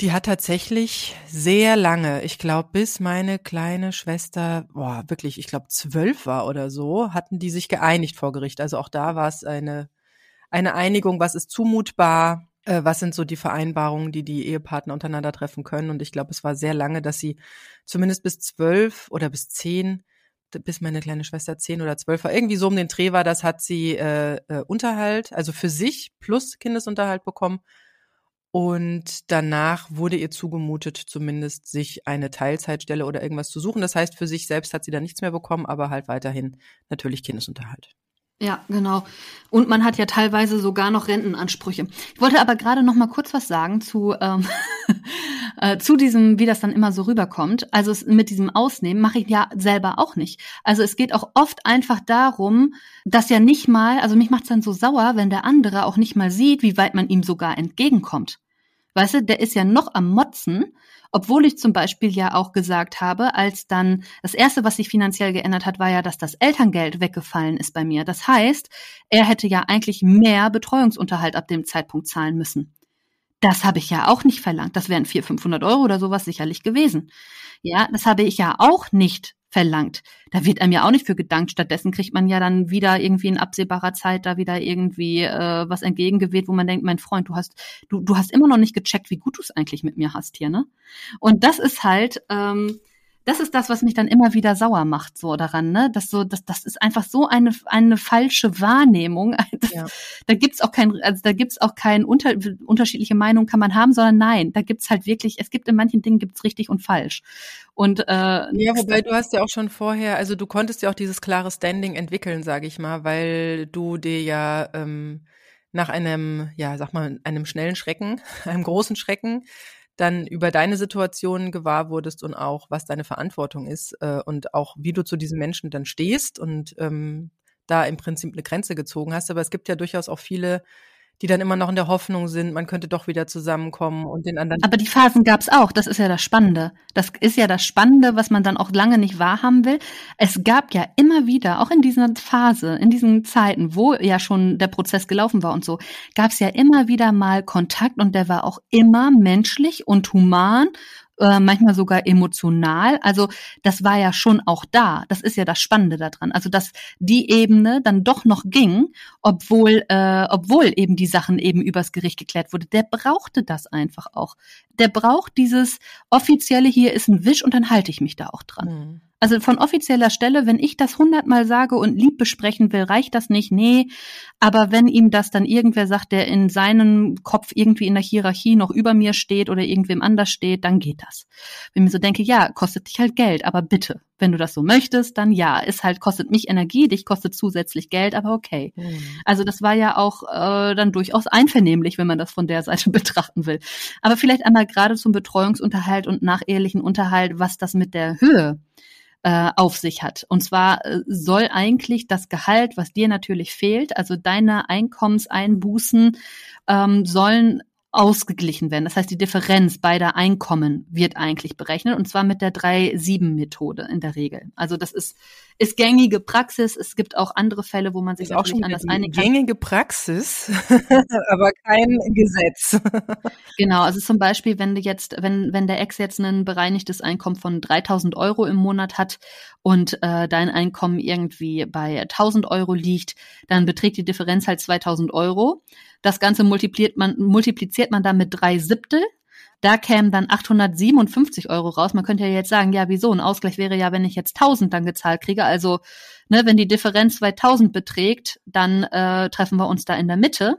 die 0.00 0.12
hat 0.12 0.24
tatsächlich 0.24 1.14
sehr 1.26 1.76
lange, 1.76 2.22
ich 2.22 2.38
glaube, 2.38 2.70
bis 2.72 3.00
meine 3.00 3.38
kleine 3.38 3.92
Schwester, 3.92 4.66
boah, 4.72 5.04
wirklich, 5.08 5.38
ich 5.38 5.46
glaube, 5.46 5.66
zwölf 5.68 6.24
war 6.24 6.46
oder 6.46 6.70
so, 6.70 7.12
hatten 7.12 7.38
die 7.38 7.50
sich 7.50 7.68
geeinigt 7.68 8.16
vor 8.16 8.32
Gericht. 8.32 8.60
Also 8.60 8.78
auch 8.78 8.88
da 8.88 9.14
war 9.14 9.28
es 9.28 9.44
eine, 9.44 9.90
eine 10.50 10.74
Einigung, 10.74 11.20
was 11.20 11.34
ist 11.34 11.50
zumutbar, 11.50 12.48
äh, 12.64 12.82
was 12.82 12.98
sind 12.98 13.14
so 13.14 13.24
die 13.24 13.36
Vereinbarungen, 13.36 14.10
die 14.10 14.24
die 14.24 14.46
Ehepartner 14.46 14.94
untereinander 14.94 15.32
treffen 15.32 15.64
können. 15.64 15.90
Und 15.90 16.00
ich 16.00 16.12
glaube, 16.12 16.30
es 16.30 16.42
war 16.44 16.54
sehr 16.54 16.72
lange, 16.72 17.02
dass 17.02 17.18
sie 17.18 17.38
zumindest 17.84 18.22
bis 18.22 18.38
zwölf 18.38 19.08
oder 19.10 19.28
bis 19.28 19.50
zehn, 19.50 20.04
bis 20.64 20.80
meine 20.80 21.00
kleine 21.00 21.24
Schwester 21.24 21.58
zehn 21.58 21.82
oder 21.82 21.98
zwölf 21.98 22.24
war, 22.24 22.32
irgendwie 22.32 22.56
so 22.56 22.68
um 22.68 22.76
den 22.76 22.88
Dreh 22.88 23.12
war, 23.12 23.22
das 23.22 23.44
hat 23.44 23.60
sie 23.60 23.96
äh, 23.96 24.36
äh, 24.48 24.62
Unterhalt, 24.66 25.32
also 25.34 25.52
für 25.52 25.68
sich 25.68 26.12
plus 26.20 26.58
Kindesunterhalt 26.58 27.22
bekommen. 27.24 27.60
Und 28.52 29.30
danach 29.30 29.86
wurde 29.90 30.16
ihr 30.16 30.30
zugemutet, 30.30 30.96
zumindest 30.96 31.68
sich 31.68 32.06
eine 32.08 32.30
Teilzeitstelle 32.30 33.06
oder 33.06 33.22
irgendwas 33.22 33.48
zu 33.48 33.60
suchen. 33.60 33.80
Das 33.80 33.94
heißt, 33.94 34.16
für 34.16 34.26
sich 34.26 34.46
selbst 34.48 34.74
hat 34.74 34.84
sie 34.84 34.90
da 34.90 35.00
nichts 35.00 35.20
mehr 35.22 35.30
bekommen, 35.30 35.66
aber 35.66 35.90
halt 35.90 36.08
weiterhin 36.08 36.56
natürlich 36.88 37.22
Kindesunterhalt. 37.22 37.94
Ja, 38.42 38.64
genau. 38.68 39.04
Und 39.50 39.68
man 39.68 39.84
hat 39.84 39.98
ja 39.98 40.06
teilweise 40.06 40.60
sogar 40.60 40.90
noch 40.90 41.08
Rentenansprüche. 41.08 41.86
Ich 42.14 42.20
wollte 42.20 42.40
aber 42.40 42.56
gerade 42.56 42.82
noch 42.82 42.94
mal 42.94 43.08
kurz 43.08 43.34
was 43.34 43.48
sagen 43.48 43.82
zu 43.82 44.14
ähm, 44.18 44.46
äh, 45.60 45.76
zu 45.76 45.96
diesem, 45.96 46.38
wie 46.38 46.46
das 46.46 46.60
dann 46.60 46.72
immer 46.72 46.92
so 46.92 47.02
rüberkommt. 47.02 47.72
Also 47.74 47.90
es, 47.90 48.06
mit 48.06 48.30
diesem 48.30 48.48
Ausnehmen 48.48 49.00
mache 49.00 49.18
ich 49.18 49.28
ja 49.28 49.50
selber 49.54 49.98
auch 49.98 50.16
nicht. 50.16 50.40
Also 50.64 50.82
es 50.82 50.96
geht 50.96 51.12
auch 51.12 51.30
oft 51.34 51.66
einfach 51.66 52.00
darum, 52.00 52.74
dass 53.04 53.28
ja 53.28 53.40
nicht 53.40 53.68
mal, 53.68 53.98
also 53.98 54.16
mich 54.16 54.30
macht's 54.30 54.48
dann 54.48 54.62
so 54.62 54.72
sauer, 54.72 55.12
wenn 55.16 55.30
der 55.30 55.44
andere 55.44 55.84
auch 55.84 55.98
nicht 55.98 56.16
mal 56.16 56.30
sieht, 56.30 56.62
wie 56.62 56.78
weit 56.78 56.94
man 56.94 57.08
ihm 57.08 57.22
sogar 57.22 57.58
entgegenkommt. 57.58 58.38
Weißt 58.94 59.14
du, 59.14 59.22
der 59.22 59.40
ist 59.40 59.54
ja 59.54 59.64
noch 59.64 59.94
am 59.94 60.08
Motzen 60.08 60.72
obwohl 61.12 61.44
ich 61.44 61.58
zum 61.58 61.72
Beispiel 61.72 62.10
ja 62.10 62.34
auch 62.34 62.52
gesagt 62.52 63.00
habe, 63.00 63.34
als 63.34 63.66
dann 63.66 64.04
das 64.22 64.34
erste, 64.34 64.64
was 64.64 64.76
sich 64.76 64.88
finanziell 64.88 65.32
geändert 65.32 65.66
hat, 65.66 65.78
war 65.78 65.90
ja, 65.90 66.02
dass 66.02 66.18
das 66.18 66.34
Elterngeld 66.34 67.00
weggefallen 67.00 67.56
ist 67.56 67.74
bei 67.74 67.84
mir. 67.84 68.04
Das 68.04 68.28
heißt, 68.28 68.68
er 69.08 69.24
hätte 69.24 69.46
ja 69.46 69.64
eigentlich 69.66 70.02
mehr 70.02 70.50
Betreuungsunterhalt 70.50 71.36
ab 71.36 71.48
dem 71.48 71.64
Zeitpunkt 71.64 72.06
zahlen 72.06 72.36
müssen. 72.36 72.74
Das 73.40 73.64
habe 73.64 73.78
ich 73.78 73.90
ja 73.90 74.08
auch 74.08 74.22
nicht 74.24 74.40
verlangt. 74.40 74.76
Das 74.76 74.88
wären 74.88 75.06
400, 75.06 75.26
500 75.26 75.64
Euro 75.64 75.82
oder 75.82 75.98
sowas 75.98 76.24
sicherlich 76.24 76.62
gewesen. 76.62 77.10
Ja, 77.62 77.88
das 77.90 78.06
habe 78.06 78.22
ich 78.22 78.38
ja 78.38 78.54
auch 78.58 78.92
nicht 78.92 79.34
verlangt. 79.50 80.02
Da 80.30 80.44
wird 80.44 80.62
einem 80.62 80.72
ja 80.72 80.86
auch 80.86 80.90
nicht 80.90 81.06
für 81.06 81.16
gedankt. 81.16 81.50
Stattdessen 81.50 81.90
kriegt 81.90 82.14
man 82.14 82.28
ja 82.28 82.40
dann 82.40 82.70
wieder 82.70 83.00
irgendwie 83.00 83.26
in 83.26 83.38
absehbarer 83.38 83.92
Zeit 83.92 84.24
da 84.24 84.36
wieder 84.36 84.60
irgendwie 84.60 85.22
äh, 85.22 85.68
was 85.68 85.82
entgegengeweht, 85.82 86.48
wo 86.48 86.52
man 86.52 86.66
denkt, 86.66 86.84
mein 86.84 86.98
Freund, 86.98 87.28
du 87.28 87.34
hast, 87.34 87.60
du, 87.88 88.00
du 88.00 88.16
hast 88.16 88.32
immer 88.32 88.46
noch 88.46 88.56
nicht 88.56 88.74
gecheckt, 88.74 89.10
wie 89.10 89.18
gut 89.18 89.38
du 89.38 89.42
es 89.42 89.50
eigentlich 89.50 89.82
mit 89.82 89.96
mir 89.96 90.14
hast 90.14 90.36
hier, 90.36 90.50
ne? 90.50 90.66
Und 91.18 91.44
das 91.44 91.58
ist 91.58 91.82
halt, 91.82 92.22
ähm, 92.28 92.78
das 93.30 93.38
ist 93.38 93.54
das, 93.54 93.68
was 93.68 93.82
mich 93.82 93.94
dann 93.94 94.08
immer 94.08 94.34
wieder 94.34 94.56
sauer 94.56 94.84
macht, 94.84 95.16
so 95.16 95.36
daran, 95.36 95.70
ne? 95.70 95.88
Das 95.92 96.10
so, 96.10 96.24
das, 96.24 96.44
das 96.44 96.64
ist 96.64 96.82
einfach 96.82 97.04
so 97.04 97.28
eine, 97.28 97.52
eine 97.66 97.96
falsche 97.96 98.60
Wahrnehmung. 98.60 99.36
Das, 99.60 99.72
ja. 99.72 99.86
Da 100.26 100.34
gibt's 100.34 100.62
auch 100.62 100.72
kein, 100.72 101.02
also 101.02 101.20
da 101.22 101.32
gibt's 101.32 101.60
auch 101.60 101.74
kein 101.74 102.04
unter, 102.04 102.32
unterschiedliche 102.64 103.14
Meinungen 103.14 103.46
kann 103.46 103.60
man 103.60 103.74
haben, 103.74 103.92
sondern 103.92 104.16
nein, 104.16 104.52
da 104.52 104.62
gibt's 104.62 104.88
halt 104.88 105.04
wirklich, 105.04 105.36
es 105.38 105.50
gibt 105.50 105.68
in 105.68 105.76
manchen 105.76 106.00
Dingen 106.00 106.18
gibt's 106.18 106.44
richtig 106.44 106.70
und 106.70 106.80
falsch. 106.80 107.22
Und 107.74 108.00
äh, 108.00 108.12
ja, 108.12 108.76
wobei 108.76 109.02
du 109.02 109.12
hast 109.12 109.34
ja 109.34 109.42
auch 109.42 109.48
schon 109.48 109.68
vorher, 109.68 110.16
also 110.16 110.34
du 110.34 110.46
konntest 110.46 110.82
ja 110.82 110.88
auch 110.88 110.94
dieses 110.94 111.20
klare 111.20 111.50
Standing 111.50 111.94
entwickeln, 111.94 112.42
sage 112.42 112.66
ich 112.66 112.78
mal, 112.78 113.04
weil 113.04 113.66
du 113.66 113.98
dir 113.98 114.22
ja 114.22 114.70
ähm, 114.72 115.26
nach 115.72 115.90
einem, 115.90 116.50
ja, 116.56 116.78
sag 116.78 116.94
mal, 116.94 117.20
einem 117.24 117.44
schnellen 117.44 117.76
Schrecken, 117.76 118.20
einem 118.44 118.62
großen 118.62 118.96
Schrecken 118.96 119.44
dann 120.00 120.26
über 120.26 120.50
deine 120.50 120.78
Situation 120.78 121.52
gewahr 121.52 121.90
wurdest 121.90 122.22
und 122.22 122.34
auch, 122.34 122.66
was 122.70 122.86
deine 122.86 123.04
Verantwortung 123.04 123.66
ist 123.66 123.94
äh, 124.00 124.20
und 124.24 124.54
auch, 124.54 124.74
wie 124.78 124.94
du 124.94 125.04
zu 125.04 125.16
diesen 125.16 125.38
Menschen 125.38 125.70
dann 125.70 125.84
stehst 125.84 126.38
und 126.38 126.74
ähm, 126.78 127.30
da 127.66 127.84
im 127.84 127.98
Prinzip 127.98 128.32
eine 128.32 128.42
Grenze 128.42 128.74
gezogen 128.74 129.12
hast. 129.12 129.30
Aber 129.30 129.42
es 129.42 129.50
gibt 129.50 129.68
ja 129.68 129.76
durchaus 129.76 130.08
auch 130.08 130.18
viele, 130.18 130.62
die 131.22 131.26
dann 131.26 131.40
immer 131.40 131.56
noch 131.56 131.68
in 131.68 131.74
der 131.74 131.86
Hoffnung 131.86 132.28
sind, 132.28 132.52
man 132.52 132.66
könnte 132.66 132.88
doch 132.88 133.06
wieder 133.06 133.26
zusammenkommen 133.26 134.06
und 134.06 134.26
den 134.26 134.38
anderen. 134.38 134.62
Aber 134.62 134.76
die 134.76 134.86
Phasen 134.86 135.22
gab's 135.22 135.48
auch. 135.48 135.70
Das 135.70 135.86
ist 135.86 135.98
ja 135.98 136.08
das 136.08 136.22
Spannende. 136.22 136.72
Das 136.94 137.12
ist 137.20 137.36
ja 137.36 137.46
das 137.46 137.64
Spannende, 137.64 138.16
was 138.16 138.30
man 138.30 138.42
dann 138.42 138.56
auch 138.56 138.70
lange 138.70 138.96
nicht 138.96 139.18
wahrhaben 139.18 139.64
will. 139.64 139.78
Es 140.16 140.42
gab 140.44 140.72
ja 140.72 140.86
immer 140.96 141.26
wieder, 141.26 141.60
auch 141.60 141.70
in 141.70 141.82
dieser 141.82 142.08
Phase, 142.16 142.76
in 142.76 142.88
diesen 142.88 143.24
Zeiten, 143.24 143.74
wo 143.74 143.94
ja 143.94 144.18
schon 144.18 144.58
der 144.58 144.68
Prozess 144.68 145.08
gelaufen 145.08 145.42
war 145.42 145.52
und 145.52 145.64
so, 145.64 145.78
gab's 146.14 146.38
ja 146.38 146.48
immer 146.48 146.88
wieder 146.88 147.12
mal 147.12 147.42
Kontakt 147.42 147.98
und 147.98 148.14
der 148.14 148.28
war 148.28 148.44
auch 148.44 148.58
immer 148.70 149.10
menschlich 149.10 149.86
und 149.86 150.12
human 150.12 150.68
äh, 151.20 151.40
manchmal 151.40 151.74
sogar 151.74 152.06
emotional. 152.06 152.98
Also 153.02 153.28
das 153.62 153.84
war 153.84 153.98
ja 153.98 154.12
schon 154.12 154.40
auch 154.46 154.64
da. 154.64 155.04
Das 155.08 155.20
ist 155.20 155.36
ja 155.36 155.44
das 155.44 155.60
Spannende 155.60 155.96
daran. 155.96 156.32
Also 156.32 156.48
dass 156.48 156.72
die 156.98 157.30
Ebene 157.30 157.80
dann 157.82 158.04
doch 158.04 158.24
noch 158.24 158.42
ging, 158.44 158.88
obwohl, 159.22 159.84
äh, 159.88 160.26
obwohl 160.30 160.72
eben 160.76 160.96
die 160.96 161.06
Sachen 161.06 161.38
eben 161.38 161.62
übers 161.62 161.92
Gericht 161.92 162.18
geklärt 162.18 162.52
wurde. 162.52 162.66
Der 162.66 162.82
brauchte 162.82 163.42
das 163.42 163.66
einfach 163.66 164.06
auch. 164.12 164.36
Der 164.78 164.88
braucht 164.88 165.36
dieses 165.36 165.78
offizielle, 166.08 166.68
hier 166.68 166.92
ist 166.92 167.08
ein 167.08 167.24
Wisch 167.24 167.44
und 167.44 167.54
dann 167.54 167.70
halte 167.70 167.90
ich 167.90 168.00
mich 168.00 168.16
da 168.16 168.28
auch 168.28 168.42
dran. 168.42 168.68
Mhm. 168.68 169.00
Also 169.22 169.38
von 169.38 169.58
offizieller 169.58 170.08
Stelle, 170.08 170.46
wenn 170.46 170.58
ich 170.58 170.78
das 170.78 170.96
hundertmal 170.96 171.44
sage 171.44 171.76
und 171.76 171.94
lieb 171.94 172.16
besprechen 172.16 172.72
will, 172.72 172.84
reicht 172.84 173.14
das 173.14 173.28
nicht. 173.28 173.52
Nee, 173.52 173.88
aber 174.40 174.72
wenn 174.72 174.88
ihm 174.88 175.10
das 175.10 175.30
dann 175.30 175.44
irgendwer 175.44 175.86
sagt, 175.86 176.12
der 176.12 176.26
in 176.26 176.48
seinem 176.48 177.16
Kopf 177.22 177.52
irgendwie 177.54 177.86
in 177.86 177.92
der 177.92 178.02
Hierarchie 178.02 178.56
noch 178.56 178.70
über 178.70 178.94
mir 178.94 179.12
steht 179.12 179.50
oder 179.50 179.62
irgendwem 179.62 180.00
anders 180.00 180.30
steht, 180.30 180.64
dann 180.64 180.78
geht 180.78 181.02
das. 181.06 181.26
Wenn 181.74 181.82
ich 181.82 181.88
mir 181.88 181.90
so 181.90 181.98
denke, 181.98 182.22
ja, 182.22 182.48
kostet 182.48 182.88
dich 182.88 182.98
halt 182.98 183.14
Geld, 183.14 183.44
aber 183.44 183.60
bitte, 183.60 184.00
wenn 184.18 184.32
du 184.32 184.38
das 184.38 184.54
so 184.54 184.62
möchtest, 184.62 185.18
dann 185.18 185.32
ja, 185.32 185.58
ist 185.58 185.84
halt, 185.84 186.00
kostet 186.00 186.30
mich 186.30 186.48
Energie, 186.48 186.88
dich 186.88 187.04
kostet 187.04 187.34
zusätzlich 187.34 187.90
Geld, 187.90 188.14
aber 188.14 188.32
okay. 188.32 188.72
Mhm. 188.76 189.02
Also 189.26 189.44
das 189.44 189.60
war 189.60 189.74
ja 189.74 189.98
auch 189.98 190.22
äh, 190.22 190.74
dann 190.74 190.92
durchaus 190.92 191.26
einvernehmlich, 191.26 191.98
wenn 191.98 192.06
man 192.06 192.18
das 192.18 192.30
von 192.30 192.46
der 192.46 192.62
Seite 192.62 192.88
betrachten 192.90 193.44
will. 193.44 193.58
Aber 194.00 194.16
vielleicht 194.16 194.46
einmal 194.46 194.59
gerade 194.64 194.96
zum 194.96 195.12
Betreuungsunterhalt 195.12 196.06
und 196.06 196.22
nachehelichen 196.22 196.80
Unterhalt, 196.80 197.38
was 197.38 197.58
das 197.58 197.74
mit 197.74 197.94
der 197.94 198.20
Höhe 198.20 198.58
äh, 199.22 199.50
auf 199.56 199.76
sich 199.76 200.02
hat. 200.02 200.24
Und 200.28 200.42
zwar 200.42 200.84
äh, 200.84 201.00
soll 201.06 201.48
eigentlich 201.52 202.06
das 202.06 202.28
Gehalt, 202.28 202.76
was 202.76 202.92
dir 202.92 203.08
natürlich 203.08 203.52
fehlt, 203.52 203.96
also 203.96 204.16
deine 204.16 204.70
Einkommenseinbußen, 204.70 206.16
ähm, 206.68 207.04
sollen 207.04 207.62
ausgeglichen 207.92 208.70
werden. 208.70 208.84
Das 208.84 208.94
heißt, 208.94 209.10
die 209.10 209.18
Differenz 209.18 209.78
beider 209.78 210.14
Einkommen 210.14 210.86
wird 210.90 211.16
eigentlich 211.16 211.56
berechnet 211.56 211.96
und 211.96 212.08
zwar 212.08 212.22
mit 212.22 212.40
der 212.40 212.52
3-7-Methode 212.52 213.88
in 213.90 214.00
der 214.00 214.14
Regel. 214.14 214.52
Also 214.54 214.76
das 214.76 214.92
ist, 214.92 215.16
ist 215.58 215.76
gängige 215.76 216.20
Praxis. 216.20 216.76
Es 216.76 216.94
gibt 216.94 217.16
auch 217.16 217.32
andere 217.34 217.64
Fälle, 217.64 217.92
wo 217.92 218.00
man 218.00 218.14
sich 218.14 218.32
auch 218.32 218.46
schon 218.46 218.62
anders 218.62 218.84
einigen 218.86 219.12
kann. 219.12 219.24
Gängige 219.24 219.56
Praxis, 219.56 220.52
aber 221.30 221.50
kein 221.64 221.98
Gesetz. 222.14 222.80
genau, 223.58 223.82
also 223.82 223.98
zum 223.98 224.20
Beispiel, 224.20 224.60
wenn 224.60 224.76
du 224.76 224.80
jetzt, 224.80 225.16
wenn, 225.20 225.52
wenn 225.52 225.66
der 225.66 225.80
Ex 225.80 225.98
jetzt 225.98 226.20
ein 226.20 226.44
bereinigtes 226.44 227.00
Einkommen 227.00 227.36
von 227.36 227.60
3000 227.60 228.16
Euro 228.16 228.46
im 228.46 228.56
Monat 228.56 228.98
hat 228.98 229.18
und 229.62 229.94
äh, 230.00 230.28
dein 230.28 230.48
Einkommen 230.48 231.00
irgendwie 231.00 231.66
bei 231.66 232.02
1000 232.02 232.46
Euro 232.46 232.72
liegt, 232.72 233.16
dann 233.48 233.66
beträgt 233.66 233.96
die 233.96 234.04
Differenz 234.04 234.46
halt 234.46 234.60
2000 234.60 235.12
Euro. 235.12 235.64
Das 236.02 236.20
Ganze 236.20 236.44
multipliziert 236.44 236.96
man, 236.96 237.16
multipliziert 237.18 237.90
man 237.90 238.02
dann 238.02 238.16
mit 238.16 238.28
drei 238.30 238.58
Siebtel. 238.58 239.02
Da 239.60 239.76
kämen 239.76 240.10
dann 240.10 240.26
857 240.30 241.50
Euro 241.50 241.68
raus. 241.68 241.92
Man 241.92 242.04
könnte 242.04 242.24
ja 242.24 242.30
jetzt 242.30 242.48
sagen, 242.48 242.72
ja, 242.72 242.88
wieso? 242.88 243.12
Ein 243.12 243.20
Ausgleich 243.20 243.58
wäre 243.58 243.76
ja, 243.76 243.92
wenn 243.92 244.06
ich 244.06 244.14
jetzt 244.14 244.36
1000 244.40 244.72
dann 244.72 244.86
gezahlt 244.86 245.20
kriege. 245.20 245.44
Also, 245.44 245.80
ne, 246.28 246.46
wenn 246.46 246.56
die 246.56 246.68
Differenz 246.68 247.16
2000 247.16 247.72
beträgt, 247.72 248.40
dann 248.46 248.84
äh, 248.84 249.28
treffen 249.28 249.58
wir 249.58 249.68
uns 249.68 249.84
da 249.84 249.94
in 249.96 250.08
der 250.08 250.16
Mitte. 250.16 250.56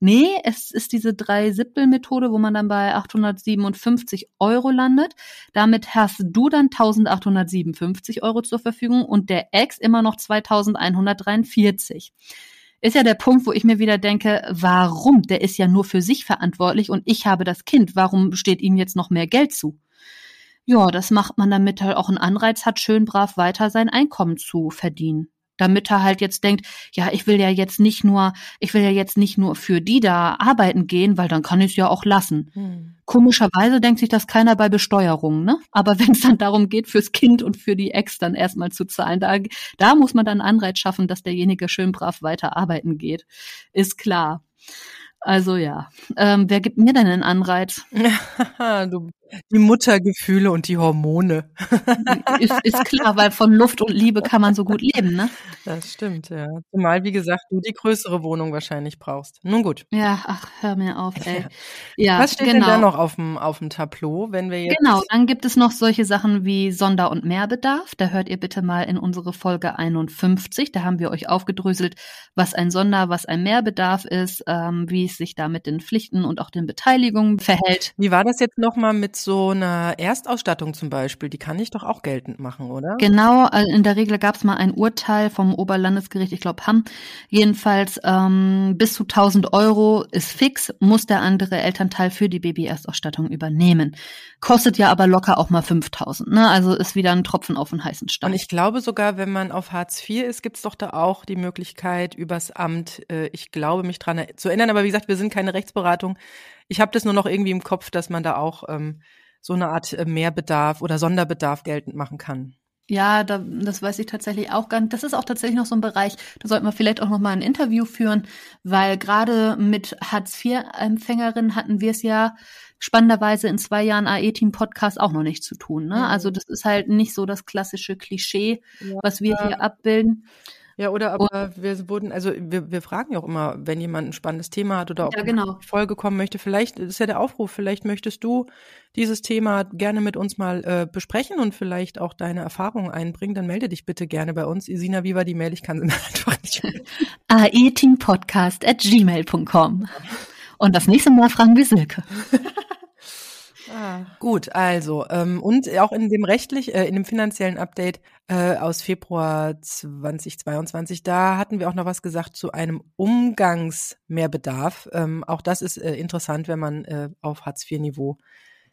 Nee, 0.00 0.28
es 0.44 0.70
ist 0.70 0.92
diese 0.92 1.14
Drei-Siebtel-Methode, 1.14 2.30
wo 2.30 2.36
man 2.36 2.52
dann 2.52 2.68
bei 2.68 2.94
857 2.94 4.28
Euro 4.38 4.70
landet. 4.70 5.14
Damit 5.54 5.94
hast 5.94 6.22
du 6.22 6.50
dann 6.50 6.66
1857 6.66 8.22
Euro 8.22 8.42
zur 8.42 8.58
Verfügung 8.58 9.06
und 9.06 9.30
der 9.30 9.48
Ex 9.52 9.78
immer 9.78 10.02
noch 10.02 10.16
2143 10.16 12.12
ist 12.84 12.94
ja 12.94 13.02
der 13.02 13.14
Punkt, 13.14 13.46
wo 13.46 13.52
ich 13.52 13.64
mir 13.64 13.78
wieder 13.78 13.96
denke, 13.96 14.46
warum? 14.50 15.22
Der 15.22 15.40
ist 15.40 15.56
ja 15.56 15.66
nur 15.66 15.84
für 15.84 16.02
sich 16.02 16.24
verantwortlich 16.24 16.90
und 16.90 17.02
ich 17.06 17.26
habe 17.26 17.44
das 17.44 17.64
Kind. 17.64 17.96
Warum 17.96 18.34
steht 18.34 18.60
ihm 18.60 18.76
jetzt 18.76 18.94
noch 18.94 19.08
mehr 19.08 19.26
Geld 19.26 19.52
zu? 19.52 19.78
Ja, 20.66 20.88
das 20.88 21.10
macht 21.10 21.38
man, 21.38 21.50
damit 21.50 21.80
er 21.80 21.98
auch 21.98 22.10
einen 22.10 22.18
Anreiz 22.18 22.66
hat, 22.66 22.78
schön 22.78 23.06
brav 23.06 23.36
weiter 23.38 23.70
sein 23.70 23.88
Einkommen 23.88 24.36
zu 24.36 24.68
verdienen 24.70 25.28
damit 25.56 25.90
er 25.90 26.02
halt 26.02 26.20
jetzt 26.20 26.44
denkt, 26.44 26.66
ja, 26.92 27.10
ich 27.12 27.26
will 27.26 27.40
ja 27.40 27.48
jetzt 27.48 27.80
nicht 27.80 28.04
nur, 28.04 28.32
ich 28.60 28.74
will 28.74 28.82
ja 28.82 28.90
jetzt 28.90 29.16
nicht 29.16 29.38
nur 29.38 29.54
für 29.54 29.80
die 29.80 30.00
da 30.00 30.36
arbeiten 30.38 30.86
gehen, 30.86 31.16
weil 31.16 31.28
dann 31.28 31.42
kann 31.42 31.60
ich 31.60 31.72
es 31.72 31.76
ja 31.76 31.88
auch 31.88 32.04
lassen. 32.04 32.50
Hm. 32.54 32.96
Komischerweise 33.04 33.80
denkt 33.80 34.00
sich 34.00 34.08
das 34.08 34.26
keiner 34.26 34.56
bei 34.56 34.68
Besteuerung, 34.68 35.44
ne? 35.44 35.58
Aber 35.70 35.98
wenn 35.98 36.12
es 36.12 36.20
dann 36.20 36.38
darum 36.38 36.68
geht, 36.68 36.88
fürs 36.88 37.12
Kind 37.12 37.42
und 37.42 37.56
für 37.56 37.76
die 37.76 37.90
Ex 37.90 38.18
dann 38.18 38.34
erstmal 38.34 38.70
zu 38.70 38.84
zahlen, 38.84 39.20
da, 39.20 39.36
da 39.78 39.94
muss 39.94 40.14
man 40.14 40.24
dann 40.24 40.40
Anreiz 40.40 40.78
schaffen, 40.78 41.08
dass 41.08 41.22
derjenige 41.22 41.68
schön 41.68 41.92
brav 41.92 42.22
weiter 42.22 42.56
arbeiten 42.56 42.98
geht. 42.98 43.26
Ist 43.72 43.98
klar. 43.98 44.42
Also 45.24 45.56
ja, 45.56 45.88
ähm, 46.18 46.50
wer 46.50 46.60
gibt 46.60 46.76
mir 46.76 46.92
denn 46.92 47.06
einen 47.06 47.22
Anreiz? 47.22 47.82
du, 48.90 49.08
die 49.50 49.58
Muttergefühle 49.58 50.50
und 50.50 50.68
die 50.68 50.76
Hormone. 50.76 51.50
ist, 52.40 52.54
ist 52.62 52.84
klar, 52.84 53.16
weil 53.16 53.30
von 53.30 53.52
Luft 53.52 53.80
und 53.80 53.90
Liebe 53.90 54.22
kann 54.22 54.40
man 54.40 54.54
so 54.54 54.64
gut 54.64 54.82
leben, 54.82 55.16
ne? 55.16 55.30
Das 55.64 55.92
stimmt, 55.92 56.28
ja. 56.28 56.46
Zumal, 56.70 57.04
wie 57.04 57.12
gesagt, 57.12 57.44
du 57.50 57.60
die 57.60 57.72
größere 57.72 58.22
Wohnung 58.22 58.52
wahrscheinlich 58.52 58.98
brauchst. 58.98 59.40
Nun 59.42 59.62
gut. 59.62 59.86
Ja, 59.90 60.22
ach, 60.26 60.46
hör 60.60 60.76
mir 60.76 60.98
auf, 60.98 61.14
ey. 61.24 61.44
Ja, 61.96 62.18
Was 62.18 62.32
steht 62.32 62.48
genau. 62.48 62.66
denn 62.66 62.74
da 62.74 62.78
noch 62.78 62.96
auf 62.96 63.16
dem, 63.16 63.38
auf 63.38 63.58
dem 63.58 63.70
Tableau, 63.70 64.28
wenn 64.30 64.50
wir 64.50 64.62
jetzt. 64.62 64.76
Genau, 64.78 65.02
dann 65.08 65.26
gibt 65.26 65.44
es 65.44 65.56
noch 65.56 65.70
solche 65.70 66.04
Sachen 66.04 66.44
wie 66.44 66.70
Sonder- 66.70 67.10
und 67.10 67.24
Mehrbedarf. 67.24 67.94
Da 67.96 68.08
hört 68.08 68.28
ihr 68.28 68.38
bitte 68.38 68.62
mal 68.62 68.82
in 68.82 68.98
unsere 68.98 69.32
Folge 69.32 69.78
51. 69.78 70.72
Da 70.72 70.82
haben 70.82 70.98
wir 70.98 71.10
euch 71.10 71.28
aufgedröselt, 71.28 71.94
was 72.34 72.54
ein 72.54 72.70
Sonder-, 72.70 73.08
was 73.08 73.26
ein 73.26 73.42
Mehrbedarf 73.42 74.04
ist, 74.04 74.44
ähm, 74.46 74.86
wie 74.88 75.04
es 75.04 75.13
sich 75.16 75.34
da 75.34 75.48
mit 75.48 75.66
den 75.66 75.80
Pflichten 75.80 76.24
und 76.24 76.40
auch 76.40 76.50
den 76.50 76.66
Beteiligungen 76.66 77.38
verhält. 77.38 77.92
Wie 77.96 78.10
war 78.10 78.24
das 78.24 78.40
jetzt 78.40 78.58
nochmal 78.58 78.92
mit 78.92 79.16
so 79.16 79.50
einer 79.50 79.94
Erstausstattung 79.98 80.74
zum 80.74 80.90
Beispiel? 80.90 81.28
Die 81.28 81.38
kann 81.38 81.58
ich 81.58 81.70
doch 81.70 81.84
auch 81.84 82.02
geltend 82.02 82.38
machen, 82.38 82.70
oder? 82.70 82.96
Genau, 82.98 83.48
äh, 83.48 83.64
in 83.74 83.82
der 83.82 83.96
Regel 83.96 84.18
gab 84.18 84.36
es 84.36 84.44
mal 84.44 84.56
ein 84.56 84.72
Urteil 84.72 85.30
vom 85.30 85.54
Oberlandesgericht, 85.54 86.32
ich 86.32 86.40
glaube 86.40 86.66
Hamm. 86.66 86.84
Jedenfalls 87.28 88.00
ähm, 88.04 88.74
bis 88.76 88.94
zu 88.94 89.04
1000 89.04 89.52
Euro 89.52 90.04
ist 90.10 90.32
fix, 90.32 90.72
muss 90.80 91.06
der 91.06 91.20
andere 91.20 91.56
Elternteil 91.60 92.10
für 92.10 92.28
die 92.28 92.40
Baby-Erstausstattung 92.40 93.28
übernehmen. 93.28 93.96
Kostet 94.40 94.78
ja 94.78 94.90
aber 94.90 95.06
locker 95.06 95.38
auch 95.38 95.50
mal 95.50 95.62
5000. 95.62 96.30
Ne? 96.30 96.48
Also 96.48 96.74
ist 96.74 96.94
wieder 96.94 97.12
ein 97.12 97.24
Tropfen 97.24 97.56
auf 97.56 97.70
den 97.70 97.84
heißen 97.84 98.08
Stein. 98.08 98.30
Und 98.30 98.36
ich 98.36 98.48
glaube 98.48 98.80
sogar, 98.80 99.16
wenn 99.16 99.30
man 99.30 99.52
auf 99.52 99.72
Hartz 99.72 100.08
IV 100.08 100.24
ist, 100.24 100.42
gibt's 100.42 100.62
doch 100.62 100.74
da 100.74 100.90
auch 100.90 101.24
die 101.24 101.36
Möglichkeit 101.36 102.14
übers 102.14 102.50
Amt, 102.50 103.02
äh, 103.10 103.28
ich 103.32 103.50
glaube 103.50 103.84
mich 103.84 103.98
dran 103.98 104.22
zu 104.36 104.48
erinnern, 104.48 104.70
aber 104.70 104.82
wie 104.82 104.88
gesagt, 104.88 105.03
wir 105.08 105.16
sind 105.16 105.32
keine 105.32 105.54
Rechtsberatung. 105.54 106.18
Ich 106.68 106.80
habe 106.80 106.92
das 106.92 107.04
nur 107.04 107.14
noch 107.14 107.26
irgendwie 107.26 107.50
im 107.50 107.62
Kopf, 107.62 107.90
dass 107.90 108.10
man 108.10 108.22
da 108.22 108.36
auch 108.36 108.64
ähm, 108.68 109.02
so 109.40 109.52
eine 109.52 109.68
Art 109.68 109.92
äh, 109.92 110.04
Mehrbedarf 110.04 110.82
oder 110.82 110.98
Sonderbedarf 110.98 111.62
geltend 111.62 111.94
machen 111.96 112.18
kann. 112.18 112.56
Ja, 112.88 113.24
da, 113.24 113.38
das 113.38 113.80
weiß 113.80 113.98
ich 113.98 114.06
tatsächlich 114.06 114.50
auch 114.50 114.68
gar 114.68 114.80
nicht. 114.80 114.92
Das 114.92 115.04
ist 115.04 115.14
auch 115.14 115.24
tatsächlich 115.24 115.56
noch 115.56 115.64
so 115.64 115.74
ein 115.74 115.80
Bereich, 115.80 116.16
da 116.40 116.48
sollten 116.48 116.66
wir 116.66 116.72
vielleicht 116.72 117.00
auch 117.00 117.08
noch 117.08 117.18
mal 117.18 117.30
ein 117.30 117.40
Interview 117.40 117.86
führen, 117.86 118.26
weil 118.62 118.98
gerade 118.98 119.56
mit 119.56 119.96
Hartz-IV-Empfängerinnen 120.02 121.56
hatten 121.56 121.80
wir 121.80 121.92
es 121.92 122.02
ja 122.02 122.36
spannenderweise 122.78 123.48
in 123.48 123.56
zwei 123.56 123.82
Jahren 123.82 124.06
AE-Team-Podcast 124.06 125.00
auch 125.00 125.12
noch 125.12 125.22
nicht 125.22 125.42
zu 125.42 125.56
tun. 125.56 125.86
Ne? 125.86 125.96
Mhm. 125.96 126.02
Also 126.02 126.30
das 126.30 126.44
ist 126.44 126.66
halt 126.66 126.88
nicht 126.88 127.14
so 127.14 127.24
das 127.24 127.46
klassische 127.46 127.96
Klischee, 127.96 128.60
ja, 128.80 128.98
was 129.02 129.22
wir 129.22 129.38
hier 129.38 129.62
abbilden. 129.62 130.26
Ja, 130.76 130.90
oder 130.90 131.12
aber 131.12 131.28
und, 131.30 131.62
wir 131.62 131.88
wurden, 131.88 132.10
also 132.10 132.32
wir, 132.36 132.70
wir 132.70 132.82
fragen 132.82 133.12
ja 133.12 133.20
auch 133.20 133.24
immer, 133.24 133.56
wenn 133.58 133.80
jemand 133.80 134.08
ein 134.08 134.12
spannendes 134.12 134.50
Thema 134.50 134.78
hat 134.78 134.90
oder 134.90 135.06
auch 135.06 135.14
ja, 135.14 135.22
genau. 135.22 135.42
eine 135.42 135.62
Folge 135.62 135.94
kommen 135.94 136.16
möchte, 136.16 136.38
vielleicht, 136.38 136.78
das 136.78 136.88
ist 136.88 136.98
ja 136.98 137.06
der 137.06 137.20
Aufruf, 137.20 137.52
vielleicht 137.52 137.84
möchtest 137.84 138.24
du 138.24 138.46
dieses 138.96 139.22
Thema 139.22 139.64
gerne 139.64 140.00
mit 140.00 140.16
uns 140.16 140.36
mal 140.36 140.64
äh, 140.64 140.86
besprechen 140.90 141.38
und 141.38 141.54
vielleicht 141.54 142.00
auch 142.00 142.12
deine 142.12 142.40
Erfahrungen 142.40 142.90
einbringen, 142.90 143.34
dann 143.34 143.46
melde 143.46 143.68
dich 143.68 143.86
bitte 143.86 144.06
gerne 144.06 144.34
bei 144.34 144.46
uns. 144.46 144.68
Isina, 144.68 145.04
wie 145.04 145.14
war 145.14 145.24
die 145.24 145.34
Mail? 145.34 145.52
Ich 145.52 145.62
kann 145.62 145.78
sie 145.78 145.84
einfach 145.84 146.42
nicht 146.42 146.62
aeteampodcast 147.28 148.66
at 148.66 148.78
gmail.com 148.78 149.88
Und 150.58 150.74
das 150.74 150.88
nächste 150.88 151.10
Mal 151.10 151.30
fragen 151.30 151.56
wir 151.56 151.64
Silke. 151.64 152.02
Ah. 153.70 154.04
Gut, 154.18 154.54
also 154.54 155.06
ähm, 155.08 155.42
und 155.42 155.68
auch 155.78 155.92
in 155.92 156.08
dem 156.08 156.24
rechtlich, 156.24 156.74
äh, 156.74 156.86
in 156.86 156.94
dem 156.94 157.04
finanziellen 157.04 157.56
Update 157.56 158.00
äh, 158.28 158.56
aus 158.56 158.82
Februar 158.82 159.60
2022, 159.60 161.02
da 161.02 161.36
hatten 161.38 161.60
wir 161.60 161.68
auch 161.68 161.74
noch 161.74 161.86
was 161.86 162.02
gesagt 162.02 162.36
zu 162.36 162.52
einem 162.52 162.82
Umgangsmehrbedarf. 162.96 164.88
Ähm, 164.92 165.24
auch 165.24 165.40
das 165.40 165.62
ist 165.62 165.78
äh, 165.78 165.94
interessant, 165.94 166.48
wenn 166.48 166.58
man 166.58 166.84
äh, 166.84 167.10
auf 167.22 167.42
Hartz-IV-Niveau 167.46 168.18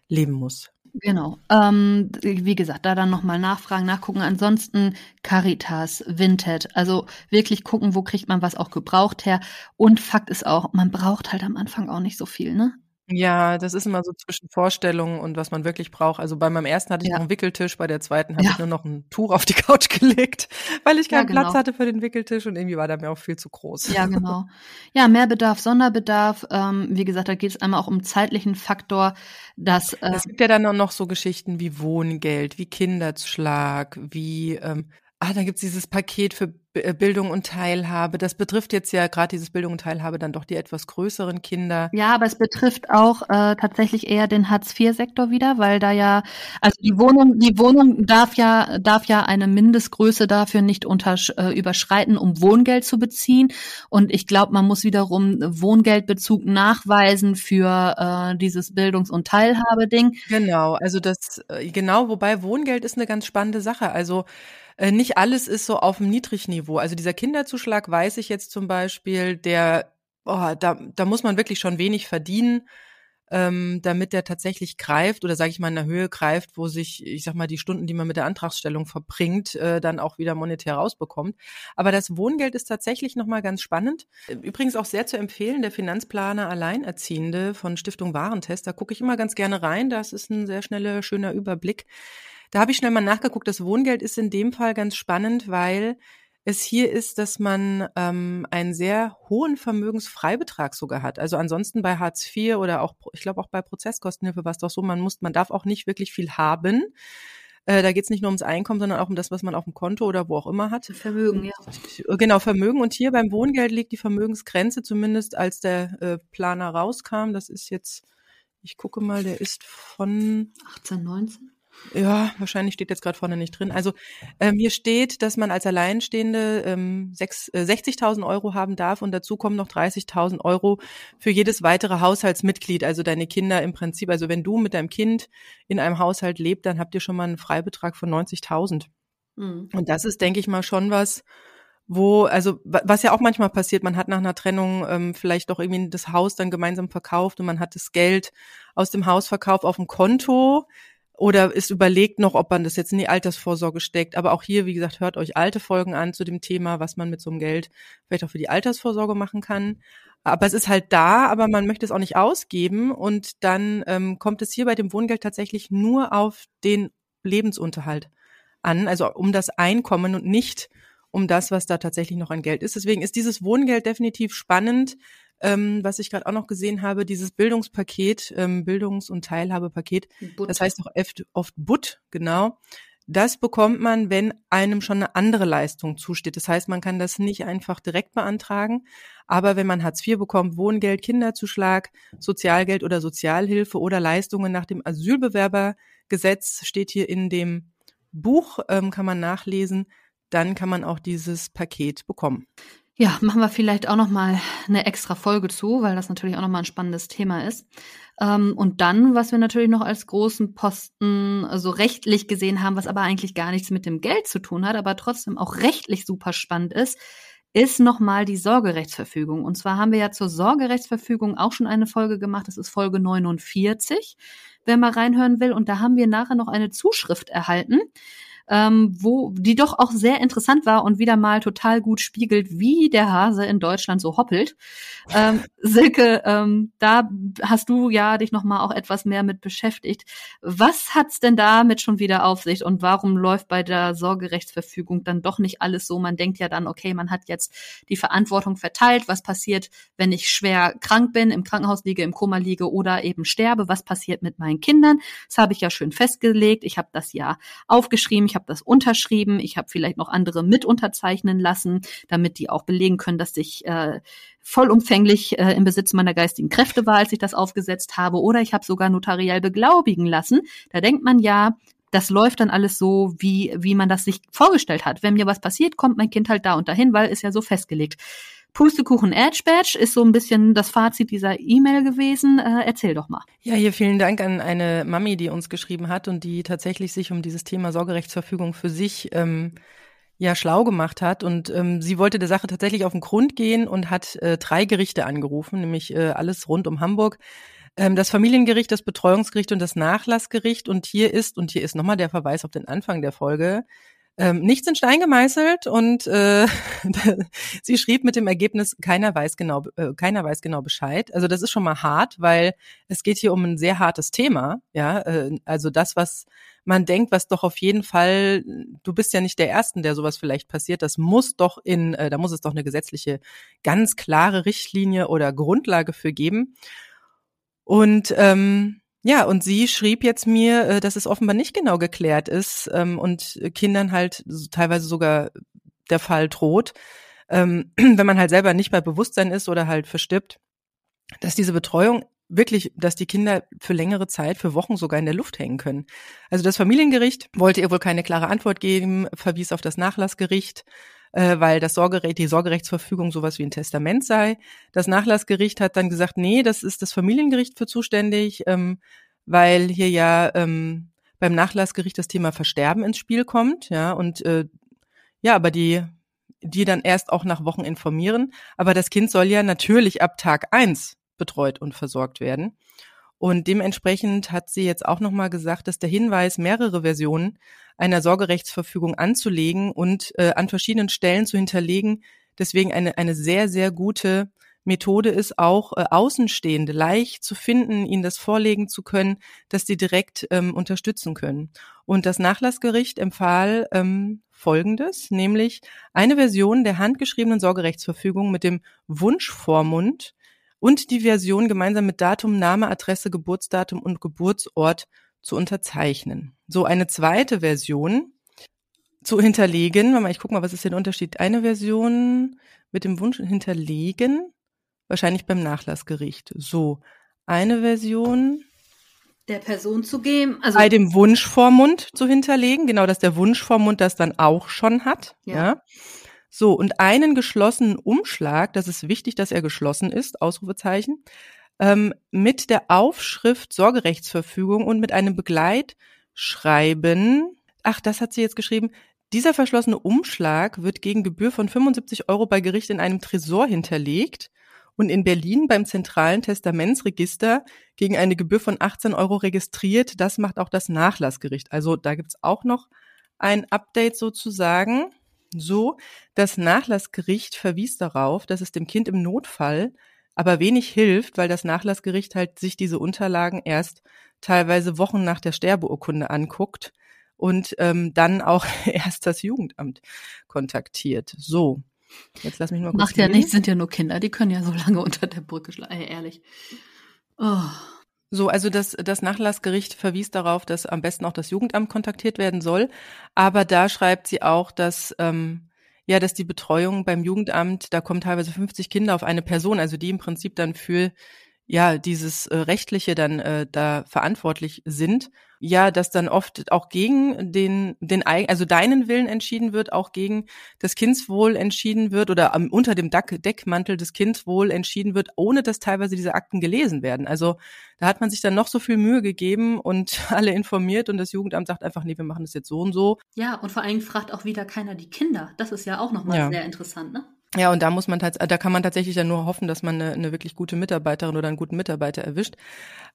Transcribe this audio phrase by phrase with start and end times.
[0.10, 0.72] leben muss.
[0.94, 1.38] Genau.
[1.50, 4.22] Ähm, wie gesagt, da dann nochmal nachfragen, nachgucken.
[4.22, 9.40] Ansonsten Caritas, Vinted, also wirklich gucken, wo kriegt man was auch gebraucht her.
[9.78, 12.74] Und Fakt ist auch, man braucht halt am Anfang auch nicht so viel, ne?
[13.12, 16.20] Ja, das ist immer so zwischen Vorstellungen und was man wirklich braucht.
[16.20, 17.16] Also bei meinem ersten hatte ich ja.
[17.16, 18.52] noch einen Wickeltisch, bei der zweiten habe ja.
[18.52, 20.50] ich nur noch ein Tuch auf die Couch gelegt,
[20.84, 21.42] weil ich keinen ja, genau.
[21.42, 23.94] Platz hatte für den Wickeltisch und irgendwie war der mir auch viel zu groß.
[23.94, 24.46] Ja, genau.
[24.94, 26.46] Ja, Mehrbedarf, Sonderbedarf.
[26.50, 29.14] Ähm, wie gesagt, da geht es einmal auch um zeitlichen Faktor,
[29.58, 34.56] dass äh, es gibt ja dann auch noch so Geschichten wie Wohngeld, wie Kinderschlag, wie
[34.56, 34.90] ähm,
[35.24, 38.18] Ah, dann gibt's dieses Paket für äh, Bildung und Teilhabe.
[38.18, 41.92] Das betrifft jetzt ja gerade dieses Bildung und Teilhabe dann doch die etwas größeren Kinder.
[41.94, 46.24] Ja, aber es betrifft auch äh, tatsächlich eher den Hartz-IV-Sektor wieder, weil da ja,
[46.60, 51.54] also die Wohnung, die Wohnung darf ja, darf ja eine Mindestgröße dafür nicht unter, äh,
[51.56, 53.50] überschreiten, um Wohngeld zu beziehen.
[53.90, 57.96] Und ich glaube, man muss wiederum Wohngeldbezug nachweisen für
[58.32, 60.14] äh, dieses Bildungs- und Teilhabe-Ding.
[60.30, 63.92] Genau, also das, äh, genau, wobei Wohngeld ist eine ganz spannende Sache.
[63.92, 64.26] Also
[64.78, 66.78] äh, nicht alles ist so auf dem Niedrigniveau.
[66.78, 69.94] Also dieser Kinderzuschlag weiß ich jetzt zum Beispiel, der,
[70.26, 72.68] oh, da, da muss man wirklich schon wenig verdienen,
[73.32, 77.06] ähm, damit der tatsächlich greift oder sage ich mal in der Höhe greift, wo sich,
[77.06, 80.36] ich sag mal, die Stunden, die man mit der Antragsstellung verbringt, äh, dann auch wieder
[80.36, 81.36] monetär rausbekommt.
[81.78, 84.06] Aber das Wohngeld ist tatsächlich nochmal ganz spannend.
[84.42, 88.68] Übrigens auch sehr zu empfehlen, der Finanzplaner Alleinerziehende von Stiftung Warentest.
[88.68, 89.90] Da gucke ich immer ganz gerne rein.
[89.90, 91.86] Das ist ein sehr schneller, schöner Überblick.
[92.52, 93.48] Da habe ich schnell mal nachgeguckt.
[93.48, 95.98] Das Wohngeld ist in dem Fall ganz spannend, weil
[96.44, 101.20] es hier ist, dass man ähm, einen sehr hohen Vermögensfreibetrag sogar hat.
[101.20, 104.70] Also ansonsten bei Hartz IV oder auch, ich glaube auch bei Prozesskostenhilfe war es doch
[104.70, 106.84] so, man muss, man darf auch nicht wirklich viel haben.
[107.68, 109.66] Äh, da geht es nicht nur ums Einkommen, sondern auch um das, was man auf
[109.66, 110.88] dem Konto oder wo auch immer hat.
[110.88, 112.16] Vermögen, ja.
[112.18, 112.82] Genau, Vermögen.
[112.82, 117.34] Und hier beim Wohngeld liegt die Vermögensgrenze, zumindest als der äh, Planer rauskam.
[117.34, 118.04] Das ist jetzt,
[118.64, 121.51] ich gucke mal, der ist von 18, 19?
[121.94, 123.72] Ja, wahrscheinlich steht jetzt gerade vorne nicht drin.
[123.72, 123.94] Also
[124.40, 129.38] ähm, hier steht, dass man als Alleinstehende ähm, äh, 60.000 Euro haben darf und dazu
[129.38, 130.80] kommen noch 30.000 Euro
[131.18, 134.10] für jedes weitere Haushaltsmitglied, also deine Kinder im Prinzip.
[134.10, 135.30] Also wenn du mit deinem Kind
[135.68, 138.86] in einem Haushalt lebt, dann habt ihr schon mal einen Freibetrag von 90.000.
[139.36, 139.70] Mhm.
[139.74, 141.24] Und das ist, denke ich mal, schon was,
[141.88, 145.60] wo, also was ja auch manchmal passiert, man hat nach einer Trennung ähm, vielleicht doch
[145.60, 148.32] irgendwie das Haus dann gemeinsam verkauft und man hat das Geld
[148.76, 150.68] aus dem Hausverkauf auf dem Konto
[151.18, 154.16] oder ist überlegt noch, ob man das jetzt in die Altersvorsorge steckt.
[154.16, 157.10] Aber auch hier, wie gesagt, hört euch alte Folgen an zu dem Thema, was man
[157.10, 157.70] mit so einem Geld
[158.08, 159.82] vielleicht auch für die Altersvorsorge machen kann.
[160.24, 162.92] Aber es ist halt da, aber man möchte es auch nicht ausgeben.
[162.92, 166.90] Und dann ähm, kommt es hier bei dem Wohngeld tatsächlich nur auf den
[167.24, 168.10] Lebensunterhalt
[168.62, 170.70] an, also um das Einkommen und nicht
[171.12, 172.76] um das, was da tatsächlich noch an Geld ist.
[172.76, 174.98] Deswegen ist dieses Wohngeld definitiv spannend,
[175.42, 180.50] ähm, was ich gerade auch noch gesehen habe, dieses Bildungspaket, ähm, Bildungs- und Teilhabepaket, But.
[180.50, 182.60] das heißt auch oft, oft BUT, genau.
[183.08, 186.38] Das bekommt man, wenn einem schon eine andere Leistung zusteht.
[186.38, 188.86] Das heißt, man kann das nicht einfach direkt beantragen.
[189.28, 191.90] Aber wenn man Hartz IV bekommt, Wohngeld, Kinderzuschlag,
[192.20, 197.72] Sozialgeld oder Sozialhilfe oder Leistungen nach dem Asylbewerbergesetz steht hier in dem
[198.12, 199.88] Buch, ähm, kann man nachlesen,
[200.30, 202.48] dann kann man auch dieses Paket bekommen.
[203.02, 206.42] Ja, machen wir vielleicht auch noch mal eine extra Folge zu, weil das natürlich auch
[206.42, 207.66] noch mal ein spannendes Thema ist.
[208.20, 212.76] Ähm, und dann, was wir natürlich noch als großen Posten so also rechtlich gesehen haben,
[212.76, 216.06] was aber eigentlich gar nichts mit dem Geld zu tun hat, aber trotzdem auch rechtlich
[216.06, 217.00] super spannend ist,
[217.54, 219.46] ist nochmal die Sorgerechtsverfügung.
[219.46, 222.48] Und zwar haben wir ja zur Sorgerechtsverfügung auch schon eine Folge gemacht.
[222.48, 224.16] Das ist Folge 49,
[224.66, 225.54] wer mal reinhören will.
[225.54, 227.80] Und da haben wir nachher noch eine Zuschrift erhalten
[228.52, 232.90] ähm, wo die doch auch sehr interessant war und wieder mal total gut spiegelt, wie
[232.90, 234.56] der Hase in Deutschland so hoppelt.
[235.16, 237.10] Ähm, Silke, ähm, da
[237.44, 240.04] hast du ja dich noch mal auch etwas mehr mit beschäftigt.
[240.42, 245.22] Was hat's denn damit schon wieder auf sich und warum läuft bei der Sorgerechtsverfügung dann
[245.22, 246.00] doch nicht alles so?
[246.00, 247.54] Man denkt ja dann, okay, man hat jetzt
[247.90, 249.08] die Verantwortung verteilt.
[249.08, 253.24] Was passiert, wenn ich schwer krank bin, im Krankenhaus liege, im Koma liege oder eben
[253.24, 253.68] sterbe?
[253.68, 255.00] Was passiert mit meinen Kindern?
[255.28, 256.64] Das habe ich ja schön festgelegt.
[256.64, 257.38] Ich habe das ja
[257.68, 262.50] aufgeschrieben ich habe das unterschrieben, ich habe vielleicht noch andere mit unterzeichnen lassen, damit die
[262.50, 264.02] auch belegen können, dass ich äh,
[264.42, 268.54] vollumfänglich äh, im Besitz meiner geistigen Kräfte war, als ich das aufgesetzt habe, oder ich
[268.54, 270.42] habe sogar notariell beglaubigen lassen.
[270.72, 271.56] Da denkt man ja,
[271.92, 275.04] das läuft dann alles so, wie, wie man das sich vorgestellt hat.
[275.04, 277.42] Wenn mir was passiert, kommt mein Kind halt da und dahin, weil ist ja so
[277.42, 277.98] festgelegt.
[278.54, 282.40] Pustekuchen Edge Badge ist so ein bisschen das Fazit dieser E-Mail gewesen.
[282.40, 283.22] Äh, erzähl doch mal.
[283.42, 287.12] Ja, hier vielen Dank an eine Mami, die uns geschrieben hat und die tatsächlich sich
[287.12, 289.54] um dieses Thema Sorgerechtsverfügung für sich ähm,
[290.18, 291.24] ja schlau gemacht hat.
[291.24, 294.66] Und ähm, sie wollte der Sache tatsächlich auf den Grund gehen und hat äh, drei
[294.66, 297.18] Gerichte angerufen, nämlich äh, alles rund um Hamburg
[297.78, 300.70] ähm, das Familiengericht, das Betreuungsgericht und das Nachlassgericht.
[300.70, 303.64] Und hier ist, und hier ist nochmal der Verweis auf den Anfang der Folge,
[304.18, 306.46] ähm, nichts in Stein gemeißelt und äh,
[307.64, 311.14] sie schrieb mit dem Ergebnis, keiner weiß genau, äh, keiner weiß genau Bescheid.
[311.14, 312.54] Also das ist schon mal hart, weil
[312.88, 314.62] es geht hier um ein sehr hartes Thema.
[314.74, 316.26] Ja, äh, also das, was
[316.66, 318.44] man denkt, was doch auf jeden Fall,
[318.84, 320.82] du bist ja nicht der Ersten, der sowas vielleicht passiert.
[320.82, 323.20] Das muss doch in, äh, da muss es doch eine gesetzliche,
[323.64, 326.56] ganz klare Richtlinie oder Grundlage für geben.
[327.64, 332.30] Und ähm, ja, und sie schrieb jetzt mir, äh, dass es offenbar nicht genau geklärt
[332.30, 335.32] ist ähm, und Kindern halt teilweise sogar
[335.90, 336.74] der Fall droht,
[337.30, 340.40] ähm, wenn man halt selber nicht bei Bewusstsein ist oder halt verstirbt,
[341.20, 345.14] dass diese Betreuung wirklich, dass die Kinder für längere Zeit, für Wochen sogar in der
[345.14, 345.86] Luft hängen können.
[346.30, 350.64] Also das Familiengericht wollte ihr wohl keine klare Antwort geben, verwies auf das Nachlassgericht,
[351.12, 354.38] äh, weil das Sorgerecht, die Sorgerechtsverfügung sowas wie ein Testament sei.
[354.72, 358.80] Das Nachlassgericht hat dann gesagt, nee, das ist das Familiengericht für zuständig, ähm,
[359.26, 360.90] weil hier ja ähm,
[361.20, 364.46] beim Nachlassgericht das Thema Versterben ins Spiel kommt, ja, und äh,
[365.22, 365.84] ja, aber die
[366.42, 368.34] die dann erst auch nach Wochen informieren.
[368.58, 372.58] Aber das Kind soll ja natürlich ab Tag eins betreut und versorgt werden.
[373.22, 377.38] Und dementsprechend hat sie jetzt auch nochmal gesagt, dass der Hinweis, mehrere Versionen
[377.78, 382.04] einer Sorgerechtsverfügung anzulegen und äh, an verschiedenen Stellen zu hinterlegen,
[382.40, 384.32] deswegen eine, eine sehr, sehr gute
[384.64, 389.20] Methode ist, auch äh, Außenstehende leicht zu finden, ihnen das vorlegen zu können,
[389.50, 391.52] dass sie direkt ähm, unterstützen können.
[391.86, 395.62] Und das Nachlassgericht empfahl ähm, Folgendes, nämlich
[395.94, 400.16] eine Version der handgeschriebenen Sorgerechtsverfügung mit dem Wunschvormund
[400.62, 404.88] und die Version gemeinsam mit Datum, Name, Adresse, Geburtsdatum und Geburtsort
[405.22, 406.38] zu unterzeichnen.
[406.48, 408.14] So eine zweite Version
[409.04, 410.06] zu hinterlegen.
[410.06, 411.20] Ich guck mal, was ist der Unterschied?
[411.20, 412.40] Eine Version
[412.72, 414.32] mit dem Wunsch hinterlegen,
[414.88, 416.32] wahrscheinlich beim Nachlassgericht.
[416.36, 416.80] So,
[417.26, 418.44] eine Version
[419.28, 423.96] der Person zu geben, also bei dem Wunschvormund zu hinterlegen, genau, dass der Wunschvormund das
[423.96, 425.16] dann auch schon hat.
[425.26, 425.36] Ja.
[425.36, 425.62] ja.
[426.34, 431.04] So, und einen geschlossenen Umschlag, das ist wichtig, dass er geschlossen ist, Ausrufezeichen,
[431.60, 437.36] ähm, mit der Aufschrift Sorgerechtsverfügung und mit einem Begleitschreiben.
[437.64, 438.72] Ach, das hat sie jetzt geschrieben.
[439.12, 444.32] Dieser verschlossene Umschlag wird gegen Gebühr von 75 Euro bei Gericht in einem Tresor hinterlegt
[444.78, 447.44] und in Berlin beim zentralen Testamentsregister
[447.76, 450.00] gegen eine Gebühr von 18 Euro registriert.
[450.00, 451.52] Das macht auch das Nachlassgericht.
[451.52, 452.70] Also da gibt's auch noch
[453.18, 454.94] ein Update sozusagen
[455.36, 455.78] so,
[456.14, 459.74] das Nachlassgericht verwies darauf, dass es dem Kind im Notfall
[460.16, 463.82] aber wenig hilft, weil das Nachlassgericht halt sich diese Unterlagen erst
[464.20, 466.74] teilweise Wochen nach der Sterbeurkunde anguckt
[467.16, 469.82] und ähm, dann auch erst das Jugendamt
[470.28, 471.16] kontaktiert.
[471.18, 471.62] So,
[472.24, 472.82] jetzt lass mich mal kurz.
[472.82, 475.52] Macht ja nichts, sind ja nur Kinder, die können ja so lange unter der Brücke
[475.52, 476.22] schlagen, ehrlich.
[477.18, 477.42] Oh.
[478.12, 482.42] So, also das, das Nachlassgericht verwies darauf, dass am besten auch das Jugendamt kontaktiert werden
[482.42, 482.70] soll.
[483.16, 485.50] Aber da schreibt sie auch, dass ähm,
[485.86, 489.78] ja, dass die Betreuung beim Jugendamt, da kommen teilweise 50 Kinder auf eine Person, also
[489.78, 490.92] die im Prinzip dann für
[491.52, 495.12] ja dieses äh, rechtliche dann äh, da verantwortlich sind
[495.44, 500.28] ja, dass dann oft auch gegen den, den, also deinen Willen entschieden wird, auch gegen
[500.60, 505.58] das Kindswohl entschieden wird oder am, unter dem Deckmantel des Kindswohl entschieden wird, ohne dass
[505.58, 507.08] teilweise diese Akten gelesen werden.
[507.08, 507.38] Also
[507.80, 511.12] da hat man sich dann noch so viel Mühe gegeben und alle informiert und das
[511.12, 513.00] Jugendamt sagt einfach, nee, wir machen das jetzt so und so.
[513.16, 515.32] Ja, und vor allem fragt auch wieder keiner die Kinder.
[515.38, 516.30] Das ist ja auch nochmal ja.
[516.30, 517.04] sehr interessant, ne?
[517.38, 519.94] Ja, und da muss man da kann man tatsächlich dann nur hoffen, dass man eine,
[519.94, 522.36] eine wirklich gute Mitarbeiterin oder einen guten Mitarbeiter erwischt.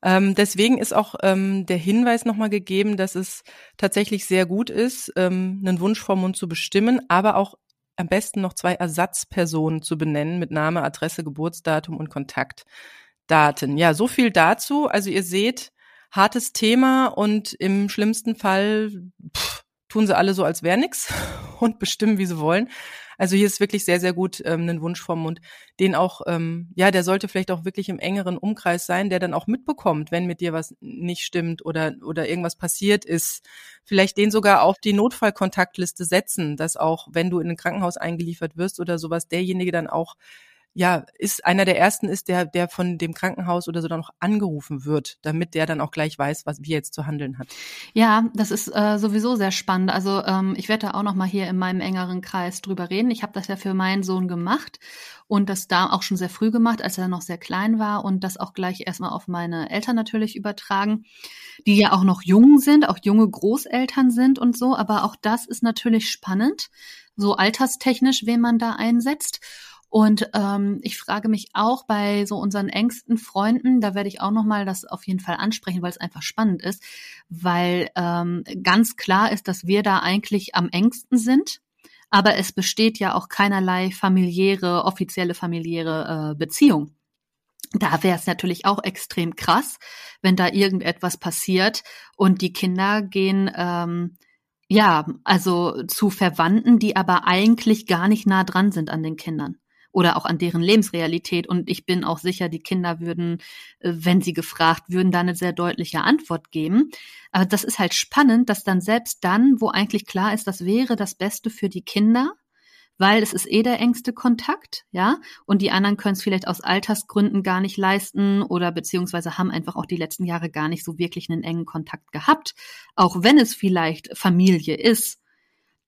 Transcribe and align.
Ähm, 0.03 0.35
deswegen 0.35 0.77
ist 0.77 0.95
auch 0.95 1.15
ähm, 1.23 1.65
der 1.65 1.79
Hinweis 1.79 2.27
nochmal 2.27 2.51
gegeben, 2.51 2.99
dass 2.99 3.15
es 3.15 3.45
tatsächlich 3.79 4.27
sehr 4.27 4.45
gut 4.45 4.69
ist, 4.69 5.11
ähm, 5.17 5.63
einen 5.65 5.81
Wunschvormund 5.81 6.37
zu 6.37 6.49
bestimmen, 6.49 7.01
aber 7.09 7.37
auch 7.37 7.55
am 7.97 8.09
besten 8.09 8.43
noch 8.43 8.53
zwei 8.53 8.75
Ersatzpersonen 8.75 9.81
zu 9.81 9.97
benennen 9.97 10.39
mit 10.39 10.51
Name, 10.51 10.83
Adresse, 10.83 11.25
Geburtsdatum 11.25 11.97
und 11.97 12.11
Kontaktdaten. 12.11 13.79
Ja, 13.79 13.95
so 13.95 14.07
viel 14.07 14.31
dazu. 14.31 14.87
Also 14.87 15.09
ihr 15.09 15.23
seht, 15.23 15.73
hartes 16.11 16.53
Thema 16.53 17.07
und 17.07 17.55
im 17.55 17.89
schlimmsten 17.89 18.37
Fall 18.37 18.91
pff, 19.37 19.46
tun 19.97 20.07
sie 20.07 20.15
alle 20.15 20.35
so, 20.35 20.45
als 20.45 20.63
wäre 20.63 20.77
nix 20.77 21.11
und 21.61 21.79
bestimmen, 21.79 22.19
wie 22.19 22.27
sie 22.27 22.39
wollen. 22.39 22.69
Also 23.17 23.35
hier 23.35 23.47
ist 23.47 23.61
wirklich 23.61 23.87
sehr, 23.87 23.99
sehr 23.99 24.13
gut 24.13 24.43
ähm, 24.45 24.69
ein 24.69 24.83
Wunsch 24.83 25.01
vom 25.01 25.21
Mund, 25.21 25.41
den 25.81 25.95
auch, 25.95 26.21
ähm, 26.27 26.69
ja, 26.75 26.91
der 26.91 27.03
sollte 27.03 27.29
vielleicht 27.29 27.51
auch 27.51 27.65
wirklich 27.65 27.89
im 27.89 27.99
engeren 27.99 28.37
Umkreis 28.37 28.85
sein, 28.85 29.09
der 29.09 29.21
dann 29.21 29.33
auch 29.33 29.47
mitbekommt, 29.47 30.11
wenn 30.11 30.27
mit 30.27 30.43
dir 30.43 30.53
was 30.53 30.77
nicht 30.81 31.23
stimmt 31.23 31.65
oder, 31.65 31.95
oder 32.05 32.29
irgendwas 32.29 32.57
passiert 32.57 33.07
ist. 33.07 33.49
Vielleicht 33.85 34.19
den 34.19 34.31
sogar 34.31 34.65
auf 34.65 34.79
die 34.79 34.93
Notfallkontaktliste 34.93 36.05
setzen, 36.05 36.59
dass 36.59 36.77
auch, 36.77 37.09
wenn 37.11 37.31
du 37.31 37.39
in 37.39 37.49
ein 37.49 37.57
Krankenhaus 37.57 37.97
eingeliefert 37.97 38.59
wirst 38.59 38.81
oder 38.81 38.99
sowas, 38.99 39.29
derjenige 39.29 39.73
dann 39.73 39.87
auch 39.87 40.17
ja, 40.79 41.07
ist 41.19 41.43
einer 41.47 41.65
der 41.65 41.79
ersten 41.79 42.07
ist, 42.07 42.29
der, 42.29 42.45
der 42.45 42.69
von 42.69 42.99
dem 42.99 43.15
Krankenhaus 43.15 43.67
oder 43.67 43.81
so 43.81 43.89
dann 43.89 44.01
noch 44.01 44.11
angerufen 44.21 44.85
wird, 44.85 45.17
damit 45.23 45.55
der 45.55 45.65
dann 45.65 45.81
auch 45.81 45.91
gleich 45.91 46.19
weiß, 46.19 46.45
was 46.45 46.61
wie 46.61 46.73
er 46.73 46.77
jetzt 46.77 46.93
zu 46.93 47.07
handeln 47.07 47.39
hat. 47.39 47.49
Ja, 47.95 48.29
das 48.35 48.51
ist 48.51 48.69
äh, 48.69 48.99
sowieso 48.99 49.37
sehr 49.37 49.53
spannend. 49.53 49.91
Also 49.91 50.23
ähm, 50.23 50.53
ich 50.55 50.69
werde 50.69 50.89
da 50.89 50.93
auch 50.93 51.03
noch 51.03 51.15
mal 51.15 51.27
hier 51.27 51.49
in 51.49 51.57
meinem 51.57 51.81
engeren 51.81 52.21
Kreis 52.21 52.61
drüber 52.61 52.91
reden. 52.91 53.11
Ich 53.11 53.23
habe 53.23 53.33
das 53.33 53.47
ja 53.47 53.57
für 53.57 53.73
meinen 53.73 54.03
Sohn 54.03 54.29
gemacht 54.29 54.79
und 55.29 55.49
das 55.49 55.67
da 55.67 55.89
auch 55.89 56.03
schon 56.03 56.19
sehr 56.19 56.29
früh 56.29 56.51
gemacht, 56.51 56.83
als 56.83 56.99
er 56.99 57.09
noch 57.09 57.23
sehr 57.23 57.39
klein 57.39 57.79
war 57.79 58.05
und 58.05 58.23
das 58.23 58.37
auch 58.37 58.53
gleich 58.53 58.83
erstmal 58.87 59.11
auf 59.11 59.29
meine 59.29 59.71
Eltern 59.71 59.97
natürlich 59.97 60.37
übertragen, 60.37 61.05
die 61.67 61.79
ja 61.79 61.93
auch 61.93 62.05
noch 62.05 62.21
jung 62.21 62.59
sind, 62.59 62.87
auch 62.87 62.99
junge 63.03 63.27
Großeltern 63.27 64.11
sind 64.11 64.39
und 64.39 64.59
so. 64.59 64.77
Aber 64.77 65.05
auch 65.05 65.17
das 65.17 65.47
ist 65.47 65.63
natürlich 65.63 66.11
spannend, 66.11 66.69
so 67.17 67.35
alterstechnisch, 67.35 68.27
wen 68.27 68.43
man 68.43 68.59
da 68.59 68.73
einsetzt. 68.73 69.41
Und 69.89 70.29
ähm, 70.35 70.81
ich 70.83 70.99
frage 70.99 71.29
mich 71.29 71.49
auch 71.55 71.87
bei 71.87 72.27
so 72.27 72.37
unseren 72.37 72.69
engsten 72.69 73.19
Freunden, 73.19 73.81
da 73.81 73.95
werde 73.95 74.09
ich 74.09 74.21
auch 74.21 74.31
nochmal 74.31 74.65
das 74.65 74.85
auf 74.85 75.07
jeden 75.07 75.21
Fall 75.21 75.37
ansprechen, 75.37 75.83
weil 75.83 75.91
es 75.91 76.01
einfach 76.01 76.23
spannend 76.23 76.63
ist, 76.63 76.83
weil 77.29 77.89
ähm, 77.95 78.43
ganz 78.63 78.97
klar 78.97 79.33
ist, 79.33 79.49
dass 79.49 79.67
wir 79.67 79.83
da 79.83 80.01
eigentlich 80.01 80.55
am 80.55 80.69
engsten 80.71 81.19
sind. 81.19 81.61
Aber 82.11 82.37
es 82.37 82.53
besteht 82.53 82.99
ja 82.99 83.15
auch 83.15 83.29
keinerlei 83.29 83.91
familiäre, 83.91 84.85
offizielle 84.85 85.35
familiäre 85.35 86.33
äh, 86.33 86.35
Beziehung. 86.37 86.93
Da 87.73 88.03
wäre 88.03 88.17
es 88.17 88.27
natürlich 88.27 88.65
auch 88.65 88.83
extrem 88.85 89.35
krass, 89.35 89.79
wenn 90.23 90.37
da 90.37 90.49
irgendetwas 90.49 91.17
passiert 91.17 91.83
und 92.17 92.43
die 92.43 92.53
Kinder 92.53 93.03
gehen 93.03 93.51
ähm, 93.55 94.17
ja, 94.69 95.07
also 95.23 95.85
zu 95.85 96.11
Verwandten, 96.11 96.79
die 96.81 96.97
aber 96.97 97.27
eigentlich 97.27 97.87
gar 97.87 98.09
nicht 98.09 98.27
nah 98.27 98.43
dran 98.43 98.73
sind 98.73 98.91
an 98.91 99.03
den 99.03 99.17
Kindern 99.17 99.59
oder 99.97 100.19
auch 100.19 100.27
an 100.27 100.37
deren 100.37 100.61
Lebensrealität. 100.61 101.49
Und 101.49 101.71
ich 101.71 101.87
bin 101.87 102.05
auch 102.05 102.19
sicher, 102.19 102.51
die 102.51 102.63
Kinder 102.63 103.01
würden, 103.01 103.39
äh, 103.79 103.93
wenn 103.95 104.21
sie 104.21 104.35
gefragt 104.35 104.83
würden, 104.89 105.11
da 105.11 105.21
eine 105.21 105.35
sehr 105.35 105.55
deutliche 105.55 106.03
Antwort 106.03 106.51
geben. 106.51 106.91
Aber 107.33 107.47
das 107.47 107.65
ist 107.65 107.79
halt 107.79 107.95
spannend, 107.95 108.51
dass 108.51 108.63
dann 108.63 108.83
selbst 108.83 109.25
dann, 109.25 109.57
wo 109.59 109.71
eigentlich 109.71 110.05
klar 110.05 110.35
ist, 110.35 110.47
das 110.47 110.67
wäre 110.67 110.97
das 110.97 111.15
Beste 111.15 111.49
für 111.49 111.71
die 111.71 111.81
Kinder, 111.81 112.35
weil 112.99 113.23
es 113.23 113.33
ist 113.33 113.51
eh 113.51 113.63
der 113.63 113.81
engste 113.81 114.13
Kontakt, 114.13 114.85
ja, 114.91 115.17
und 115.47 115.63
die 115.63 115.71
anderen 115.71 115.97
können 115.97 116.13
es 116.13 116.23
vielleicht 116.23 116.47
aus 116.47 116.61
Altersgründen 116.61 117.43
gar 117.43 117.63
nicht 117.63 117.79
leisten 117.79 118.43
oder 118.43 118.73
beziehungsweise 118.73 119.39
haben 119.39 119.51
einfach 119.51 119.77
auch 119.77 119.87
die 119.87 119.97
letzten 119.97 120.27
Jahre 120.27 120.51
gar 120.51 120.69
nicht 120.69 120.85
so 120.85 120.99
wirklich 120.99 121.31
einen 121.31 121.43
engen 121.43 121.65
Kontakt 121.65 122.13
gehabt, 122.13 122.55
auch 122.97 123.23
wenn 123.23 123.39
es 123.39 123.55
vielleicht 123.55 124.11
Familie 124.17 124.77
ist 124.77 125.21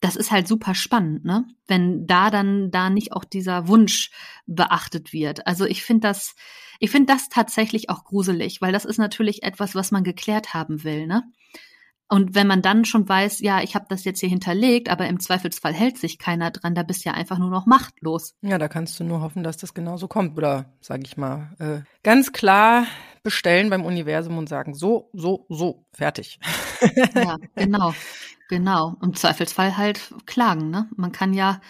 das 0.00 0.16
ist 0.16 0.30
halt 0.30 0.46
super 0.46 0.74
spannend, 0.74 1.24
ne? 1.24 1.44
Wenn 1.66 2.06
da 2.06 2.30
dann 2.30 2.70
da 2.70 2.90
nicht 2.90 3.12
auch 3.12 3.24
dieser 3.24 3.68
Wunsch 3.68 4.10
beachtet 4.46 5.12
wird. 5.12 5.46
Also 5.46 5.64
ich 5.64 5.82
finde 5.82 6.08
das, 6.08 6.36
ich 6.78 6.90
finde 6.90 7.12
das 7.12 7.28
tatsächlich 7.28 7.90
auch 7.90 8.04
gruselig, 8.04 8.60
weil 8.60 8.72
das 8.72 8.84
ist 8.84 8.98
natürlich 8.98 9.42
etwas, 9.42 9.74
was 9.74 9.90
man 9.90 10.04
geklärt 10.04 10.54
haben 10.54 10.84
will, 10.84 11.06
ne? 11.06 11.24
Und 12.10 12.34
wenn 12.34 12.46
man 12.46 12.62
dann 12.62 12.86
schon 12.86 13.06
weiß, 13.06 13.40
ja, 13.40 13.62
ich 13.62 13.74
habe 13.74 13.84
das 13.88 14.04
jetzt 14.04 14.20
hier 14.20 14.30
hinterlegt, 14.30 14.88
aber 14.88 15.06
im 15.06 15.20
Zweifelsfall 15.20 15.74
hält 15.74 15.98
sich 15.98 16.18
keiner 16.18 16.50
dran, 16.50 16.74
da 16.74 16.82
bist 16.82 17.04
du 17.04 17.10
ja 17.10 17.14
einfach 17.14 17.38
nur 17.38 17.50
noch 17.50 17.66
machtlos. 17.66 18.34
Ja, 18.40 18.56
da 18.56 18.68
kannst 18.68 18.98
du 18.98 19.04
nur 19.04 19.20
hoffen, 19.20 19.42
dass 19.42 19.58
das 19.58 19.74
genauso 19.74 20.08
kommt. 20.08 20.36
Oder 20.38 20.72
sage 20.80 21.02
ich 21.04 21.18
mal, 21.18 21.54
äh, 21.58 21.80
ganz 22.02 22.32
klar 22.32 22.86
bestellen 23.22 23.68
beim 23.68 23.84
Universum 23.84 24.38
und 24.38 24.48
sagen, 24.48 24.74
so, 24.74 25.10
so, 25.12 25.44
so, 25.50 25.84
fertig. 25.92 26.40
Ja, 27.14 27.36
genau. 27.54 27.92
Genau. 28.48 28.96
Im 29.02 29.14
Zweifelsfall 29.14 29.76
halt 29.76 30.14
klagen, 30.24 30.70
ne? 30.70 30.88
Man 30.96 31.12
kann 31.12 31.34
ja 31.34 31.60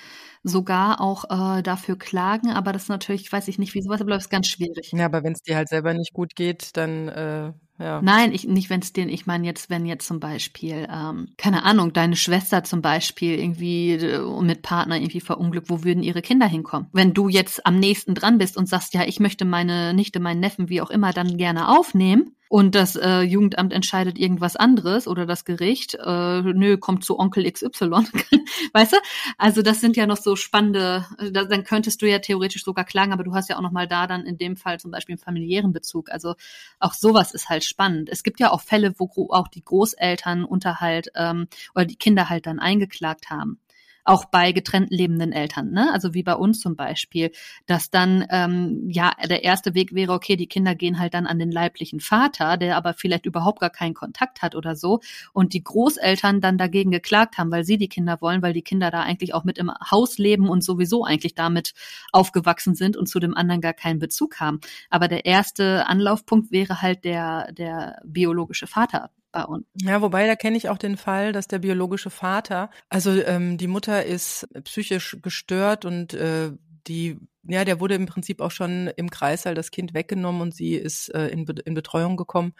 sogar 0.45 1.01
auch 1.01 1.24
äh, 1.59 1.62
dafür 1.62 1.99
klagen, 1.99 2.53
aber 2.53 2.72
das 2.72 2.84
ist 2.84 2.89
natürlich, 2.89 3.32
weiß 3.32 3.49
ich 3.49 3.59
nicht, 3.59 3.74
wie 3.74 3.82
sowas, 3.82 4.01
ist 4.01 4.30
ganz 4.30 4.47
schwierig. 4.47 4.93
Ja, 4.93 5.07
aber 5.07 5.24
wenn 5.24 5.32
es 5.32 5.43
dir 5.43 5.57
halt 5.57 5.68
selber 5.68 5.93
nicht 5.95 6.12
gut 6.12 6.36
geht, 6.36 6.76
dann 6.76 7.09
äh, 7.09 7.53
ja. 7.79 8.03
Nein, 8.03 8.33
ich, 8.33 8.47
nicht 8.47 8.70
wenn 8.70 8.81
es 8.81 8.93
den, 8.93 9.09
ich 9.09 9.26
meine 9.26 9.47
jetzt, 9.47 9.70
wenn 9.70 9.87
jetzt 9.87 10.07
zum 10.07 10.18
Beispiel, 10.18 10.89
ähm, 10.91 11.29
keine 11.37 11.62
Ahnung, 11.62 11.93
deine 11.93 12.16
Schwester 12.16 12.64
zum 12.64 12.83
Beispiel 12.83 13.39
irgendwie 13.39 13.93
äh, 13.93 14.43
mit 14.43 14.62
Partner 14.62 14.97
irgendwie 14.97 15.20
verunglückt, 15.20 15.70
wo 15.70 15.85
würden 15.85 16.03
ihre 16.03 16.22
Kinder 16.22 16.47
hinkommen? 16.47 16.89
Wenn 16.93 17.14
du 17.14 17.29
jetzt 17.29 17.64
am 17.66 17.79
nächsten 17.79 18.14
dran 18.14 18.39
bist 18.39 18.57
und 18.57 18.68
sagst, 18.68 18.95
ja, 18.95 19.05
ich 19.05 19.20
möchte 19.20 19.45
meine 19.45 19.95
Nichte, 19.95 20.18
meinen 20.18 20.41
Neffen, 20.41 20.68
wie 20.68 20.81
auch 20.81 20.91
immer, 20.91 21.12
dann 21.12 21.37
gerne 21.37 21.68
aufnehmen, 21.68 22.35
und 22.49 22.74
das 22.74 22.96
äh, 22.96 23.20
Jugendamt 23.20 23.72
entscheidet 23.72 24.18
irgendwas 24.18 24.57
anderes 24.57 25.07
oder 25.07 25.26
das 25.26 25.44
Gericht, 25.44 25.94
äh, 25.94 26.40
nö, 26.42 26.78
kommt 26.78 27.05
zu 27.05 27.18
Onkel 27.18 27.51
XY, 27.51 27.70
weißt 28.72 28.92
du? 28.92 28.96
Also 29.36 29.62
das 29.62 29.80
sind 29.80 29.96
ja 29.96 30.07
noch 30.07 30.16
so 30.16 30.36
spannende, 30.36 31.07
äh, 31.18 31.30
da, 31.30 31.44
dann 31.44 31.64
könntest 31.64 32.01
du 32.03 32.09
ja 32.09 32.18
theoretisch 32.18 32.64
sogar 32.64 32.84
klagen, 32.84 33.12
aber 33.12 33.24
du 33.24 33.34
hast 33.34 33.49
ja 33.49 33.57
auch 33.57 33.62
noch 33.62 33.72
mal 33.72 33.86
da 33.86 34.07
dann 34.07 34.24
in 34.24 34.38
dem 34.38 34.57
Fall 34.57 34.80
zum 34.80 34.90
Beispiel 34.90 35.14
einen 35.14 35.22
familiären 35.22 35.72
Bezug. 35.72 36.11
Also 36.11 36.34
auch 36.78 36.94
sowas 36.94 37.32
ist 37.32 37.49
halt 37.49 37.64
spannend. 37.64 38.09
Es 38.09 38.22
gibt 38.22 38.40
ja 38.40 38.51
auch 38.51 38.62
Fälle, 38.62 38.94
wo 38.99 39.28
auch 39.30 39.49
die 39.49 39.64
Großeltern 39.64 40.44
Unterhalt 40.44 41.11
ähm, 41.14 41.49
oder 41.74 41.84
die 41.84 41.96
Kinder 41.96 42.28
halt 42.28 42.46
dann 42.46 42.59
eingeklagt 42.59 43.30
haben 43.30 43.61
auch 44.09 44.24
bei 44.24 44.52
getrennt 44.52 44.90
lebenden 44.90 45.32
Eltern, 45.32 45.70
ne? 45.70 45.92
Also 45.92 46.14
wie 46.14 46.22
bei 46.22 46.34
uns 46.34 46.61
zum 46.61 46.76
Beispiel, 46.76 47.30
dass 47.66 47.90
dann 47.90 48.24
ähm, 48.30 48.88
ja 48.88 49.12
der 49.28 49.44
erste 49.44 49.74
Weg 49.74 49.94
wäre, 49.94 50.12
okay, 50.12 50.36
die 50.36 50.46
Kinder 50.46 50.74
gehen 50.74 50.98
halt 50.98 51.14
dann 51.14 51.26
an 51.26 51.38
den 51.38 51.52
leiblichen 51.52 52.00
Vater, 52.00 52.56
der 52.56 52.76
aber 52.76 52.94
vielleicht 52.94 53.26
überhaupt 53.26 53.61
gar 53.61 53.70
keinen 53.70 53.94
Kontakt 53.94 54.40
hat 54.40 54.54
oder 54.54 54.76
so, 54.76 55.00
und 55.32 55.52
die 55.52 55.62
Großeltern 55.62 56.40
dann 56.40 56.56
dagegen 56.56 56.90
geklagt 56.90 57.36
haben, 57.36 57.50
weil 57.50 57.64
sie 57.64 57.76
die 57.76 57.88
Kinder 57.88 58.20
wollen, 58.20 58.40
weil 58.40 58.54
die 58.54 58.62
Kinder 58.62 58.90
da 58.90 59.02
eigentlich 59.02 59.34
auch 59.34 59.44
mit 59.44 59.59
im 59.59 59.70
Haus 59.90 60.16
leben 60.16 60.48
und 60.48 60.64
sowieso 60.64 61.04
eigentlich 61.04 61.34
damit 61.34 61.74
aufgewachsen 62.12 62.74
sind 62.74 62.96
und 62.96 63.09
zu 63.09 63.20
dem 63.20 63.36
anderen 63.36 63.61
gar 63.61 63.74
keinen 63.74 63.98
Bezug 63.98 64.40
haben. 64.40 64.61
Aber 64.88 65.09
der 65.09 65.26
erste 65.26 65.86
Anlaufpunkt 65.86 66.50
wäre 66.50 66.80
halt 66.80 67.04
der 67.04 67.52
der 67.52 68.00
biologische 68.04 68.66
Vater 68.66 69.11
uns. 69.33 69.66
Ja, 69.74 70.01
wobei 70.01 70.26
da 70.26 70.37
kenne 70.37 70.57
ich 70.57 70.68
auch 70.68 70.79
den 70.79 70.97
Fall, 70.97 71.33
dass 71.33 71.49
der 71.49 71.59
biologische 71.59 72.11
Vater, 72.11 72.70
also 72.89 73.11
ähm, 73.11 73.59
die 73.59 73.66
Mutter 73.66 74.05
ist 74.05 74.49
psychisch 74.64 75.18
gestört 75.22 75.85
und 75.85 76.14
äh, 76.14 76.53
die, 76.87 77.18
ja, 77.43 77.64
der 77.64 77.81
wurde 77.81 77.95
im 77.95 78.07
Prinzip 78.07 78.41
auch 78.41 78.51
schon 78.51 78.89
im 78.97 79.11
Kreißsaal 79.11 79.55
das 79.55 79.70
Kind 79.70 79.95
weggenommen 79.95 80.41
und 80.41 80.55
sie 80.55 80.74
ist 80.74 81.14
äh, 81.14 81.29
in, 81.29 81.45
Be 81.45 81.55
in 81.64 81.74
Betreuung 81.74 82.16
gekommen 82.16 82.55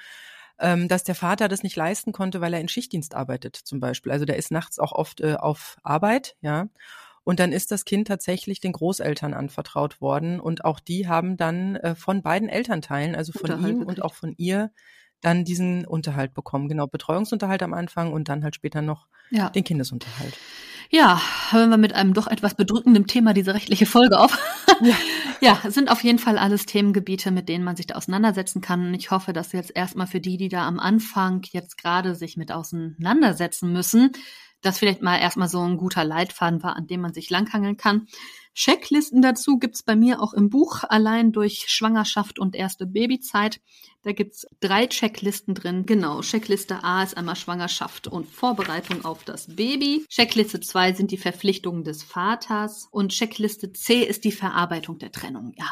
ähm, 0.61 0.89
dass 0.89 1.05
der 1.05 1.15
Vater 1.15 1.49
das 1.49 1.63
nicht 1.63 1.77
leisten 1.77 2.13
konnte, 2.13 2.41
weil 2.41 2.53
er 2.53 2.61
in 2.61 2.69
Schichtdienst 2.69 3.15
arbeitet 3.15 3.57
zum 3.57 3.81
Beispiel. 3.81 4.13
Also 4.13 4.25
der 4.25 4.37
ist 4.37 4.51
nachts 4.51 4.79
auch 4.79 4.93
oft 4.93 5.21
äh, 5.21 5.35
auf 5.35 5.77
Arbeit, 5.83 6.37
ja. 6.41 6.69
Und 7.25 7.41
dann 7.41 7.53
ist 7.53 7.71
das 7.71 7.85
Kind 7.85 8.09
tatsächlich 8.09 8.59
den 8.61 8.73
Großeltern 8.73 9.35
anvertraut 9.35 10.01
worden 10.01 10.41
und 10.41 10.65
auch 10.65 10.81
die 10.81 11.09
haben 11.09 11.37
dann 11.37 11.77
äh, 11.77 11.95
von 11.95 12.23
beiden 12.23 12.49
Elternteilen, 12.49 13.15
also 13.15 13.33
von 13.33 13.67
ihm 13.67 13.83
und 13.83 14.03
auch 14.03 14.15
von 14.15 14.35
ihr, 14.39 14.73
dann 15.21 15.45
diesen 15.45 15.85
Unterhalt 15.85 16.35
bekommen. 16.35 16.69
Genau, 16.69 16.87
Betreuungsunterhalt 16.87 17.63
am 17.63 17.75
Anfang 17.75 18.13
und 18.13 18.29
dann 18.29 18.45
halt 18.45 18.55
später 18.55 18.83
noch 18.83 19.07
ja. 19.31 19.51
den 19.51 19.65
Kindesunterhalt. 19.65 20.35
Ja, 20.91 21.21
hören 21.51 21.69
wir 21.69 21.77
mit 21.77 21.93
einem 21.93 22.15
doch 22.15 22.29
etwas 22.29 22.55
bedrückenden 22.55 23.07
Thema 23.07 23.35
diese 23.35 23.53
rechtliche 23.53 23.85
Folge 23.85 24.19
auf. 24.19 24.39
Ja. 24.81 24.95
ja, 25.41 25.71
sind 25.71 25.91
auf 25.91 26.03
jeden 26.03 26.19
Fall 26.19 26.39
alles 26.39 26.65
Themengebiete, 26.65 27.31
mit 27.31 27.49
denen 27.49 27.65
man 27.65 27.77
sich 27.77 27.87
da 27.87 27.97
auseinandersetzen 27.97 28.63
kann. 28.63 28.87
Und 28.87 28.95
ich 28.95 29.11
hoffe, 29.11 29.35
dass 29.35 29.53
jetzt 29.53 29.73
erstmal 29.75 30.07
für 30.07 30.21
die, 30.21 30.39
die 30.39 30.49
da 30.49 30.67
am 30.67 30.81
Anfang 30.81 31.43
jetzt 31.51 31.77
gerade 31.77 32.15
sich 32.15 32.39
mit 32.39 32.53
auseinandersetzen 32.53 33.71
müssen, 33.71 34.13
das 34.63 34.79
vielleicht 34.79 35.03
mal 35.03 35.19
erstmal 35.19 35.49
so 35.49 35.61
ein 35.61 35.77
guter 35.77 36.05
Leitfaden 36.05 36.63
war, 36.63 36.77
an 36.77 36.87
dem 36.87 37.03
man 37.03 37.13
sich 37.13 37.29
langhangeln 37.29 37.77
kann. 37.77 38.07
Checklisten 38.55 39.23
dazu 39.23 39.59
gibt's 39.59 39.83
bei 39.83 39.97
mir 39.97 40.21
auch 40.21 40.33
im 40.35 40.51
Buch, 40.51 40.85
allein 40.89 41.33
durch 41.33 41.67
Schwangerschaft 41.69 42.39
und 42.39 42.57
erste 42.57 42.87
Babyzeit. 42.87 43.61
Da 44.03 44.13
gibt's 44.13 44.47
drei 44.61 44.87
Checklisten 44.87 45.55
drin. 45.55 45.85
Genau, 45.87 46.21
Checkliste 46.21 46.83
A 46.85 47.03
ist 47.03 47.17
einmal 47.17 47.37
Schwangerschaft 47.37 48.07
und 48.07 48.27
Vorbereitung 48.27 49.05
auf 49.05 49.25
das 49.25 49.55
Baby. 49.55 50.05
Checkliste 50.09 50.61
2 50.61 50.95
sind 50.95 51.11
die 51.11 51.19
Verpflichtungen 51.19 51.85
des 51.85 52.03
Vaters. 52.03 52.89
Und 52.91 53.13
Checkliste 53.13 53.73
C 53.73 54.03
ist 54.03 54.25
die 54.25 54.33
Verarbeitung 54.33 54.99
der 54.99 55.13
Trennung. 55.13 55.53
Ja, 55.57 55.71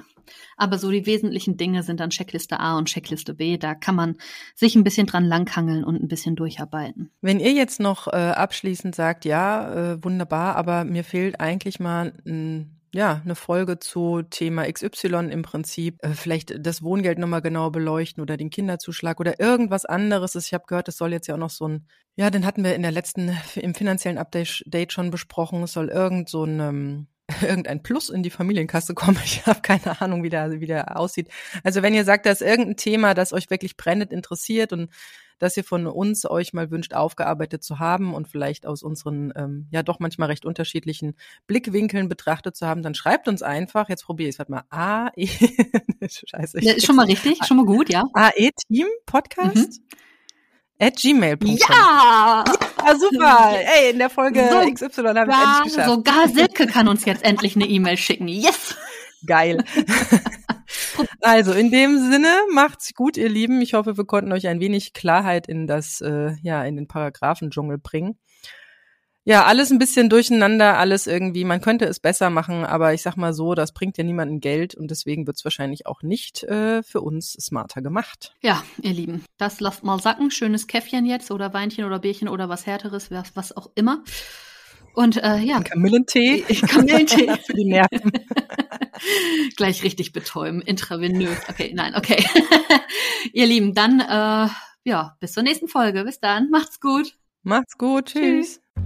aber 0.57 0.79
so 0.79 0.91
die 0.91 1.07
wesentlichen 1.07 1.57
Dinge 1.57 1.83
sind 1.83 2.01
dann 2.01 2.11
Checkliste 2.11 2.61
A 2.61 2.79
und 2.79 2.87
Checkliste 2.89 3.35
B. 3.35 3.59
Da 3.59 3.75
kann 3.75 3.95
man 3.95 4.17
sich 4.55 4.75
ein 4.77 4.85
bisschen 4.85 5.07
dran 5.07 5.25
langhangeln 5.25 5.85
und 5.85 6.03
ein 6.03 6.09
bisschen 6.09 6.37
durcharbeiten. 6.37 7.11
Wenn 7.21 7.41
ihr 7.41 7.53
jetzt 7.53 7.81
noch 7.81 8.09
äh, 8.09 8.17
abschließend 8.17 8.95
sagt, 8.95 9.25
ja, 9.25 9.93
äh, 9.93 10.05
wunderbar, 10.05 10.57
aber 10.57 10.85
mir 10.85 11.05
fehlt 11.05 11.41
eigentlich 11.41 11.81
mal 11.81 12.13
ein 12.27 12.77
ja, 12.97 13.21
eine 13.23 13.35
Folge 13.35 13.79
zu 13.79 14.23
Thema 14.23 14.71
XY 14.73 15.29
im 15.31 15.43
Prinzip, 15.43 16.03
äh, 16.03 16.11
vielleicht 16.15 16.55
das 16.67 16.83
Wohngeld 16.83 17.19
nochmal 17.19 17.43
genau 17.43 17.71
beleuchten 17.71 18.23
oder 18.23 18.39
den 18.39 18.49
Kinderzuschlag 18.49 19.21
oder 19.21 19.39
irgendwas 19.39 19.85
anderes. 19.85 20.35
Ich 20.35 20.55
habe 20.55 20.65
gehört, 20.67 20.89
es 20.89 20.97
soll 20.97 21.13
jetzt 21.13 21.27
ja 21.27 21.35
auch 21.35 21.39
noch 21.39 21.51
so 21.51 21.69
ein, 21.69 21.87
ja, 22.17 22.31
den 22.31 22.47
hatten 22.47 22.65
wir 22.65 22.75
in 22.75 22.81
der 22.81 22.93
letzten, 22.93 23.37
im 23.55 23.75
finanziellen 23.75 24.17
Update 24.17 24.93
schon 24.93 25.11
besprochen, 25.11 25.63
es 25.63 25.73
soll 25.73 25.89
irgend 25.89 26.31
so 26.31 26.45
ein, 26.45 26.61
ähm, 26.61 27.07
irgendein 27.43 27.83
Plus 27.83 28.09
in 28.09 28.23
die 28.23 28.31
Familienkasse 28.31 28.95
kommen. 28.95 29.19
Ich 29.25 29.47
habe 29.47 29.61
keine 29.61 30.01
Ahnung, 30.01 30.23
wie 30.23 30.31
der, 30.31 30.61
wie 30.61 30.67
der 30.67 30.99
aussieht. 30.99 31.29
Also 31.63 31.83
wenn 31.83 31.95
ihr 31.95 32.05
sagt, 32.05 32.27
da 32.27 32.31
ist 32.31 32.43
irgendein 32.43 32.77
Thema, 32.77 33.15
das 33.15 33.33
euch 33.33 33.51
wirklich 33.51 33.77
brennend 33.77 34.13
interessiert 34.13 34.73
und 34.73 34.91
dass 35.39 35.57
ihr 35.57 35.65
von 35.65 35.87
uns 35.87 36.29
euch 36.29 36.53
mal 36.53 36.71
wünscht, 36.71 36.95
aufgearbeitet 36.95 37.63
zu 37.63 37.79
haben 37.79 38.15
und 38.15 38.29
vielleicht 38.29 38.67
aus 38.67 38.83
unseren 38.83 39.33
ähm, 39.37 39.67
ja 39.71 39.83
doch 39.83 39.99
manchmal 39.99 40.29
recht 40.29 40.47
unterschiedlichen 40.47 41.15
Blickwinkeln 41.47 42.09
betrachtet 42.09 42.57
zu 42.57 42.67
haben, 42.67 42.83
dann 42.83 42.95
schreibt 42.95 43.29
uns 43.29 43.43
einfach, 43.43 43.89
jetzt 43.89 44.05
probiere 44.05 44.31
ich 44.31 44.39
es 44.39 44.49
mal, 44.49 44.65
A, 44.71 45.11
E, 45.15 45.29
scheiße. 46.09 46.63
Ja, 46.63 46.81
schon 46.81 46.97
mal 46.97 47.07
richtig, 47.07 47.39
schon 47.45 47.59
mal 47.59 47.67
gut, 47.67 47.91
ja. 47.91 48.05
AE 48.15 48.51
Team 48.69 48.87
Podcast. 49.05 49.81
Mhm. 49.81 49.99
At 50.79 50.97
gmail.com. 50.97 51.57
Ja! 51.57 52.45
ja! 52.47 52.67
Super! 52.95 53.51
Ey, 53.79 53.91
in 53.91 53.99
der 53.99 54.11
Folge 54.11 54.49
so 54.51 54.59
XY 54.59 55.03
haben 55.03 55.15
wir 55.15 55.21
endlich 55.23 55.75
geschafft. 55.75 55.91
Sogar 55.91 56.29
Silke 56.29 56.67
kann 56.67 56.89
uns 56.89 57.05
jetzt 57.05 57.25
endlich 57.25 57.57
eine 57.57 57.67
E-Mail 57.67 57.97
schicken. 57.97 58.29
Yes! 58.29 58.77
Geil. 59.27 59.65
also 61.21 61.53
in 61.53 61.71
dem 61.71 61.99
Sinne 62.11 62.29
macht's 62.53 62.95
gut, 62.95 63.17
ihr 63.17 63.29
Lieben. 63.29 63.61
Ich 63.61 63.75
hoffe, 63.75 63.97
wir 63.97 64.05
konnten 64.05 64.33
euch 64.33 64.47
ein 64.47 64.61
wenig 64.61 64.93
Klarheit 64.93 65.47
in 65.49 65.67
das, 65.67 66.01
äh, 66.01 66.33
ja, 66.43 66.65
in 66.65 66.77
den 66.77 66.87
Paragraphendschungel 66.87 67.79
bringen. 67.79 68.19
Ja, 69.29 69.45
alles 69.45 69.73
ein 69.73 69.81
bisschen 69.81 70.09
durcheinander, 70.09 70.79
alles 70.79 71.09
irgendwie, 71.09 71.45
man 71.45 71.61
könnte 71.61 71.85
es 71.87 71.99
besser 71.99 72.31
machen, 72.31 72.65
aber 72.65 72.95
ich 72.95 73.03
sag 73.03 73.17
mal 73.17 73.33
so, 73.33 73.57
das 73.57 73.73
bringt 73.73 73.99
ja 73.99 74.05
niemandem 74.05 74.39
Geld 74.39 74.77
und 74.77 74.89
deswegen 74.89 75.27
wird 75.27 75.37
es 75.37 75.45
wahrscheinlich 75.45 75.85
auch 75.85 76.03
nicht 76.03 76.45
äh, 76.45 76.85
für 76.85 77.01
uns 77.01 77.33
smarter 77.33 77.83
gemacht. 77.83 78.37
Ja, 78.41 78.63
ihr 78.83 78.93
Lieben, 78.93 79.25
das 79.37 79.59
lasst 79.59 79.83
mal 79.83 80.01
sacken. 80.01 80.31
Schönes 80.31 80.69
Käffchen 80.69 81.07
jetzt 81.07 81.33
oder 81.33 81.53
Weinchen 81.53 81.85
oder 81.85 81.99
Bierchen 81.99 82.29
oder 82.29 82.49
was 82.49 82.67
Härteres, 82.67 83.11
was, 83.11 83.35
was 83.35 83.57
auch 83.57 83.69
immer. 83.75 84.05
Und 84.95 85.17
äh, 85.17 85.39
ja. 85.39 85.61
Kamillentee. 85.61 86.43
Kamillentee. 86.69 87.37
für 87.47 87.55
die 87.55 87.65
Nerven. 87.65 88.13
Gleich 89.57 89.83
richtig 89.83 90.13
betäuben, 90.13 90.63
intravenös. 90.63 91.37
Okay, 91.49 91.73
nein, 91.75 91.97
okay. 91.97 92.25
ihr 93.33 93.47
Lieben, 93.47 93.75
dann 93.75 93.99
äh, 93.99 94.49
ja, 94.85 95.17
bis 95.19 95.33
zur 95.33 95.43
nächsten 95.43 95.67
Folge. 95.67 96.05
Bis 96.05 96.21
dann. 96.21 96.49
Macht's 96.51 96.79
gut. 96.79 97.17
Macht's 97.43 97.77
gut. 97.77 98.07
Tschüss. 98.07 98.61
Tschüss. 98.77 98.86